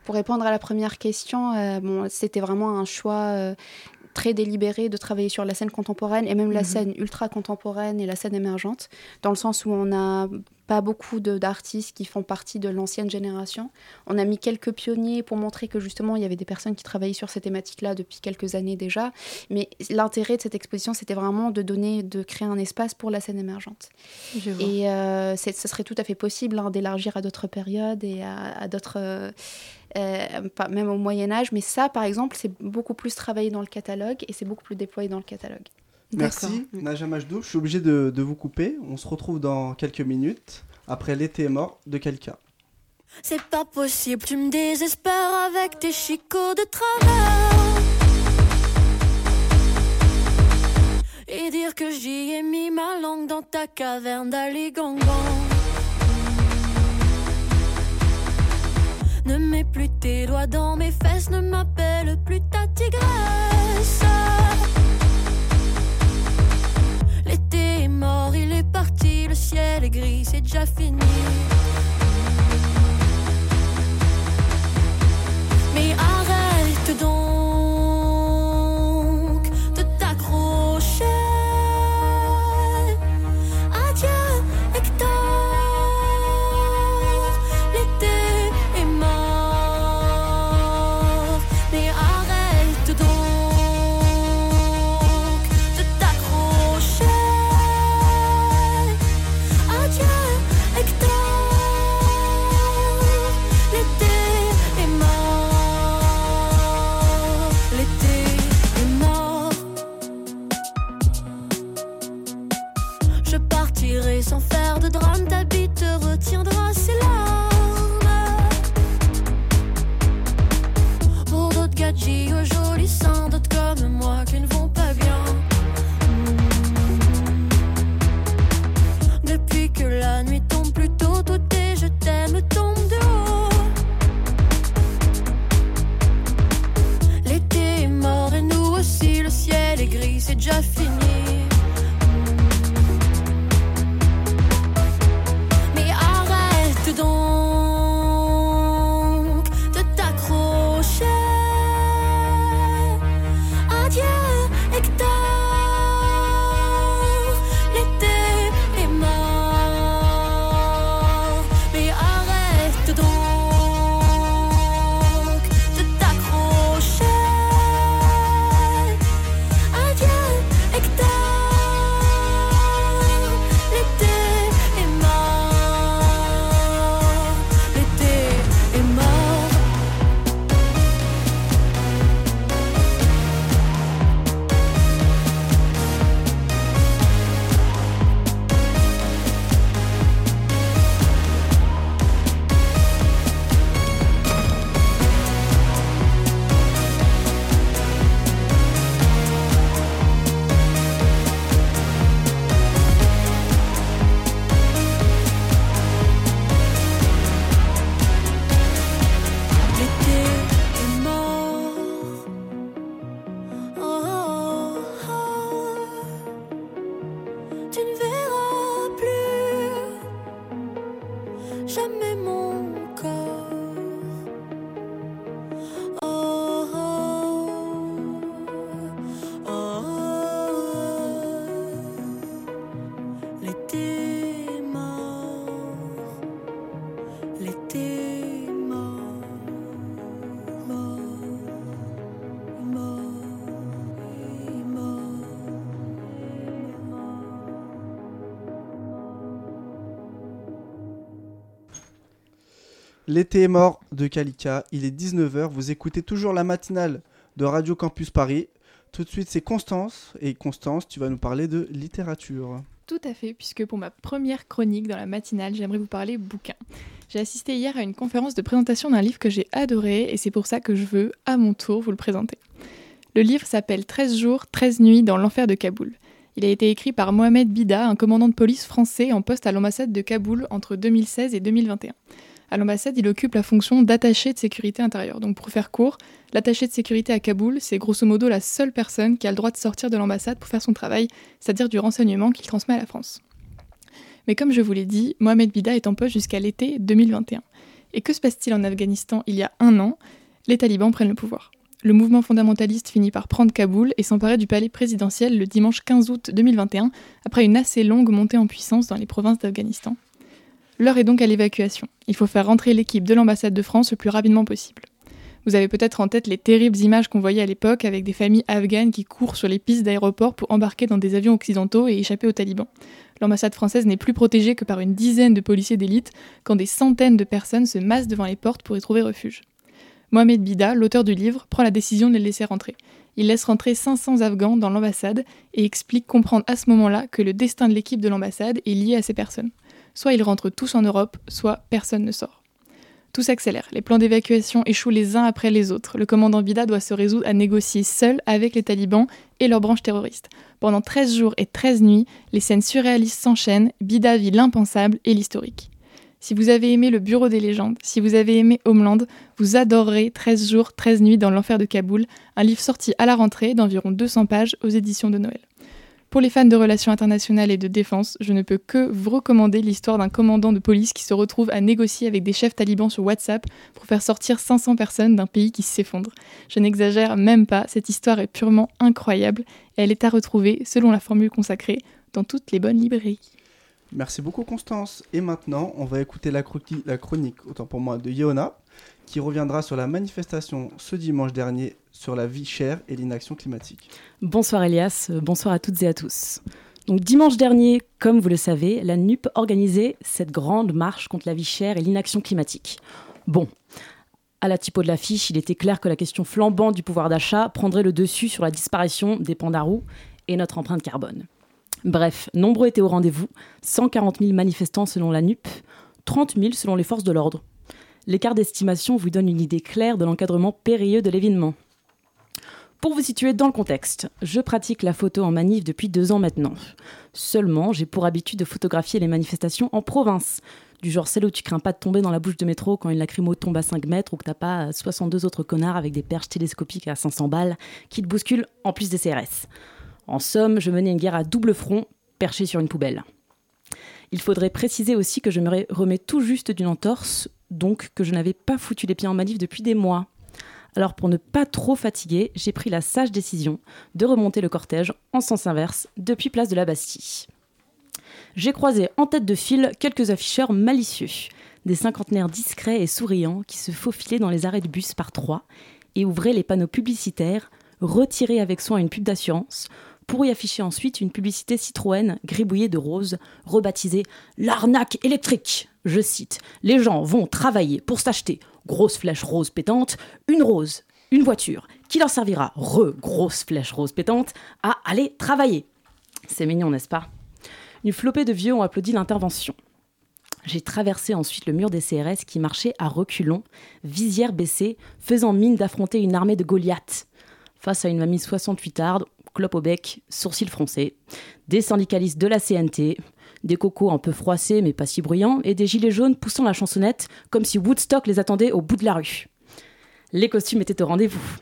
pour 0.05 0.16
répondre 0.16 0.45
à 0.45 0.51
la 0.51 0.59
première 0.59 0.99
question, 0.99 1.53
euh, 1.55 1.78
bon, 1.78 2.09
c'était 2.11 2.40
vraiment 2.40 2.76
un 2.76 2.84
choix 2.84 3.28
euh, 3.36 3.55
très 4.14 4.34
délibéré 4.34 4.88
de 4.88 4.96
travailler 4.96 5.28
sur 5.28 5.44
la 5.44 5.54
scène 5.54 5.70
contemporaine 5.70 6.26
et 6.28 6.34
même 6.34 6.52
la 6.52 6.60
Mhm. 6.60 6.66
scène 6.66 6.94
ultra 6.98 7.28
contemporaine 7.28 8.00
et 8.00 8.06
la 8.06 8.16
scène 8.16 8.34
émergente, 8.34 8.88
dans 9.22 9.30
le 9.30 9.36
sens 9.36 9.64
où 9.64 9.70
on 9.72 9.84
n'a 9.86 10.28
pas 10.68 10.80
beaucoup 10.80 11.20
d'artistes 11.20 11.94
qui 11.96 12.04
font 12.04 12.22
partie 12.22 12.58
de 12.58 12.68
l'ancienne 12.68 13.10
génération. 13.10 13.68
On 14.06 14.16
a 14.16 14.24
mis 14.24 14.38
quelques 14.38 14.72
pionniers 14.72 15.22
pour 15.22 15.36
montrer 15.36 15.66
que 15.68 15.80
justement 15.80 16.16
il 16.16 16.22
y 16.22 16.24
avait 16.24 16.36
des 16.36 16.44
personnes 16.44 16.74
qui 16.76 16.84
travaillaient 16.84 17.12
sur 17.12 17.28
ces 17.28 17.40
thématiques-là 17.40 17.94
depuis 17.94 18.20
quelques 18.22 18.54
années 18.54 18.76
déjà. 18.76 19.12
Mais 19.50 19.68
l'intérêt 19.90 20.36
de 20.36 20.42
cette 20.42 20.54
exposition, 20.54 20.94
c'était 20.94 21.14
vraiment 21.14 21.50
de 21.50 21.60
donner, 21.62 22.02
de 22.02 22.22
créer 22.22 22.46
un 22.48 22.56
espace 22.58 22.94
pour 22.94 23.10
la 23.10 23.20
scène 23.20 23.38
émergente. 23.38 23.88
Je 24.38 24.50
vois. 24.50 24.64
Et 24.64 24.88
euh, 24.88 25.36
ce 25.36 25.68
serait 25.68 25.84
tout 25.84 25.96
à 25.98 26.04
fait 26.04 26.14
possible 26.14 26.58
hein, 26.58 26.70
d'élargir 26.70 27.16
à 27.16 27.22
d'autres 27.22 27.48
périodes 27.48 28.02
et 28.04 28.22
à, 28.22 28.56
à 28.58 28.68
d'autres. 28.68 28.94
euh, 28.98 29.30
même 29.95 30.88
au 30.88 30.97
Moyen 30.99 31.30
Âge, 31.30 31.53
mais 31.53 31.61
ça, 31.61 31.88
par 31.88 32.05
exemple, 32.05 32.36
c'est 32.38 32.53
beaucoup 32.61 32.95
plus 32.95 33.14
travaillé 33.14 33.51
dans 33.51 33.61
le 33.61 33.66
catalogue 33.66 34.24
et 34.26 34.32
c'est 34.32 34.45
beaucoup 34.45 34.64
plus 34.64 34.76
déployé 34.76 35.09
dans 35.09 35.18
le 35.18 35.22
catalogue. 35.22 35.68
Merci, 36.14 36.68
Naja 36.72 37.07
Majdoub. 37.07 37.43
Je 37.43 37.49
suis 37.49 37.59
obligé 37.59 37.80
de, 37.80 38.12
de 38.14 38.22
vous 38.22 38.34
couper. 38.34 38.76
On 38.86 38.97
se 38.97 39.09
retrouve 39.09 39.40
dans 39.40 39.74
quelques 39.74 40.01
minutes 40.03 40.64
après 40.86 41.16
L'été 41.16 41.45
est 41.45 41.49
mort 41.49 41.80
de 41.86 41.99
quelqu'un. 41.99 42.36
C'est 43.22 43.43
pas 43.43 43.64
possible, 43.64 44.24
tu 44.24 44.36
me 44.36 44.51
désespères 44.51 45.12
avec 45.47 45.78
tes 45.78 45.93
chicots 45.93 46.55
de 46.55 46.64
travers. 46.70 47.53
Et 51.28 51.51
dire 51.51 51.74
que 51.74 51.90
j'y 51.90 52.32
ai 52.32 52.43
mis 52.43 52.70
ma 52.70 53.01
langue 53.01 53.26
dans 53.26 53.43
ta 53.43 53.66
caverne 53.66 54.30
d'Aligangan. 54.30 55.51
Ne 59.24 59.38
mets 59.38 59.64
plus 59.64 59.88
tes 60.00 60.26
doigts 60.26 60.46
dans 60.46 60.76
mes 60.76 60.90
fesses, 60.90 61.30
ne 61.30 61.40
m'appelle 61.40 62.16
plus 62.24 62.40
ta 62.50 62.66
tigresse. 62.74 64.02
L'été 67.24 67.84
est 67.84 67.88
mort, 67.88 68.34
il 68.34 68.52
est 68.52 68.70
parti, 68.72 69.28
le 69.28 69.34
ciel 69.34 69.84
est 69.84 69.90
gris, 69.90 70.24
c'est 70.24 70.40
déjà 70.40 70.66
fini. 70.66 70.98
Mais 75.74 75.92
arrête 75.92 77.00
donc 77.00 77.51
L'été 253.12 253.42
est 253.42 253.48
mort 253.48 253.78
de 253.92 254.06
Kalika, 254.06 254.64
il 254.72 254.86
est 254.86 254.98
19h, 254.98 255.50
vous 255.50 255.70
écoutez 255.70 256.02
toujours 256.02 256.32
la 256.32 256.44
matinale 256.44 257.02
de 257.36 257.44
Radio 257.44 257.76
Campus 257.76 258.08
Paris. 258.08 258.48
Tout 258.90 259.04
de 259.04 259.08
suite, 259.10 259.28
c'est 259.28 259.42
Constance. 259.42 260.14
Et 260.22 260.32
Constance, 260.32 260.88
tu 260.88 260.98
vas 260.98 261.10
nous 261.10 261.18
parler 261.18 261.46
de 261.46 261.68
littérature. 261.70 262.62
Tout 262.86 263.02
à 263.04 263.12
fait, 263.12 263.34
puisque 263.34 263.66
pour 263.66 263.76
ma 263.76 263.90
première 263.90 264.48
chronique 264.48 264.88
dans 264.88 264.96
la 264.96 265.04
matinale, 265.04 265.54
j'aimerais 265.54 265.76
vous 265.76 265.84
parler 265.84 266.16
bouquin. 266.16 266.54
J'ai 267.10 267.18
assisté 267.18 267.54
hier 267.54 267.76
à 267.76 267.82
une 267.82 267.94
conférence 267.94 268.34
de 268.34 268.40
présentation 268.40 268.88
d'un 268.88 269.02
livre 269.02 269.18
que 269.18 269.28
j'ai 269.28 269.46
adoré 269.52 270.04
et 270.04 270.16
c'est 270.16 270.30
pour 270.30 270.46
ça 270.46 270.60
que 270.60 270.74
je 270.74 270.86
veux, 270.86 271.12
à 271.26 271.36
mon 271.36 271.52
tour, 271.52 271.82
vous 271.82 271.90
le 271.90 271.98
présenter. 271.98 272.38
Le 273.14 273.20
livre 273.20 273.46
s'appelle 273.46 273.84
13 273.84 274.16
jours, 274.16 274.46
13 274.46 274.80
nuits 274.80 275.02
dans 275.02 275.18
l'enfer 275.18 275.46
de 275.46 275.54
Kaboul. 275.54 275.92
Il 276.36 276.46
a 276.46 276.48
été 276.48 276.70
écrit 276.70 276.92
par 276.92 277.12
Mohamed 277.12 277.50
Bida, 277.50 277.86
un 277.86 277.94
commandant 277.94 278.30
de 278.30 278.34
police 278.34 278.64
français 278.64 279.12
en 279.12 279.20
poste 279.20 279.46
à 279.46 279.52
l'ambassade 279.52 279.92
de 279.92 280.00
Kaboul 280.00 280.46
entre 280.48 280.76
2016 280.76 281.34
et 281.34 281.40
2021. 281.40 281.92
À 282.53 282.59
l'ambassade, 282.59 282.98
il 282.98 283.09
occupe 283.09 283.34
la 283.34 283.42
fonction 283.42 283.80
d'attaché 283.80 284.34
de 284.34 284.38
sécurité 284.38 284.82
intérieure. 284.82 285.20
Donc 285.20 285.36
pour 285.36 285.48
faire 285.48 285.70
court, 285.70 285.96
l'attaché 286.34 286.66
de 286.66 286.72
sécurité 286.72 287.14
à 287.14 287.18
Kaboul, 287.18 287.57
c'est 287.62 287.78
grosso 287.78 288.05
modo 288.05 288.28
la 288.28 288.40
seule 288.40 288.72
personne 288.72 289.16
qui 289.16 289.26
a 289.26 289.30
le 289.30 289.36
droit 289.36 289.50
de 289.50 289.57
sortir 289.57 289.88
de 289.88 289.96
l'ambassade 289.96 290.38
pour 290.38 290.50
faire 290.50 290.61
son 290.61 290.74
travail, 290.74 291.09
c'est-à-dire 291.40 291.70
du 291.70 291.78
renseignement 291.78 292.30
qu'il 292.30 292.44
transmet 292.44 292.74
à 292.74 292.76
la 292.76 292.84
France. 292.84 293.22
Mais 294.28 294.34
comme 294.34 294.53
je 294.53 294.61
vous 294.61 294.74
l'ai 294.74 294.84
dit, 294.84 295.16
Mohamed 295.18 295.50
Bida 295.50 295.74
est 295.74 295.86
en 295.86 295.94
poste 295.94 296.12
jusqu'à 296.12 296.40
l'été 296.40 296.76
2021. 296.78 297.42
Et 297.94 298.03
que 298.03 298.12
se 298.12 298.20
passe-t-il 298.20 298.53
en 298.53 298.64
Afghanistan 298.64 299.22
il 299.26 299.36
y 299.36 299.42
a 299.42 299.53
un 299.59 299.80
an? 299.80 299.96
Les 300.46 300.59
talibans 300.59 300.92
prennent 300.92 301.09
le 301.09 301.14
pouvoir. 301.14 301.53
Le 301.82 301.94
mouvement 301.94 302.20
fondamentaliste 302.20 302.90
finit 302.90 303.11
par 303.11 303.28
prendre 303.28 303.50
Kaboul 303.50 303.94
et 303.96 304.03
s'emparer 304.03 304.36
du 304.36 304.46
palais 304.46 304.68
présidentiel 304.68 305.38
le 305.38 305.46
dimanche 305.46 305.80
15 305.80 306.11
août 306.11 306.30
2021, 306.30 306.90
après 307.24 307.46
une 307.46 307.57
assez 307.57 307.82
longue 307.82 308.11
montée 308.11 308.36
en 308.36 308.46
puissance 308.46 308.88
dans 308.88 308.96
les 308.96 309.07
provinces 309.07 309.38
d'Afghanistan. 309.38 309.96
L'heure 310.78 310.98
est 310.98 311.04
donc 311.04 311.22
à 311.22 311.26
l'évacuation. 311.26 311.86
Il 312.06 312.16
faut 312.16 312.26
faire 312.26 312.46
rentrer 312.46 312.74
l'équipe 312.74 313.04
de 313.04 313.14
l'ambassade 313.14 313.54
de 313.54 313.62
France 313.62 313.90
le 313.90 313.96
plus 313.96 314.10
rapidement 314.10 314.44
possible. 314.44 314.82
Vous 315.44 315.56
avez 315.56 315.66
peut-être 315.66 316.00
en 316.00 316.08
tête 316.08 316.28
les 316.28 316.38
terribles 316.38 316.78
images 316.78 317.08
qu'on 317.08 317.20
voyait 317.20 317.42
à 317.42 317.46
l'époque 317.46 317.84
avec 317.84 318.04
des 318.04 318.12
familles 318.12 318.44
afghanes 318.46 318.92
qui 318.92 319.04
courent 319.04 319.36
sur 319.36 319.48
les 319.48 319.58
pistes 319.58 319.82
d'aéroports 319.82 320.34
pour 320.34 320.50
embarquer 320.52 320.86
dans 320.86 320.98
des 320.98 321.16
avions 321.16 321.34
occidentaux 321.34 321.88
et 321.88 321.98
échapper 321.98 322.28
aux 322.28 322.32
talibans. 322.32 322.68
L'ambassade 323.20 323.54
française 323.54 323.86
n'est 323.86 323.96
plus 323.96 324.14
protégée 324.14 324.54
que 324.54 324.64
par 324.64 324.80
une 324.80 324.94
dizaine 324.94 325.34
de 325.34 325.40
policiers 325.40 325.76
d'élite 325.76 326.12
quand 326.44 326.56
des 326.56 326.66
centaines 326.66 327.16
de 327.16 327.24
personnes 327.24 327.66
se 327.66 327.78
massent 327.78 328.08
devant 328.08 328.24
les 328.24 328.36
portes 328.36 328.62
pour 328.62 328.76
y 328.76 328.80
trouver 328.80 329.02
refuge. 329.02 329.42
Mohamed 330.12 330.42
Bida, 330.42 330.74
l'auteur 330.74 331.04
du 331.04 331.14
livre, 331.14 331.46
prend 331.48 331.62
la 331.62 331.70
décision 331.70 332.08
de 332.08 332.14
les 332.14 332.20
laisser 332.20 332.44
rentrer. 332.44 332.76
Il 333.16 333.26
laisse 333.26 333.44
rentrer 333.44 333.74
500 333.74 334.20
Afghans 334.20 334.56
dans 334.56 334.70
l'ambassade 334.70 335.24
et 335.54 335.64
explique 335.64 336.06
comprendre 336.06 336.44
à 336.46 336.56
ce 336.56 336.70
moment-là 336.70 337.06
que 337.08 337.22
le 337.22 337.32
destin 337.32 337.68
de 337.68 337.74
l'équipe 337.74 338.00
de 338.00 338.08
l'ambassade 338.08 338.60
est 338.64 338.74
lié 338.74 338.96
à 338.96 339.02
ces 339.02 339.14
personnes. 339.14 339.50
Soit 339.95 340.14
ils 340.14 340.22
rentrent 340.22 340.51
tous 340.51 340.74
en 340.74 340.82
Europe, 340.82 341.16
soit 341.28 341.64
personne 341.70 342.05
ne 342.05 342.12
sort. 342.12 342.43
Tout 343.12 343.22
s'accélère, 343.22 343.68
les 343.72 343.82
plans 343.82 343.99
d'évacuation 343.99 344.62
échouent 344.64 344.88
les 344.88 345.16
uns 345.16 345.24
après 345.24 345.51
les 345.51 345.70
autres. 345.70 345.99
Le 345.99 346.07
commandant 346.07 346.40
Bida 346.40 346.64
doit 346.64 346.80
se 346.80 346.95
résoudre 346.95 347.26
à 347.26 347.34
négocier 347.34 347.82
seul 347.82 348.22
avec 348.24 348.55
les 348.55 348.62
talibans 348.62 349.07
et 349.38 349.49
leurs 349.49 349.61
branches 349.61 349.82
terroristes. 349.82 350.30
Pendant 350.61 350.80
13 350.80 351.14
jours 351.14 351.34
et 351.36 351.45
13 351.45 351.82
nuits, 351.82 352.07
les 352.32 352.40
scènes 352.40 352.62
surréalistes 352.62 353.20
s'enchaînent, 353.20 353.72
Bida 353.82 354.16
vit 354.16 354.30
l'impensable 354.30 354.99
et 355.05 355.12
l'historique. 355.12 355.70
Si 356.20 356.32
vous 356.32 356.49
avez 356.49 356.72
aimé 356.72 356.88
Le 356.88 357.01
Bureau 357.01 357.28
des 357.28 357.40
légendes, 357.40 357.76
si 357.82 358.01
vous 358.01 358.14
avez 358.14 358.38
aimé 358.38 358.61
Homeland, 358.64 358.99
vous 359.36 359.57
adorerez 359.57 360.11
13 360.11 360.51
jours, 360.51 360.72
13 360.72 361.03
nuits 361.03 361.18
dans 361.18 361.30
l'enfer 361.30 361.59
de 361.59 361.64
Kaboul, 361.64 362.07
un 362.36 362.45
livre 362.45 362.61
sorti 362.61 362.95
à 362.97 363.05
la 363.05 363.16
rentrée 363.16 363.55
d'environ 363.55 363.90
200 363.90 364.26
pages 364.26 364.57
aux 364.62 364.68
éditions 364.68 365.11
de 365.11 365.18
Noël. 365.18 365.40
Pour 366.12 366.20
les 366.20 366.28
fans 366.28 366.44
de 366.44 366.56
relations 366.56 366.92
internationales 366.92 367.50
et 367.50 367.56
de 367.56 367.68
défense, 367.68 368.18
je 368.20 368.34
ne 368.34 368.42
peux 368.42 368.58
que 368.58 368.86
vous 368.90 369.08
recommander 369.08 369.62
l'histoire 369.62 369.96
d'un 369.96 370.10
commandant 370.10 370.52
de 370.52 370.58
police 370.58 370.92
qui 370.92 371.04
se 371.04 371.14
retrouve 371.14 371.48
à 371.48 371.62
négocier 371.62 372.06
avec 372.06 372.22
des 372.22 372.34
chefs 372.34 372.54
talibans 372.54 372.90
sur 372.90 373.02
WhatsApp 373.02 373.46
pour 373.72 373.86
faire 373.86 374.02
sortir 374.02 374.38
500 374.38 374.76
personnes 374.76 375.16
d'un 375.16 375.26
pays 375.26 375.52
qui 375.52 375.62
s'effondre. 375.62 376.10
Je 376.50 376.60
n'exagère 376.60 377.16
même 377.16 377.46
pas, 377.46 377.64
cette 377.66 377.88
histoire 377.88 378.18
est 378.18 378.26
purement 378.26 378.68
incroyable 378.78 379.46
et 379.78 379.84
elle 379.84 379.90
est 379.90 380.04
à 380.04 380.10
retrouver, 380.10 380.60
selon 380.66 380.90
la 380.90 381.00
formule 381.00 381.30
consacrée, 381.30 381.78
dans 382.12 382.24
toutes 382.24 382.52
les 382.52 382.58
bonnes 382.58 382.78
librairies. 382.78 383.30
Merci 383.90 384.20
beaucoup 384.20 384.44
Constance. 384.44 385.02
Et 385.14 385.22
maintenant, 385.22 385.72
on 385.78 385.86
va 385.86 386.02
écouter 386.02 386.30
la, 386.30 386.42
chronique, 386.42 387.46
autant 387.46 387.64
pour 387.64 387.80
moi, 387.80 387.96
de 387.96 388.10
Yona, 388.10 388.52
qui 389.07 389.20
reviendra 389.20 389.62
sur 389.62 389.76
la 389.76 389.86
manifestation 389.86 390.70
ce 390.78 390.96
dimanche 390.96 391.32
dernier 391.32 391.76
sur 391.90 392.16
la 392.16 392.26
vie 392.26 392.44
chère 392.44 392.80
et 392.88 392.96
l'inaction 392.96 393.34
climatique. 393.34 393.90
Bonsoir 394.20 394.64
Elias, 394.64 395.11
bonsoir 395.22 395.55
à 395.55 395.59
toutes 395.59 395.82
et 395.82 395.86
à 395.86 395.94
tous. 395.94 396.40
Donc 396.86 397.00
dimanche 397.00 397.36
dernier, 397.36 397.80
comme 397.98 398.20
vous 398.20 398.28
le 398.28 398.36
savez, 398.36 398.82
la 398.82 398.96
NUP 398.96 399.28
organisait 399.34 399.96
cette 400.00 400.32
grande 400.32 400.72
marche 400.72 401.09
contre 401.09 401.28
la 401.28 401.34
vie 401.34 401.44
chère 401.44 401.76
et 401.76 401.80
l'inaction 401.80 402.20
climatique. 402.20 402.78
Bon, 403.26 403.46
à 404.40 404.48
la 404.48 404.59
typo 404.59 404.82
de 404.82 404.88
l'affiche, 404.88 405.30
il 405.30 405.38
était 405.38 405.55
clair 405.55 405.78
que 405.78 405.88
la 405.88 405.94
question 405.94 406.24
flambante 406.24 406.74
du 406.74 406.82
pouvoir 406.82 407.09
d'achat 407.09 407.48
prendrait 407.48 407.84
le 407.84 407.92
dessus 407.92 408.28
sur 408.28 408.42
la 408.42 408.50
disparition 408.50 409.16
des 409.16 409.36
pandarous 409.36 409.84
et 410.26 410.36
notre 410.36 410.59
empreinte 410.59 410.82
carbone. 410.82 411.26
Bref, 411.84 412.28
nombreux 412.34 412.66
étaient 412.66 412.80
au 412.80 412.88
rendez-vous, 412.88 413.28
140 413.62 414.18
000 414.18 414.32
manifestants 414.32 414.86
selon 414.86 415.12
la 415.12 415.22
NUP, 415.22 415.46
30 416.05 416.34
000 416.36 416.53
selon 416.53 416.74
les 416.74 416.84
forces 416.84 417.05
de 417.05 417.12
l'ordre. 417.12 417.44
L'écart 418.07 418.34
d'estimation 418.34 418.96
vous 418.96 419.11
donne 419.11 419.28
une 419.28 419.40
idée 419.40 419.61
claire 419.61 419.96
de 419.96 420.05
l'encadrement 420.05 420.53
périlleux 420.53 421.03
de 421.03 421.11
l'événement. 421.11 421.55
Pour 422.80 422.94
vous 422.94 423.00
situer 423.00 423.32
dans 423.32 423.46
le 423.46 423.53
contexte, 423.53 424.09
je 424.22 424.40
pratique 424.40 424.82
la 424.82 424.92
photo 424.92 425.22
en 425.22 425.30
manif 425.30 425.62
depuis 425.62 425.88
deux 425.88 426.11
ans 426.11 426.18
maintenant. 426.18 426.55
Seulement, 427.12 427.72
j'ai 427.72 427.86
pour 427.86 428.05
habitude 428.05 428.40
de 428.40 428.44
photographier 428.44 428.98
les 428.98 429.07
manifestations 429.07 429.68
en 429.70 429.82
province, 429.82 430.40
du 430.82 430.90
genre 430.90 431.07
celle 431.07 431.24
où 431.24 431.30
tu 431.30 431.44
crains 431.44 431.61
pas 431.61 431.70
de 431.70 431.78
tomber 431.78 432.03
dans 432.03 432.11
la 432.11 432.18
bouche 432.18 432.36
de 432.36 432.44
métro 432.44 432.76
quand 432.76 432.90
une 432.90 432.98
lacrymo 432.98 433.36
tombe 433.36 433.57
à 433.57 433.62
5 433.62 433.86
mètres 433.86 434.14
ou 434.14 434.16
que 434.16 434.24
t'as 434.24 434.34
pas 434.34 434.72
62 434.72 435.24
autres 435.24 435.44
connards 435.44 435.76
avec 435.76 435.92
des 435.92 436.03
perches 436.03 436.28
télescopiques 436.28 436.88
à 436.88 436.96
500 436.96 437.28
balles 437.28 437.57
qui 437.88 438.03
te 438.03 438.09
bousculent 438.09 438.46
en 438.64 438.72
plus 438.72 438.90
des 438.90 438.98
CRS. 438.98 439.46
En 440.09 440.18
somme, 440.18 440.61
je 440.61 440.72
menais 440.72 440.90
une 440.90 440.98
guerre 440.98 441.14
à 441.14 441.22
double 441.22 441.55
front, 441.55 441.86
perché 442.18 442.46
sur 442.46 442.59
une 442.59 442.68
poubelle. 442.68 443.05
Il 444.11 444.20
faudrait 444.20 444.50
préciser 444.50 444.96
aussi 444.96 445.20
que 445.20 445.30
je 445.30 445.40
me 445.40 445.66
remets 445.70 445.98
tout 445.98 446.20
juste 446.20 446.50
d'une 446.50 446.66
entorse, 446.66 447.28
donc 447.53 447.90
que 447.94 448.05
je 448.05 448.12
n'avais 448.12 448.32
pas 448.32 448.59
foutu 448.59 448.86
les 448.86 448.94
pieds 448.94 449.09
en 449.09 449.14
manif 449.14 449.38
depuis 449.38 449.62
des 449.62 449.74
mois. 449.74 450.07
Alors 450.74 450.94
pour 450.94 451.09
ne 451.09 451.18
pas 451.18 451.46
trop 451.46 451.76
fatiguer, 451.76 452.32
j'ai 452.34 452.53
pris 452.53 452.70
la 452.70 452.80
sage 452.80 453.12
décision 453.12 453.59
de 453.94 454.07
remonter 454.07 454.40
le 454.40 454.48
cortège 454.48 454.92
en 455.12 455.20
sens 455.20 455.46
inverse 455.46 455.86
depuis 455.96 456.30
place 456.30 456.48
de 456.48 456.57
la 456.57 456.64
Bastille. 456.64 457.26
J'ai 458.34 458.53
croisé 458.53 458.88
en 458.96 459.07
tête 459.07 459.26
de 459.26 459.34
file 459.34 459.72
quelques 459.78 460.11
afficheurs 460.11 460.53
malicieux, 460.53 461.30
des 461.66 461.74
cinquantenaires 461.74 462.28
discrets 462.28 462.80
et 462.80 462.86
souriants 462.86 463.42
qui 463.46 463.59
se 463.59 463.70
faufilaient 463.70 464.18
dans 464.18 464.30
les 464.30 464.46
arrêts 464.46 464.61
de 464.61 464.68
bus 464.68 464.94
par 464.94 465.12
trois 465.12 465.44
et 465.94 466.05
ouvraient 466.05 466.32
les 466.32 466.42
panneaux 466.42 466.66
publicitaires, 466.66 467.50
retiraient 467.80 468.40
avec 468.40 468.61
soin 468.61 468.78
une 468.78 468.88
pub 468.88 469.05
d'assurance, 469.05 469.68
pour 470.07 470.24
y 470.24 470.30
afficher 470.30 470.62
ensuite 470.62 471.00
une 471.00 471.11
publicité 471.11 471.57
Citroën 471.57 472.18
gribouillée 472.24 472.68
de 472.68 472.78
rose, 472.78 473.18
rebaptisée 473.44 474.03
L'arnaque 474.38 475.05
électrique. 475.05 475.68
Je 475.84 476.00
cite 476.00 476.38
Les 476.62 476.78
gens 476.78 477.03
vont 477.03 477.26
travailler 477.26 477.80
pour 477.80 478.00
s'acheter, 478.00 478.40
grosse 478.66 478.96
flèche 478.96 479.22
rose 479.22 479.50
pétante, 479.50 479.96
une 480.28 480.42
rose, 480.42 480.84
une 481.11 481.22
voiture, 481.22 481.66
qui 481.88 481.98
leur 481.98 482.11
servira, 482.11 482.53
re, 482.57 482.94
grosse 482.98 483.44
flèche 483.44 483.72
rose 483.72 483.92
pétante, 483.92 484.32
à 484.62 484.76
aller 484.84 485.14
travailler. 485.18 485.66
C'est 486.28 486.46
mignon, 486.46 486.70
n'est-ce 486.70 486.88
pas? 486.88 487.09
Une 487.84 487.92
flopée 487.92 488.24
de 488.24 488.32
vieux 488.32 488.55
ont 488.55 488.62
applaudi 488.62 488.92
l'intervention. 488.92 489.55
J'ai 490.44 490.61
traversé 490.61 491.14
ensuite 491.14 491.46
le 491.46 491.53
mur 491.53 491.70
des 491.70 491.80
CRS 491.80 492.24
qui 492.26 492.40
marchait 492.40 492.74
à 492.78 492.88
reculons, 492.88 493.44
visière 493.84 494.32
baissée, 494.32 494.76
faisant 494.98 495.32
mine 495.32 495.55
d'affronter 495.55 496.00
une 496.00 496.14
armée 496.14 496.36
de 496.36 496.44
Goliaths. 496.44 497.07
Face 497.61 497.84
à 497.84 497.88
une 497.88 497.98
mamie 497.98 498.18
68 498.18 498.80
arde, 498.80 499.05
clope 499.34 499.54
au 499.54 499.60
bec, 499.60 500.02
sourcils 500.08 500.48
froncés, 500.48 500.96
des 501.48 501.60
syndicalistes 501.60 502.18
de 502.18 502.26
la 502.26 502.40
CNT, 502.40 502.98
des 503.44 503.56
cocos 503.56 503.90
un 503.90 503.98
peu 503.98 504.12
froissés 504.12 504.62
mais 504.62 504.72
pas 504.72 504.86
si 504.86 505.02
bruyants, 505.02 505.40
et 505.44 505.54
des 505.54 505.66
gilets 505.66 505.90
jaunes 505.90 506.16
poussant 506.16 506.44
la 506.44 506.52
chansonnette 506.52 507.08
comme 507.30 507.44
si 507.44 507.58
Woodstock 507.58 508.06
les 508.06 508.18
attendait 508.18 508.52
au 508.52 508.60
bout 508.60 508.76
de 508.76 508.84
la 508.84 508.94
rue. 508.94 509.28
Les 510.12 510.28
costumes 510.28 510.60
étaient 510.60 510.82
au 510.82 510.86
rendez-vous. 510.86 511.38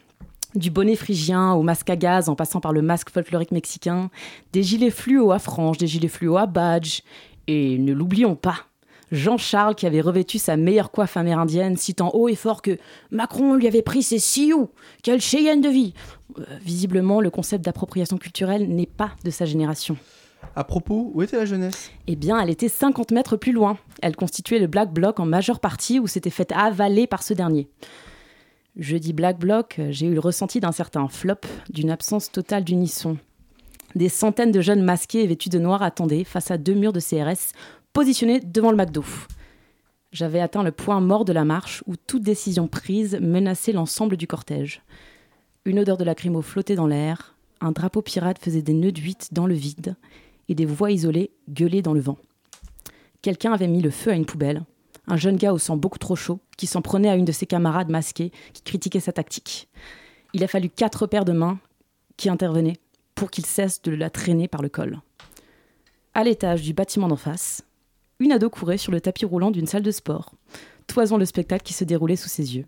Du 0.55 0.71
bonnet 0.71 0.97
phrygien 0.97 1.53
au 1.53 1.63
masque 1.63 1.91
à 1.91 1.97
gaz 1.97 2.29
en 2.29 2.35
passant 2.35 2.61
par 2.61 2.73
le 2.73 2.83
masque 2.83 3.11
folklorique 3.11 3.53
mexicain, 3.53 4.11
des 4.53 4.65
gilets 4.65 4.91
fluo 4.91 5.31
à 5.31 5.39
franges, 5.39 5.79
des 5.79 5.87
gilets 5.87 6.09
fluo 6.09 6.37
à 6.37 6.47
badge, 6.47 7.03
et 7.47 7.79
ne 7.79 7.93
l'oublions 7.93 8.35
pas, 8.35 8.67
Jean-Charles 9.11 9.75
qui 9.75 9.87
avait 9.87 10.01
revêtu 10.01 10.39
sa 10.39 10.57
meilleure 10.57 10.91
coiffe 10.91 11.17
amérindienne, 11.17 11.77
citant 11.77 12.11
haut 12.15 12.29
et 12.29 12.37
fort 12.37 12.63
que 12.63 12.79
Macron 13.11 13.55
lui 13.55 13.67
avait 13.67 13.83
pris 13.83 14.03
ses 14.03 14.19
sioux. 14.19 14.71
Quelle 15.03 15.21
cheyenne 15.21 15.61
de 15.61 15.69
vie 15.69 15.95
Euh, 16.39 16.45
Visiblement, 16.63 17.21
le 17.21 17.31
concept 17.31 17.65
d'appropriation 17.65 18.19
culturelle 18.19 18.69
n'est 18.69 18.87
pas 18.87 19.11
de 19.25 19.31
sa 19.31 19.47
génération. 19.47 19.97
À 20.57 20.65
propos, 20.65 21.11
où 21.15 21.23
était 21.23 21.37
la 21.37 21.45
jeunesse? 21.45 21.91
Eh 22.07 22.17
bien, 22.17 22.41
elle 22.41 22.51
était 22.51 22.69
50 22.69 23.11
mètres 23.11 23.37
plus 23.37 23.53
loin. 23.53 23.77
Elle 24.01 24.17
constituait 24.17 24.59
le 24.59 24.67
Black 24.69 24.93
Bloc 24.93 25.21
en 25.21 25.27
majeure 25.27 25.61
partie 25.61 25.99
où 25.99 26.07
s'était 26.07 26.31
fait 26.31 26.53
avaler 26.53 27.07
par 27.07 27.23
ce 27.23 27.35
dernier. 27.35 27.69
Je 28.77 28.97
dis 28.97 29.13
Black 29.13 29.39
Bloc, 29.39 29.81
j'ai 29.91 30.07
eu 30.07 30.15
le 30.15 30.21
ressenti 30.21 30.61
d'un 30.61 30.73
certain 30.73 31.09
flop, 31.09 31.41
d'une 31.69 31.91
absence 31.91 32.31
totale 32.31 32.65
d'unisson. 32.65 33.19
Des 33.97 34.09
centaines 34.09 34.53
de 34.53 34.61
jeunes 34.61 34.83
masqués 34.85 35.25
et 35.25 35.27
vêtus 35.27 35.49
de 35.49 35.59
noir 35.59 35.83
attendaient 35.83 36.23
face 36.25 36.51
à 36.53 36.59
deux 36.59 36.75
murs 36.75 36.93
de 36.93 37.01
CRS 37.01 37.53
positionnés 37.93 38.41
devant 38.41 38.71
le 38.71 38.77
McDo. 38.77 39.05
J'avais 40.13 40.41
atteint 40.41 40.63
le 40.63 40.73
point 40.73 41.01
mort 41.01 41.25
de 41.25 41.33
la 41.33 41.45
marche 41.45 41.85
où 41.87 41.97
toute 41.97 42.23
décision 42.23 42.67
prise 42.67 43.19
menaçait 43.21 43.73
l'ensemble 43.73 44.17
du 44.17 44.27
cortège. 44.27 44.83
Une 45.65 45.79
odeur 45.79 45.97
de 45.97 46.05
lacrymo 46.05 46.43
flottait 46.43 46.75
dans 46.75 46.87
l'air, 46.87 47.37
un 47.61 47.73
drapeau 47.73 48.03
pirate 48.03 48.39
faisait 48.39 48.63
des 48.63 48.73
nœuds 48.73 48.93
d'huit 48.93 49.29
dans 49.33 49.47
le 49.47 49.55
vide 49.55 49.97
et 50.49 50.55
des 50.55 50.65
voix 50.65 50.91
isolées 50.91 51.31
gueulaient 51.49 51.83
dans 51.83 51.93
le 51.93 52.01
vent. 52.01 52.19
Quelqu'un 53.23 53.53
avait 53.53 53.69
mis 53.69 53.83
le 53.83 53.91
feu 53.91 54.11
à 54.11 54.15
une 54.15 54.27
poubelle, 54.27 54.65
un 55.07 55.17
jeune 55.17 55.37
gars 55.37 55.53
au 55.53 55.59
sang 55.59 55.77
beaucoup 55.77 55.99
trop 55.99 56.17
chaud 56.17 56.41
qui 56.57 56.67
s'en 56.67 56.83
prenait 56.83 57.11
à 57.11 57.17
une 57.17 57.25
de 57.25 57.33
ses 57.33 57.47
camarades 57.47 57.91
masqués 57.91 58.33
qui 58.53 58.63
critiquait 58.63 59.01
sa 59.01 59.13
tactique. 59.13 59.69
Il 60.33 60.43
a 60.43 60.49
fallu 60.49 60.71
quatre 60.71 61.07
paires 61.07 61.25
de 61.25 61.33
mains 61.33 61.59
qui 62.17 62.29
intervenaient 62.29 62.79
pour 63.15 63.31
qu'il 63.31 63.45
cesse 63.47 63.83
de 63.83 63.93
la 63.93 64.11
traîner 64.11 64.49
par 64.49 64.63
le 64.63 64.69
col. 64.69 65.01
À 66.15 66.25
l'étage 66.25 66.63
du 66.63 66.73
bâtiment 66.73 67.09
d'en 67.09 67.17
face, 67.17 67.63
une 68.21 68.33
ado 68.33 68.49
courait 68.49 68.79
sur 68.79 68.93
le 68.93 69.01
tapis 69.01 69.25
roulant 69.25 69.51
d'une 69.51 69.67
salle 69.67 69.83
de 69.83 69.91
sport, 69.91 70.35
toisant 70.87 71.17
le 71.17 71.25
spectacle 71.25 71.65
qui 71.65 71.73
se 71.73 71.85
déroulait 71.85 72.17
sous 72.17 72.29
ses 72.29 72.57
yeux. 72.57 72.67